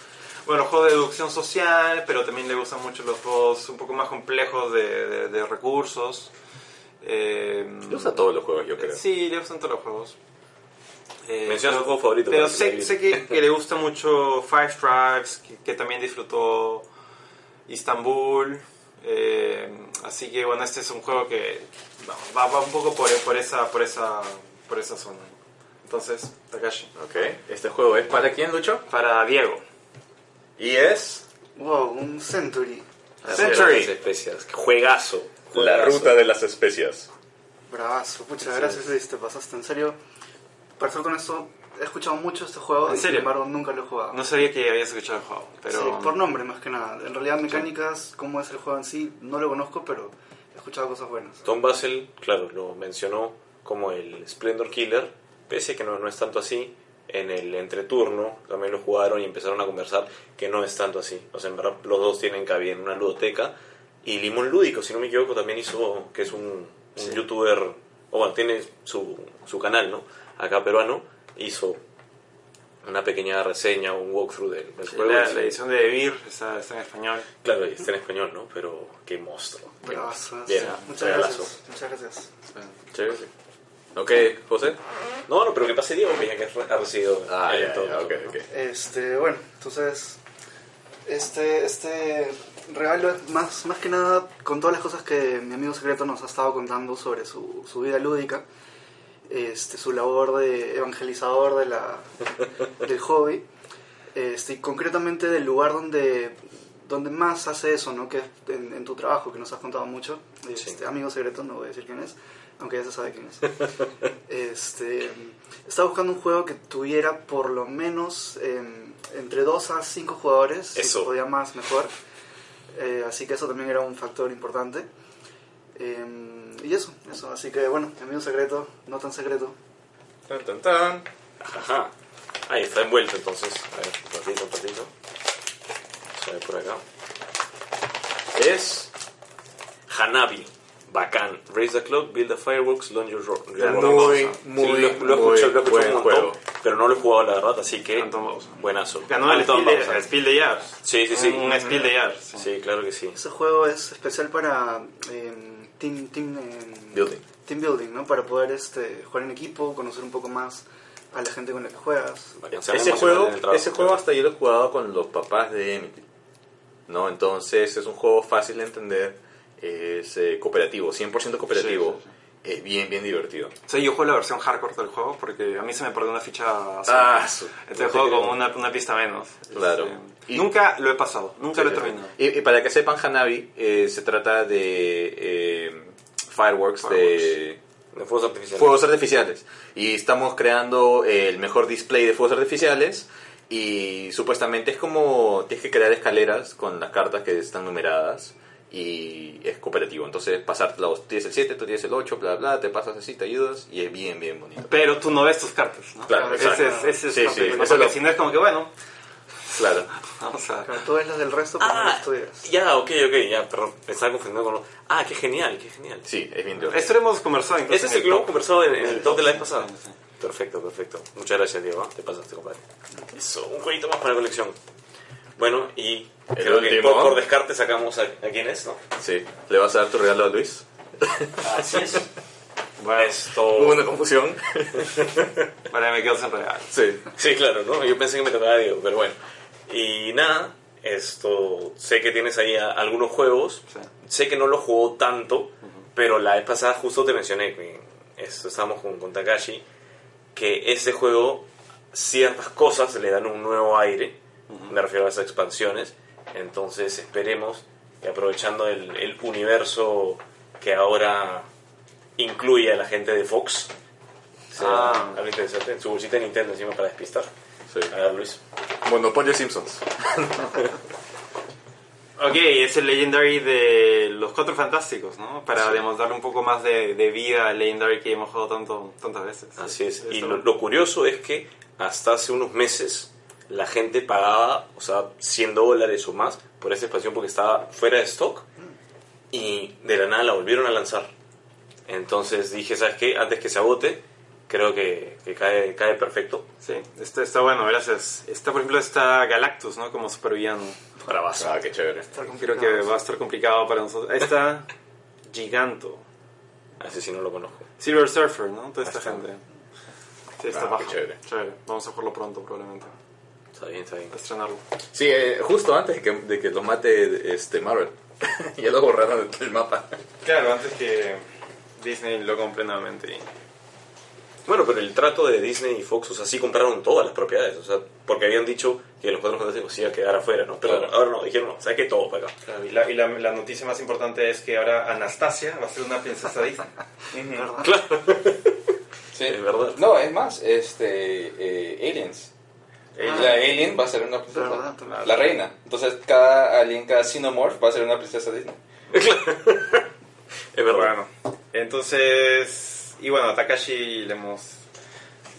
bueno, 0.47 0.63
los 0.63 0.71
juegos 0.71 0.89
de 0.89 0.97
deducción 0.97 1.31
social, 1.31 2.05
pero 2.07 2.25
también 2.25 2.49
le 2.49 2.55
gustan 2.55 2.83
mucho 2.83 3.03
los 3.05 3.19
juegos 3.21 3.69
un 3.69 3.77
poco 3.79 3.93
más 3.95 4.09
complejos 4.09 4.73
de, 4.73 5.07
de- 5.07 5.29
de 5.29 5.47
recursos. 5.47 6.31
Eh, 7.07 7.67
Le 7.89 7.97
usa 7.97 8.15
todos 8.15 8.35
los 8.35 8.45
juegos, 8.45 8.67
yo 8.67 8.77
creo. 8.79 8.95
Sí, 8.97 9.29
le 9.29 9.39
gustan 9.39 9.59
todos 9.59 9.73
los 9.73 9.81
juegos. 9.81 10.17
Eh, 11.29 11.47
Menciona 11.49 11.79
su 11.79 11.85
juego 11.85 12.01
favorito. 12.01 12.31
Pero 12.31 12.49
sé, 12.49 12.83
sé 12.83 12.99
que, 12.99 13.27
que 13.27 13.41
le 13.41 13.49
gusta 13.49 13.77
mucho 13.77 14.43
Five 14.43 14.75
Tribes, 14.81 15.39
que, 15.47 15.57
que 15.65 15.75
también 15.75 16.01
disfrutó 16.01 16.83
Istanbul. 17.69 18.61
Eh, 19.05 19.71
así 20.05 20.31
que 20.31 20.45
bueno, 20.45 20.65
este 20.65 20.81
es 20.81 20.91
un 20.91 21.03
juego 21.03 21.29
que 21.29 21.61
va, 22.37 22.47
va 22.47 22.61
un 22.61 22.71
poco 22.71 22.95
por, 22.95 23.11
por, 23.21 23.37
esa, 23.37 23.71
por, 23.71 23.83
esa, 23.83 24.23
por 24.69 24.79
esa 24.79 24.97
zona. 24.97 25.21
Entonces, 25.85 26.33
Takashi. 26.51 26.91
Ok, 27.05 27.17
este 27.49 27.69
juego 27.69 27.97
es 27.97 28.07
para 28.07 28.33
quién, 28.33 28.51
Lucho? 28.51 28.81
Para 28.91 29.25
Diego. 29.25 29.61
Y 30.59 30.71
es 30.71 31.25
Wow, 31.57 31.91
un 31.91 32.21
Century. 32.21 32.83
Century. 33.35 33.81
Las 33.81 33.89
especias. 33.89 34.47
Juegazo. 34.53 35.23
La 35.55 35.77
Juegazo. 35.77 35.99
Ruta 35.99 36.15
de 36.15 36.25
las 36.25 36.43
Especias. 36.43 37.11
Bravazo, 37.71 38.25
pucha, 38.25 38.55
gracias 38.55 39.09
te 39.09 39.17
pasaste. 39.17 39.57
En 39.57 39.65
serio, 39.65 39.95
para 40.79 40.93
ser 40.93 41.03
con 41.03 41.15
esto, 41.15 41.49
he 41.81 41.85
escuchado 41.85 42.17
mucho 42.17 42.45
este 42.45 42.59
juego 42.59 42.89
¿En 42.89 42.95
y 42.95 42.99
serio? 42.99 43.19
sin 43.21 43.27
embargo 43.27 43.45
nunca 43.47 43.73
lo 43.73 43.85
he 43.85 43.87
jugado. 43.87 44.13
No 44.13 44.25
sabía 44.25 44.53
que 44.53 44.69
habías 44.69 44.89
escuchado 44.89 45.19
el 45.19 45.25
juego, 45.25 45.49
pero... 45.63 45.81
Sí, 45.81 45.89
por 46.03 46.17
nombre 46.17 46.45
más 46.45 46.61
que 46.61 46.71
nada. 46.71 46.99
En 47.07 47.15
realidad 47.15 47.41
mecánicas, 47.41 48.15
cómo 48.17 48.41
es 48.41 48.51
el 48.51 48.59
juego 48.59 48.79
en 48.79 48.85
sí, 48.85 49.13
no 49.21 49.39
lo 49.39 49.49
conozco, 49.49 49.85
pero 49.85 50.11
he 50.55 50.57
escuchado 50.59 50.89
cosas 50.89 51.09
buenas. 51.09 51.43
Tom 51.43 51.61
Basel, 51.63 52.09
claro, 52.21 52.51
lo 52.51 52.75
mencionó 52.75 53.33
como 53.63 53.93
el 53.93 54.27
Splendor 54.29 54.71
Killer, 54.71 55.11
pese 55.49 55.73
a 55.73 55.77
que 55.77 55.85
no, 55.85 55.99
no 55.99 56.09
es 56.09 56.17
tanto 56.17 56.39
así. 56.39 56.75
En 57.07 57.31
el 57.31 57.55
entreturno 57.55 58.39
también 58.49 58.73
lo 58.73 58.79
jugaron 58.79 59.21
y 59.21 59.25
empezaron 59.25 59.61
a 59.61 59.67
conversar 59.67 60.07
que 60.37 60.49
no 60.49 60.65
es 60.65 60.75
tanto 60.77 60.99
así. 60.99 61.21
O 61.33 61.39
sea, 61.39 61.51
en 61.51 61.57
verdad 61.57 61.75
los 61.85 61.99
dos 61.99 62.19
tienen 62.19 62.45
cabida 62.45 62.73
en 62.73 62.81
una 62.81 62.95
ludoteca. 62.97 63.55
Y 64.05 64.19
Limón 64.19 64.51
Lúdico, 64.51 64.83
si 64.83 64.93
no 64.93 65.01
me 65.01 65.07
equivoco, 65.07 65.35
también 65.35 65.59
hizo, 65.59 66.09
que 66.13 66.23
es 66.23 66.33
un, 66.33 66.67
un 66.97 67.11
youtuber, 67.15 67.59
o 68.11 68.19
bueno, 68.19 68.33
tiene 68.35 68.63
su, 68.85 69.19
su 69.47 69.59
canal, 69.59 69.91
¿no? 69.91 70.03
Acá 70.39 70.65
peruano, 70.65 71.03
hizo 71.37 71.77
una 72.87 73.03
pequeña 73.03 73.43
reseña 73.43 73.95
o 73.95 74.03
un 74.03 74.13
walkthrough 74.13 74.51
del, 74.53 74.77
del 74.77 74.87
Sí, 74.89 74.97
juego. 74.97 75.11
la, 75.13 75.29
la 75.33 75.41
edición 75.41 75.69
de 75.71 75.77
Devir 75.77 76.15
está, 76.29 76.61
está 76.61 76.75
en 76.75 76.81
español. 76.83 77.21
Claro, 77.43 77.65
está 77.65 77.93
en 77.93 77.99
español, 77.99 78.31
¿no? 78.35 78.47
Pero 78.53 78.89
qué 79.07 79.17
monstruo. 79.19 79.71
monstruo. 79.87 80.45
Bien, 80.47 80.65
sí. 80.65 80.69
Muchas 80.89 81.09
gracias. 81.19 81.61
Muchas 81.69 81.89
gracias. 81.91 82.31
Chévere. 82.93 83.45
Ok, 83.97 84.11
José. 84.49 84.75
No, 85.29 85.45
no, 85.45 85.55
pero 85.55 85.67
que 85.67 85.75
pase 85.75 85.95
Diego, 85.95 86.13
que 86.19 86.27
ya 86.27 86.37
que 86.37 86.45
ha 86.45 86.77
recibido 86.77 87.25
Ah, 87.31 87.53
ya, 87.59 87.73
todo. 87.73 87.87
ya, 87.87 88.01
ok, 88.01 88.13
ok. 88.29 88.37
Este, 88.55 89.17
bueno, 89.17 89.37
entonces, 89.57 90.17
este, 91.07 91.65
este 91.65 92.31
regalo 92.75 93.11
es 93.11 93.31
más, 93.31 93.65
más 93.67 93.79
que 93.79 93.89
nada 93.89 94.29
con 94.43 94.61
todas 94.61 94.75
las 94.75 94.83
cosas 94.83 95.03
que 95.03 95.39
mi 95.41 95.55
amigo 95.55 95.73
secreto 95.75 96.05
nos 96.05 96.23
ha 96.23 96.27
estado 96.27 96.53
contando 96.53 96.97
sobre 96.97 97.25
su, 97.25 97.65
su 97.71 97.81
vida 97.83 97.99
lúdica, 97.99 98.45
este, 99.35 99.77
su 99.79 99.91
labor 99.93 100.37
de 100.37 100.77
evangelizador 100.77 101.57
de 101.57 101.67
la, 101.67 101.99
del 102.87 102.99
hobby, 103.01 103.43
este, 104.15 104.55
y 104.55 104.57
concretamente 104.59 105.27
del 105.27 105.45
lugar 105.45 105.73
donde, 105.73 106.37
donde 106.89 107.11
más 107.11 107.49
hace 107.49 107.75
eso, 107.75 107.93
¿no? 107.93 108.09
que 108.09 108.19
es 108.19 108.25
en, 108.49 108.73
en 108.73 108.85
tu 108.85 108.95
trabajo, 108.95 109.33
que 109.33 109.41
nos 109.41 109.53
has 109.53 109.59
contado 109.59 109.87
mucho. 109.87 110.21
Este, 110.49 110.87
Amigo 110.87 111.11
secreto, 111.11 111.43
no 111.43 111.55
voy 111.55 111.65
a 111.65 111.69
decir 111.69 111.85
quién 111.85 111.99
es, 112.01 112.15
aunque 112.61 112.77
ya 112.77 112.85
se 112.85 112.93
sabe 112.93 113.13
quién 113.13 113.27
es. 113.27 113.41
Este, 114.29 115.11
estaba 115.67 115.89
buscando 115.89 116.13
un 116.13 116.21
juego 116.21 116.45
que 116.45 116.55
tuviera 116.55 117.21
por 117.27 117.51
lo 117.51 117.67
menos 117.67 118.37
em, 118.43 118.93
entre 119.17 119.43
2 119.43 119.71
a 119.73 119.83
5 119.83 120.15
jugadores, 120.15 120.67
si 120.69 120.81
Eso. 120.81 121.01
se 121.01 121.05
podía 121.05 121.25
más, 121.25 121.55
mejor. 121.57 121.87
Eh, 122.79 123.05
así 123.07 123.27
que 123.27 123.35
eso 123.35 123.47
también 123.47 123.71
era 123.71 123.81
un 123.81 123.95
factor 123.95 124.31
importante. 124.33 124.85
Em, 125.77 126.24
y 126.65 126.75
eso, 126.75 126.93
eso. 127.11 127.31
Así 127.33 127.51
que 127.51 127.69
bueno, 127.69 127.93
mi 127.99 128.03
amigo 128.03 128.21
secreto, 128.21 128.67
no 128.87 128.99
tan 128.99 129.13
secreto. 129.13 129.53
Tan, 130.29 130.41
tan, 130.45 130.61
tan. 130.61 131.05
Ajá. 131.41 131.91
Ahí 132.49 132.63
está 132.63 132.83
envuelto 132.83 133.17
entonces. 133.17 133.53
A 133.73 133.77
ver, 133.77 133.87
un 133.87 134.13
ratito, 134.19 134.45
un 134.45 134.51
ratito. 134.51 134.87
Vamos 136.09 136.29
a 136.29 136.31
ver 136.33 136.41
por 136.47 136.57
acá. 136.57 136.77
Es 138.41 138.91
Hanabi. 139.99 140.45
Bacán. 140.93 141.41
Raise 141.53 141.73
the 141.73 141.83
clock, 141.83 142.13
build 142.13 142.29
the 142.29 142.37
fireworks, 142.37 142.93
launch 142.93 143.11
your, 143.11 143.21
your 143.59 143.73
Muy, 143.73 144.29
muy, 144.45 144.67
Sí, 144.77 144.97
lo, 145.01 145.07
lo 145.07 145.17
muy 145.17 145.41
escuchado, 145.41 145.53
lo 145.53 145.59
he 145.59 145.63
escuchado 145.65 145.71
buen 145.71 145.87
un 145.89 145.95
montón, 145.95 146.03
juego. 146.03 146.33
pero 146.63 146.77
no 146.77 146.87
lo 146.87 146.95
he 146.95 147.01
jugado 147.01 147.23
la 147.25 147.35
verdad, 147.35 147.59
así 147.59 147.83
que 147.83 148.09
buenazo. 148.61 149.03
Ganó 149.09 149.33
el 149.33 149.41
Anton 149.41 149.63
Spiel 149.65 149.77
de, 149.81 149.97
el 149.97 150.05
Spiel 150.05 150.25
de 150.25 150.39
Jars. 150.41 150.75
Sí, 150.85 151.07
sí, 151.09 151.17
sí. 151.17 151.29
Un, 151.31 151.51
un 151.51 151.61
Spiel 151.61 151.83
de 151.83 151.91
Jars. 151.99 152.17
sí. 152.21 152.39
Sí, 152.39 152.61
claro 152.63 152.83
que 152.85 152.93
sí. 152.93 153.11
Ese 153.13 153.29
juego 153.29 153.67
es 153.67 153.91
especial 153.91 154.29
para 154.29 154.83
em, 155.11 155.54
team, 155.85 156.09
team, 156.09 156.39
em, 156.39 156.95
Building. 156.95 157.19
team 157.47 157.61
building, 157.61 157.93
¿no? 157.93 158.07
Para 158.07 158.25
poder 158.25 158.53
este, 158.53 159.05
jugar 159.05 159.25
en 159.25 159.31
equipo, 159.31 159.75
conocer 159.75 160.03
un 160.03 160.11
poco 160.11 160.29
más 160.29 160.65
a 161.15 161.23
la 161.23 161.31
gente 161.31 161.53
con 161.53 161.63
la 161.63 161.69
que 161.69 161.77
juegas. 161.77 162.35
Ese 162.75 162.93
juego, 162.93 163.27
trabajo, 163.27 163.53
ese 163.53 163.71
juego 163.71 163.95
hasta 163.95 164.13
yo 164.13 164.23
lo 164.23 164.31
he 164.31 164.33
jugado 164.33 164.71
con 164.73 164.93
los 164.93 165.07
papás 165.09 165.53
de 165.53 165.77
Emily. 165.77 166.05
¿no? 166.89 167.09
Entonces 167.09 167.77
es 167.77 167.87
un 167.87 167.95
juego 167.95 168.23
fácil 168.23 168.59
de 168.59 168.65
entender, 168.65 169.17
es 169.61 170.17
eh, 170.17 170.39
cooperativo, 170.39 170.93
100% 170.93 171.37
cooperativo, 171.39 171.99
Sí, 172.03 172.11
es 172.45 172.63
bien, 172.63 172.89
bien 172.91 173.03
divertido. 173.03 173.49
O 173.49 173.69
sea, 173.69 173.81
yo 173.81 173.93
juego 173.93 174.11
la 174.11 174.17
versión 174.17 174.39
hardcore 174.39 174.75
del 174.77 174.87
juego 174.89 175.17
porque 175.19 175.59
a 175.59 175.63
mí 175.63 175.73
se 175.73 175.83
me 175.83 175.91
perdió 175.91 176.11
una 176.11 176.21
ficha 176.21 176.81
azul. 176.81 176.95
Ah, 176.97 177.27
su- 177.27 177.49
Este 177.71 177.87
juego 177.87 178.11
como 178.11 178.33
una, 178.33 178.49
una 178.55 178.71
pista 178.71 178.95
menos. 178.95 179.29
Claro. 179.55 179.87
Este, 179.87 180.35
Y- 180.35 180.37
nunca 180.37 180.77
lo 180.79 180.91
he 180.91 180.95
pasado, 180.95 181.35
nunca 181.41 181.63
lo 181.65 181.71
he 181.71 181.73
Sí, 181.75 181.77
sí, 181.81 181.83
sí. 181.83 181.87
terminado. 181.93 182.13
Y, 182.19 182.39
y 182.39 182.41
para 182.43 182.63
que 182.63 182.71
sepan, 182.71 182.97
Hanabi 183.03 183.51
eh, 183.57 183.89
se 183.89 184.03
trata 184.03 184.45
de 184.45 185.15
eh, 185.17 185.83
fireworks, 186.31 186.89
de 186.91 187.59
De 187.95 188.05
fuegos 188.05 188.25
artificiales. 188.25 188.59
fuegos 188.59 188.85
artificiales. 188.85 189.47
Y 189.75 189.95
estamos 189.95 190.35
creando 190.35 191.05
el 191.05 191.39
mejor 191.39 191.67
display 191.67 192.07
de 192.07 192.13
fuegos 192.13 192.37
artificiales. 192.39 193.09
Y 193.51 194.11
supuestamente 194.13 194.71
es 194.71 194.79
como 194.79 195.45
tienes 195.49 195.63
que 195.63 195.71
crear 195.71 195.93
escaleras 195.93 196.55
con 196.55 196.81
las 196.81 196.91
cartas 196.91 197.23
que 197.23 197.39
están 197.39 197.65
numeradas. 197.67 198.35
Y 198.77 199.41
es 199.45 199.59
cooperativo. 199.59 200.05
Entonces, 200.05 200.41
pasar 200.43 200.75
los 200.81 201.07
tienes 201.07 201.27
el 201.27 201.33
7, 201.33 201.55
tú 201.55 201.65
tienes 201.65 201.85
el 201.85 201.93
8, 201.95 202.17
bla, 202.17 202.35
bla, 202.37 202.61
te 202.61 202.71
pasas 202.71 202.97
así, 202.97 203.15
te 203.15 203.25
ayudas. 203.27 203.69
Y 203.71 203.85
es 203.85 203.93
bien, 203.93 204.19
bien 204.19 204.41
bonito. 204.41 204.63
Pero 204.69 204.99
tú 204.99 205.11
no 205.13 205.23
ves 205.23 205.39
tus 205.39 205.51
cartas, 205.51 205.85
¿no? 205.95 206.07
Claro, 206.09 206.35
ese 206.35 206.45
exacto. 206.49 206.89
es, 206.89 206.97
ese 207.05 207.09
es 207.09 207.15
Sí, 207.15 207.21
sí, 207.43 207.53
porque 207.57 207.77
lo- 207.79 207.89
si 207.89 208.01
no 208.01 208.09
es 208.09 208.17
como 208.17 208.33
que, 208.33 208.39
bueno, 208.39 208.69
Claro. 209.59 209.87
vamos 210.21 210.51
a... 210.51 210.65
Claro, 210.65 210.81
tú 210.85 210.95
ves 210.95 211.07
las 211.07 211.19
del 211.19 211.31
resto, 211.31 211.61
pero 211.61 211.73
no 211.73 211.79
Ah, 211.81 211.85
las 211.85 212.03
tuyas. 212.03 212.51
ya, 212.51 212.77
ok, 212.77 212.91
ok, 213.07 213.15
ya, 213.31 213.49
perdón, 213.49 213.73
me 213.87 213.93
estaba 213.93 214.11
confundiendo 214.11 214.43
con 214.43 214.55
lo... 214.55 214.65
Ah, 214.89 215.05
qué 215.07 215.15
genial, 215.15 215.57
qué 215.63 215.71
genial. 215.71 216.01
Sí, 216.03 216.29
es 216.35 216.45
bien 216.45 216.59
divertido. 216.59 216.73
Esto 216.81 216.93
lo 216.95 216.99
hemos 216.99 217.21
conversado 217.21 217.61
incluso 217.61 217.77
Ese 217.77 217.87
es 217.87 217.93
el 217.93 218.03
que 218.03 218.09
lo 218.09 218.17
hemos 218.17 218.27
conversado 218.27 218.65
en, 218.65 218.75
en 218.75 218.87
el 218.87 219.03
top 219.03 219.17
de 219.17 219.23
la 219.23 219.31
vez 219.31 219.39
pasada. 219.39 219.67
Perfecto, 220.21 220.61
perfecto. 220.61 221.01
Muchas 221.15 221.39
gracias, 221.39 221.63
Diego. 221.63 221.89
Te 221.95 222.03
pasaste, 222.03 222.35
compadre. 222.35 222.59
Eso, 223.17 223.47
un 223.47 223.61
jueguito 223.61 223.87
más 223.89 223.99
para 223.99 224.11
la 224.11 224.17
colección. 224.17 224.49
Bueno, 225.39 225.69
y 225.77 226.07
creo 226.35 226.61
que 226.61 226.81
por, 226.83 226.95
por 227.03 227.15
descarte 227.17 227.55
sacamos 227.55 227.99
a, 227.99 228.03
a 228.03 228.29
quién 228.33 228.49
es, 228.49 228.67
¿no? 228.67 228.77
Sí. 229.01 229.25
¿Le 229.49 229.59
vas 229.59 229.75
a 229.77 229.81
dar 229.83 229.89
tu 229.89 229.99
regalo 229.99 230.25
a 230.25 230.29
Luis? 230.29 230.65
Así 231.59 231.79
es. 231.79 232.01
Bueno, 232.83 233.01
esto... 233.01 233.43
Hubo 233.47 233.73
una 233.73 233.85
confusión. 233.85 234.37
Vale, 235.73 235.93
me 235.93 236.03
quedo 236.03 236.17
sin 236.17 236.31
regalo. 236.31 236.59
sí. 236.71 237.01
Sí, 237.17 237.35
claro, 237.35 237.63
¿no? 237.63 237.83
Yo 237.85 237.97
pensé 237.97 238.19
que 238.19 238.25
me 238.25 238.31
tocaba 238.31 238.53
a 238.53 238.59
Diego, 238.59 238.81
pero 238.83 238.97
bueno. 238.97 239.15
Y 239.73 240.13
nada, 240.13 240.53
esto... 240.83 241.73
Sé 241.77 242.01
que 242.03 242.11
tienes 242.13 242.37
ahí 242.37 242.57
a- 242.57 242.73
algunos 242.73 243.11
juegos. 243.11 243.63
Sí. 243.73 243.79
Sé 244.09 244.29
que 244.29 244.37
no 244.37 244.47
los 244.47 244.61
jugó 244.61 244.95
tanto, 244.97 245.51
pero 245.95 246.19
la 246.19 246.35
vez 246.35 246.45
pasada 246.45 246.75
justo 246.75 247.05
te 247.07 247.15
mencioné 247.15 247.55
que 247.55 247.81
esto, 248.19 248.49
estábamos 248.49 248.81
con, 248.83 248.99
con 248.99 249.13
Takashi 249.15 249.63
que 250.35 250.71
este 250.73 250.93
juego 250.93 251.47
ciertas 251.93 252.49
cosas 252.51 252.95
le 252.97 253.09
dan 253.11 253.25
un 253.27 253.43
nuevo 253.43 253.79
aire, 253.79 254.15
me 254.71 254.81
refiero 254.83 255.05
a 255.05 255.09
las 255.09 255.19
expansiones, 255.19 255.95
entonces 256.35 256.99
esperemos 256.99 257.65
que 258.03 258.09
aprovechando 258.09 258.67
el, 258.69 258.97
el 258.97 259.19
universo 259.23 260.19
que 260.61 260.75
ahora 260.75 261.43
incluye 262.17 262.73
a 262.73 262.77
la 262.77 262.85
gente 262.87 263.13
de 263.15 263.25
Fox, 263.25 263.69
sea 264.51 264.69
Ah. 264.69 265.13
algo 265.17 265.27
interesante, 265.27 265.73
en 265.73 265.81
su 265.81 265.91
bolsita 265.91 266.17
de 266.17 266.23
Nintendo 266.25 266.53
encima 266.53 266.71
para 266.73 266.85
despistar. 266.89 267.25
Sí. 267.73 267.81
A 267.93 267.97
ver, 267.97 268.15
Luis. 268.15 268.39
Monopolio 268.91 269.35
Simpsons. 269.35 269.81
Ok, 272.23 272.37
es 272.37 272.77
el 272.77 272.87
Legendary 272.87 273.41
de 273.41 274.09
los 274.13 274.33
Cuatro 274.33 274.55
Fantásticos, 274.55 275.19
¿no? 275.19 275.45
Para 275.45 275.69
digamos, 275.73 275.99
darle 275.99 276.15
un 276.15 276.21
poco 276.21 276.43
más 276.45 276.63
de, 276.63 276.95
de 276.95 277.11
vida 277.11 277.49
al 277.49 277.59
Legendary 277.59 278.01
que 278.01 278.13
hemos 278.13 278.31
jugado 278.31 278.49
tanto, 278.55 278.95
tantas 279.03 279.25
veces. 279.25 279.59
Así 279.59 279.85
es. 279.85 280.07
Y 280.11 280.21
lo, 280.21 280.37
lo 280.39 280.59
curioso 280.59 281.07
es 281.07 281.17
que 281.19 281.49
hasta 281.77 282.13
hace 282.15 282.31
unos 282.33 282.53
meses 282.53 283.13
la 283.49 283.67
gente 283.67 284.01
pagaba, 284.01 284.69
o 284.77 284.81
sea, 284.81 285.05
100 285.19 285.55
dólares 285.55 286.07
o 286.09 286.13
más 286.13 286.39
por 286.59 286.73
esa 286.73 286.87
expansión 286.87 287.13
porque 287.15 287.29
estaba 287.29 287.67
fuera 287.71 287.99
de 287.99 288.05
stock 288.05 288.43
y 289.31 289.75
de 289.85 289.97
la 289.99 290.07
nada 290.07 290.23
la 290.23 290.33
volvieron 290.35 290.67
a 290.67 290.71
lanzar. 290.71 291.09
Entonces 291.89 292.51
dije, 292.53 292.77
¿sabes 292.77 292.97
qué? 292.97 293.17
Antes 293.19 293.41
que 293.41 293.49
se 293.49 293.59
agote, 293.59 294.03
creo 294.49 294.75
que, 294.75 295.19
que 295.25 295.35
cae, 295.35 295.75
cae 295.75 295.95
perfecto. 295.95 296.47
Sí, 296.59 296.75
está, 296.99 297.23
está 297.23 297.41
bueno, 297.41 297.67
gracias. 297.67 298.25
Está, 298.27 298.53
por 298.53 298.61
ejemplo, 298.63 298.79
está 298.79 299.27
Galactus, 299.27 299.77
¿no? 299.77 299.91
Como 299.93 300.09
supervillano. 300.09 300.63
Bravazo. 301.07 301.53
Ah, 301.53 301.61
qué 301.61 301.71
chévere. 301.71 302.01
Creo 302.41 302.57
que 302.59 302.81
va 302.81 302.95
a 302.95 302.97
estar 302.97 303.19
complicado 303.19 303.67
para 303.67 303.83
nosotros. 303.83 304.11
Ahí 304.11 304.19
está 304.19 304.65
Giganto. 305.33 305.99
A 306.81 306.89
ese 306.89 307.01
sí 307.03 307.13
no 307.13 307.21
lo 307.21 307.31
conozco. 307.31 307.59
Silver 307.79 308.09
Surfer, 308.09 308.47
¿no? 308.49 308.71
Toda 308.73 308.87
esta 308.87 308.99
Está. 308.99 309.11
gente. 309.13 309.35
Sí, 310.41 310.49
está 310.49 310.63
Ah, 310.63 310.67
bajo. 310.67 310.85
qué 310.85 310.91
chévere. 311.27 311.53
Vamos 311.67 311.87
a 311.87 311.91
jugarlo 311.91 312.13
pronto, 312.13 312.41
probablemente. 312.43 312.87
Está 313.65 313.71
bien, 313.73 313.85
está 313.85 313.97
bien. 313.97 314.11
A 314.13 314.17
estrenarlo. 314.17 314.57
Sí, 314.93 315.07
eh, 315.09 315.39
justo 315.43 315.75
antes 315.75 315.97
de 315.97 316.03
que, 316.03 316.11
de 316.13 316.39
que 316.41 316.51
los 316.51 316.63
mate 316.63 317.35
este 317.35 317.61
Marvel. 317.61 317.89
ya 318.57 318.71
lo 318.71 318.81
borraron 318.81 319.31
del 319.39 319.51
mapa. 319.51 319.87
Claro, 320.25 320.53
antes 320.53 320.73
que 320.75 321.17
Disney 321.83 322.23
lo 322.23 322.37
compre 322.37 322.65
nuevamente. 322.65 323.13
y- 323.13 323.19
Bueno, 324.47 324.65
pero 324.67 324.79
el 324.81 324.93
trato 324.95 325.27
de 325.27 325.41
Disney 325.41 325.77
y 325.79 325.83
Fox, 325.83 326.11
o 326.11 326.15
sea, 326.15 326.25
sí 326.27 326.39
compraron 326.39 326.83
todas 326.83 327.07
las 327.07 327.15
propiedades, 327.15 327.57
o 327.57 327.65
sea, 327.65 327.79
porque 328.07 328.27
habían 328.27 328.45
dicho 328.45 328.81
que 329.01 329.11
los 329.11 329.21
cuatro 329.21 329.39
fantásticos 329.39 329.73
se 329.73 329.81
iban 329.83 329.93
a 329.93 329.97
quedar 329.97 330.15
afuera, 330.17 330.45
¿no? 330.45 330.59
Pero 330.61 330.79
Claro. 330.79 330.95
ahora 330.95 331.11
no, 331.11 331.25
dijeron, 331.25 331.49
no, 331.49 331.61
¿sabes 331.61 331.77
qué? 331.77 331.85
Todo 331.85 332.11
para 332.11 332.27
acá. 332.27 332.35
Claro, 332.45 332.65
y 332.65 332.71
la, 332.71 332.91
y 332.91 332.95
la, 332.95 333.09
la 333.09 333.33
noticia 333.33 333.67
más 333.67 333.81
importante 333.81 334.29
es 334.31 334.41
que 334.41 334.57
ahora 334.59 334.93
Anastasia 334.93 335.59
va 335.61 335.67
a 335.67 335.71
ser 335.71 335.85
una 335.85 336.01
princesa 336.03 336.43
Disney. 336.43 336.69
Sí. 339.15 339.27
Es 339.27 339.41
verdad. 339.43 339.75
No, 339.79 339.97
es 339.97 340.11
más, 340.11 340.43
este 340.43 341.33
eh, 341.39 341.89
Aliens. 341.91 342.33
Ella- 342.99 343.15
La 343.17 343.33
alien 343.35 343.77
va 343.79 343.85
a 343.85 343.89
ser 343.89 344.03
una 344.03 344.23
princesa. 344.23 344.75
La 345.07 345.17
reina. 345.17 345.51
Entonces 345.65 345.95
cada 346.07 346.61
alien, 346.61 346.87
cada 346.87 347.03
xenomorph 347.05 347.63
va 347.63 347.69
a 347.69 347.73
ser 347.73 347.83
una 347.83 347.99
princesa 347.99 348.31
Disney. 348.31 348.55
Es 350.57 350.65
verdad. 350.65 350.79
Bueno, 350.97 351.07
entonces, 351.53 352.95
y 353.01 353.09
bueno, 353.11 353.29
a 353.31 353.35
Takashi 353.35 354.05
le 354.05 354.15
hemos, 354.15 354.41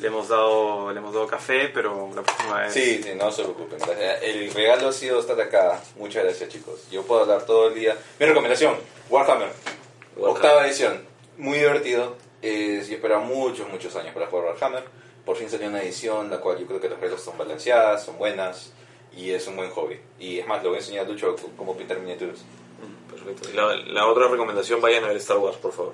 le 0.02 0.08
hemos 0.08 0.28
dado, 0.28 0.92
le 0.92 1.00
hemos 1.00 1.14
dado 1.14 1.28
café, 1.28 1.70
pero 1.74 2.10
la 2.14 2.22
próxima 2.22 2.62
vez. 2.62 2.74
Sí, 2.74 3.02
sí, 3.04 3.12
no 3.16 3.32
se 3.32 3.44
preocupen. 3.44 3.80
El 4.22 4.54
regalo 4.54 4.90
ha 4.90 4.94
sido 4.94 5.20
estar 5.20 5.40
acá. 5.40 5.82
Muchas 5.98 6.24
gracias, 6.24 6.50
chicos. 6.50 6.88
Yo 6.92 7.04
puedo 7.04 7.22
hablar 7.22 7.46
todo 7.46 7.70
el 7.70 7.76
día. 7.76 7.98
Mi 8.20 8.26
recomendación, 8.26 8.76
Warhammer. 9.10 9.50
Warhammer. 10.18 10.36
Octava 10.38 10.68
edición. 10.68 11.02
Muy 11.38 11.58
divertido. 11.58 12.16
Eh, 12.42 12.84
yo 12.88 12.96
esperaba 12.96 13.22
muchos, 13.22 13.68
muchos 13.70 13.96
años 13.96 14.14
para 14.14 14.28
jugar 14.28 14.46
Warhammer. 14.54 14.84
Por 15.26 15.36
fin 15.38 15.50
salió 15.50 15.68
una 15.68 15.82
edición, 15.82 16.30
la 16.30 16.38
cual 16.40 16.60
yo 16.60 16.68
creo 16.68 16.80
que 16.80 16.90
las 16.90 17.00
reglas 17.00 17.22
son 17.22 17.38
balanceadas, 17.38 18.06
son 18.06 18.18
buenas. 18.18 18.72
Y 19.18 19.32
es 19.32 19.48
un 19.48 19.56
buen 19.56 19.70
hobby. 19.72 20.00
Y 20.20 20.40
es 20.40 20.48
más, 20.48 20.62
le 20.62 20.68
voy 20.70 20.78
a 20.78 20.80
enseñar 20.82 21.06
a 21.06 21.10
Lucho 21.10 21.36
cómo 21.58 21.76
pintar 21.78 21.98
miniaturas. 22.00 22.40
Perfecto. 23.10 23.50
Y 23.50 23.54
la, 23.56 23.76
la 23.94 24.08
otra 24.08 24.28
recomendación, 24.28 24.82
vayan 24.82 25.06
a 25.06 25.08
ver 25.08 25.18
Star 25.18 25.38
Wars, 25.38 25.58
por 25.58 25.72
favor. 25.72 25.94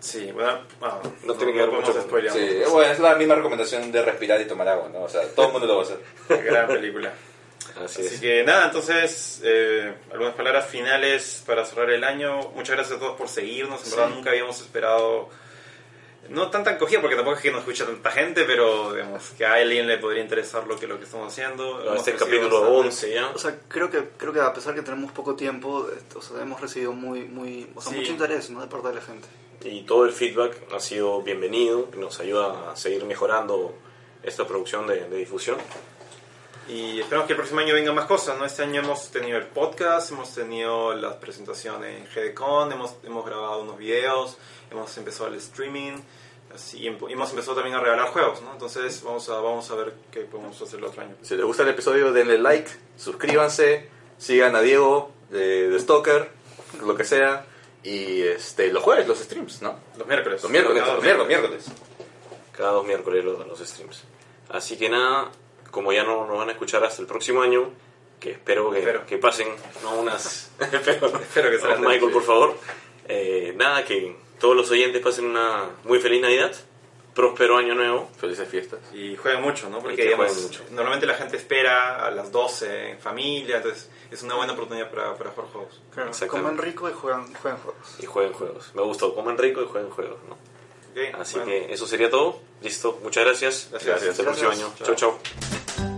Sí, 0.00 0.30
bueno, 0.32 0.60
bueno, 0.80 1.00
No 1.24 1.34
tiene 1.34 1.52
que 1.52 1.58
ver 1.60 1.70
mucho 1.70 1.92
con- 1.92 2.02
Sí, 2.32 2.62
bueno, 2.70 2.92
es 2.92 2.98
la 2.98 3.14
misma 3.16 3.34
recomendación 3.36 3.92
de 3.92 4.02
respirar 4.02 4.40
y 4.40 4.46
tomar 4.46 4.68
agua, 4.68 4.88
¿no? 4.88 5.02
O 5.02 5.08
sea, 5.08 5.22
todo 5.34 5.46
el 5.46 5.52
mundo 5.52 5.66
lo 5.66 5.76
va 5.76 5.82
a 5.82 5.84
hacer. 5.84 6.00
Gran 6.44 6.66
película. 6.68 7.12
Así, 7.84 8.04
Así 8.04 8.14
es. 8.16 8.20
que 8.20 8.42
nada, 8.44 8.66
entonces, 8.66 9.40
eh, 9.44 9.94
algunas 10.12 10.34
palabras 10.34 10.66
finales 10.66 11.42
para 11.46 11.64
cerrar 11.64 11.90
el 11.90 12.04
año. 12.04 12.40
Muchas 12.54 12.76
gracias 12.76 12.96
a 12.96 13.00
todos 13.00 13.16
por 13.16 13.28
seguirnos. 13.28 13.84
En 13.84 13.90
verdad, 13.90 14.08
nunca 14.10 14.30
habíamos 14.30 14.60
esperado. 14.60 15.28
No 16.28 16.50
tanta 16.50 16.70
acogida, 16.70 17.00
porque 17.00 17.16
tampoco 17.16 17.36
es 17.36 17.42
que 17.42 17.50
nos 17.50 17.60
escucha 17.60 17.84
tanta 17.84 18.10
gente, 18.10 18.44
pero 18.44 18.92
digamos 18.94 19.30
que 19.36 19.44
a 19.44 19.54
alguien 19.54 19.86
le 19.86 19.98
podría 19.98 20.22
interesar 20.22 20.66
lo 20.66 20.78
que, 20.78 20.86
lo 20.86 20.98
que 20.98 21.04
estamos 21.04 21.32
haciendo. 21.32 21.82
No, 21.84 21.94
este 21.94 22.14
capítulo 22.14 22.60
bastante- 22.60 22.78
11 22.88 23.14
ya. 23.14 23.30
O 23.34 23.38
sea, 23.38 23.58
creo 23.68 23.90
que, 23.90 24.08
creo 24.16 24.32
que 24.32 24.40
a 24.40 24.52
pesar 24.54 24.74
que 24.74 24.82
tenemos 24.82 25.10
poco 25.12 25.34
tiempo, 25.34 25.88
eh, 25.90 25.98
o 26.14 26.22
sea, 26.22 26.40
hemos 26.40 26.60
recibido 26.60 26.92
muy, 26.92 27.22
muy, 27.24 27.68
o 27.74 27.80
sea, 27.82 27.92
Sí. 27.92 27.98
mucho 27.98 28.12
interés 28.12 28.50
¿no? 28.50 28.60
de 28.60 28.68
parte 28.68 28.88
de 28.88 28.94
la 28.94 29.00
gente. 29.00 29.28
Y 29.64 29.82
todo 29.82 30.04
el 30.04 30.12
feedback 30.12 30.56
ha 30.72 30.80
sido 30.80 31.22
bienvenido, 31.22 31.88
nos 31.96 32.18
ayuda 32.20 32.70
a 32.72 32.76
seguir 32.76 33.04
mejorando 33.04 33.74
esta 34.22 34.46
producción 34.46 34.86
de, 34.86 35.08
de 35.08 35.16
difusión. 35.16 35.58
Y 36.68 37.00
esperamos 37.00 37.26
que 37.26 37.32
el 37.32 37.36
próximo 37.38 37.60
año 37.60 37.74
vengan 37.74 37.94
más 37.94 38.06
cosas, 38.06 38.38
¿no? 38.38 38.44
Este 38.44 38.62
año 38.62 38.80
hemos 38.82 39.10
tenido 39.10 39.36
el 39.36 39.46
podcast, 39.46 40.12
hemos 40.12 40.32
tenido 40.34 40.94
las 40.94 41.14
presentaciones 41.16 41.98
en 42.00 42.06
GDCon, 42.06 42.72
hemos, 42.72 42.94
hemos 43.04 43.26
grabado 43.26 43.62
unos 43.62 43.76
videos, 43.78 44.36
hemos 44.70 44.96
empezado 44.96 45.28
el 45.28 45.34
streaming, 45.34 45.94
así, 46.54 46.78
y 46.78 46.86
em- 46.86 46.98
hemos 47.08 47.30
empezado 47.30 47.56
también 47.56 47.74
a 47.76 47.80
regalar 47.80 48.08
juegos, 48.08 48.42
¿no? 48.42 48.52
Entonces 48.52 49.02
vamos 49.02 49.28
a, 49.28 49.34
vamos 49.40 49.70
a 49.70 49.74
ver 49.74 49.92
qué 50.12 50.20
podemos 50.20 50.60
hacer 50.62 50.78
el 50.78 50.84
otro 50.84 51.02
año. 51.02 51.16
Si 51.22 51.34
les 51.34 51.44
gusta 51.44 51.64
el 51.64 51.70
episodio, 51.70 52.12
denle 52.12 52.38
like, 52.38 52.70
suscríbanse, 52.96 53.88
sigan 54.18 54.54
a 54.54 54.60
Diego 54.62 55.10
de, 55.30 55.68
de 55.68 55.80
Stalker, 55.80 56.30
lo 56.80 56.94
que 56.94 57.04
sea. 57.04 57.44
Y 57.84 58.22
este, 58.22 58.72
los 58.72 58.84
jueves, 58.84 59.08
los 59.08 59.18
streams, 59.18 59.60
¿no? 59.62 59.74
Los 59.98 60.06
miércoles. 60.06 60.40
Los 60.40 60.50
miércoles, 60.52 60.86
los 60.86 61.02
miércoles, 61.02 61.26
miércoles. 61.26 61.64
Cada 62.56 62.70
dos 62.70 62.86
miércoles 62.86 63.24
los, 63.24 63.44
los 63.44 63.58
streams. 63.58 64.04
Así 64.48 64.76
que 64.76 64.88
nada, 64.88 65.32
como 65.72 65.92
ya 65.92 66.04
no 66.04 66.26
nos 66.26 66.38
van 66.38 66.50
a 66.50 66.52
escuchar 66.52 66.84
hasta 66.84 67.02
el 67.02 67.08
próximo 67.08 67.42
año, 67.42 67.70
que 68.20 68.32
espero 68.32 68.70
que, 68.70 68.78
Espero. 68.78 69.04
que 69.04 69.18
pasen 69.18 69.48
no 69.82 69.94
unas... 69.94 70.52
espero, 70.60 71.08
Espero 71.18 71.50
que 71.50 71.58
sea 71.58 71.74
no, 71.76 71.88
Michael, 71.88 72.12
por 72.12 72.22
favor. 72.22 72.56
Eh, 73.08 73.52
nada, 73.56 73.84
que 73.84 74.14
todos 74.38 74.54
los 74.54 74.70
oyentes 74.70 75.02
pasen 75.02 75.24
una 75.24 75.70
muy 75.82 75.98
feliz 75.98 76.22
Navidad, 76.22 76.52
próspero 77.14 77.56
año 77.56 77.74
nuevo. 77.74 78.08
Felices 78.16 78.48
fiestas. 78.48 78.80
Y 78.92 79.16
jueguen 79.16 79.42
mucho, 79.42 79.68
¿no? 79.70 79.80
Porque 79.80 79.96
que 79.96 80.04
digamos, 80.04 80.26
jueguen 80.26 80.44
mucho. 80.44 80.64
normalmente 80.70 81.06
la 81.06 81.14
gente 81.14 81.36
espera 81.38 82.06
a 82.06 82.10
las 82.10 82.30
12 82.30 82.90
en 82.90 82.98
familia, 83.00 83.56
entonces 83.56 83.90
es 84.10 84.22
una 84.22 84.34
buena 84.34 84.52
oportunidad 84.52 84.90
para, 84.90 85.16
para 85.16 85.30
jugar 85.30 85.50
juegos. 85.50 85.80
Claro, 85.92 86.10
coman 86.28 86.58
rico 86.58 86.88
y 86.88 86.92
juegan, 86.92 87.32
juegan 87.34 87.60
juegos. 87.60 87.96
Y 87.98 88.06
jueguen 88.06 88.32
juegos. 88.34 88.70
Me 88.74 88.82
gustó, 88.82 89.14
coman 89.14 89.38
rico 89.38 89.62
y 89.62 89.66
jueguen 89.66 89.90
juegos, 89.90 90.18
¿no? 90.28 90.51
Así 91.18 91.38
bueno. 91.38 91.50
que 91.50 91.72
eso 91.72 91.86
sería 91.86 92.10
todo. 92.10 92.40
Listo, 92.62 93.00
muchas 93.02 93.24
gracias. 93.24 93.68
Gracias. 93.70 94.02
Hasta 94.02 94.22
el 94.22 94.26
próximo 94.26 94.48
Gracias. 94.50 94.66
año. 94.68 94.74
chau. 94.84 94.94
chau. 94.94 95.91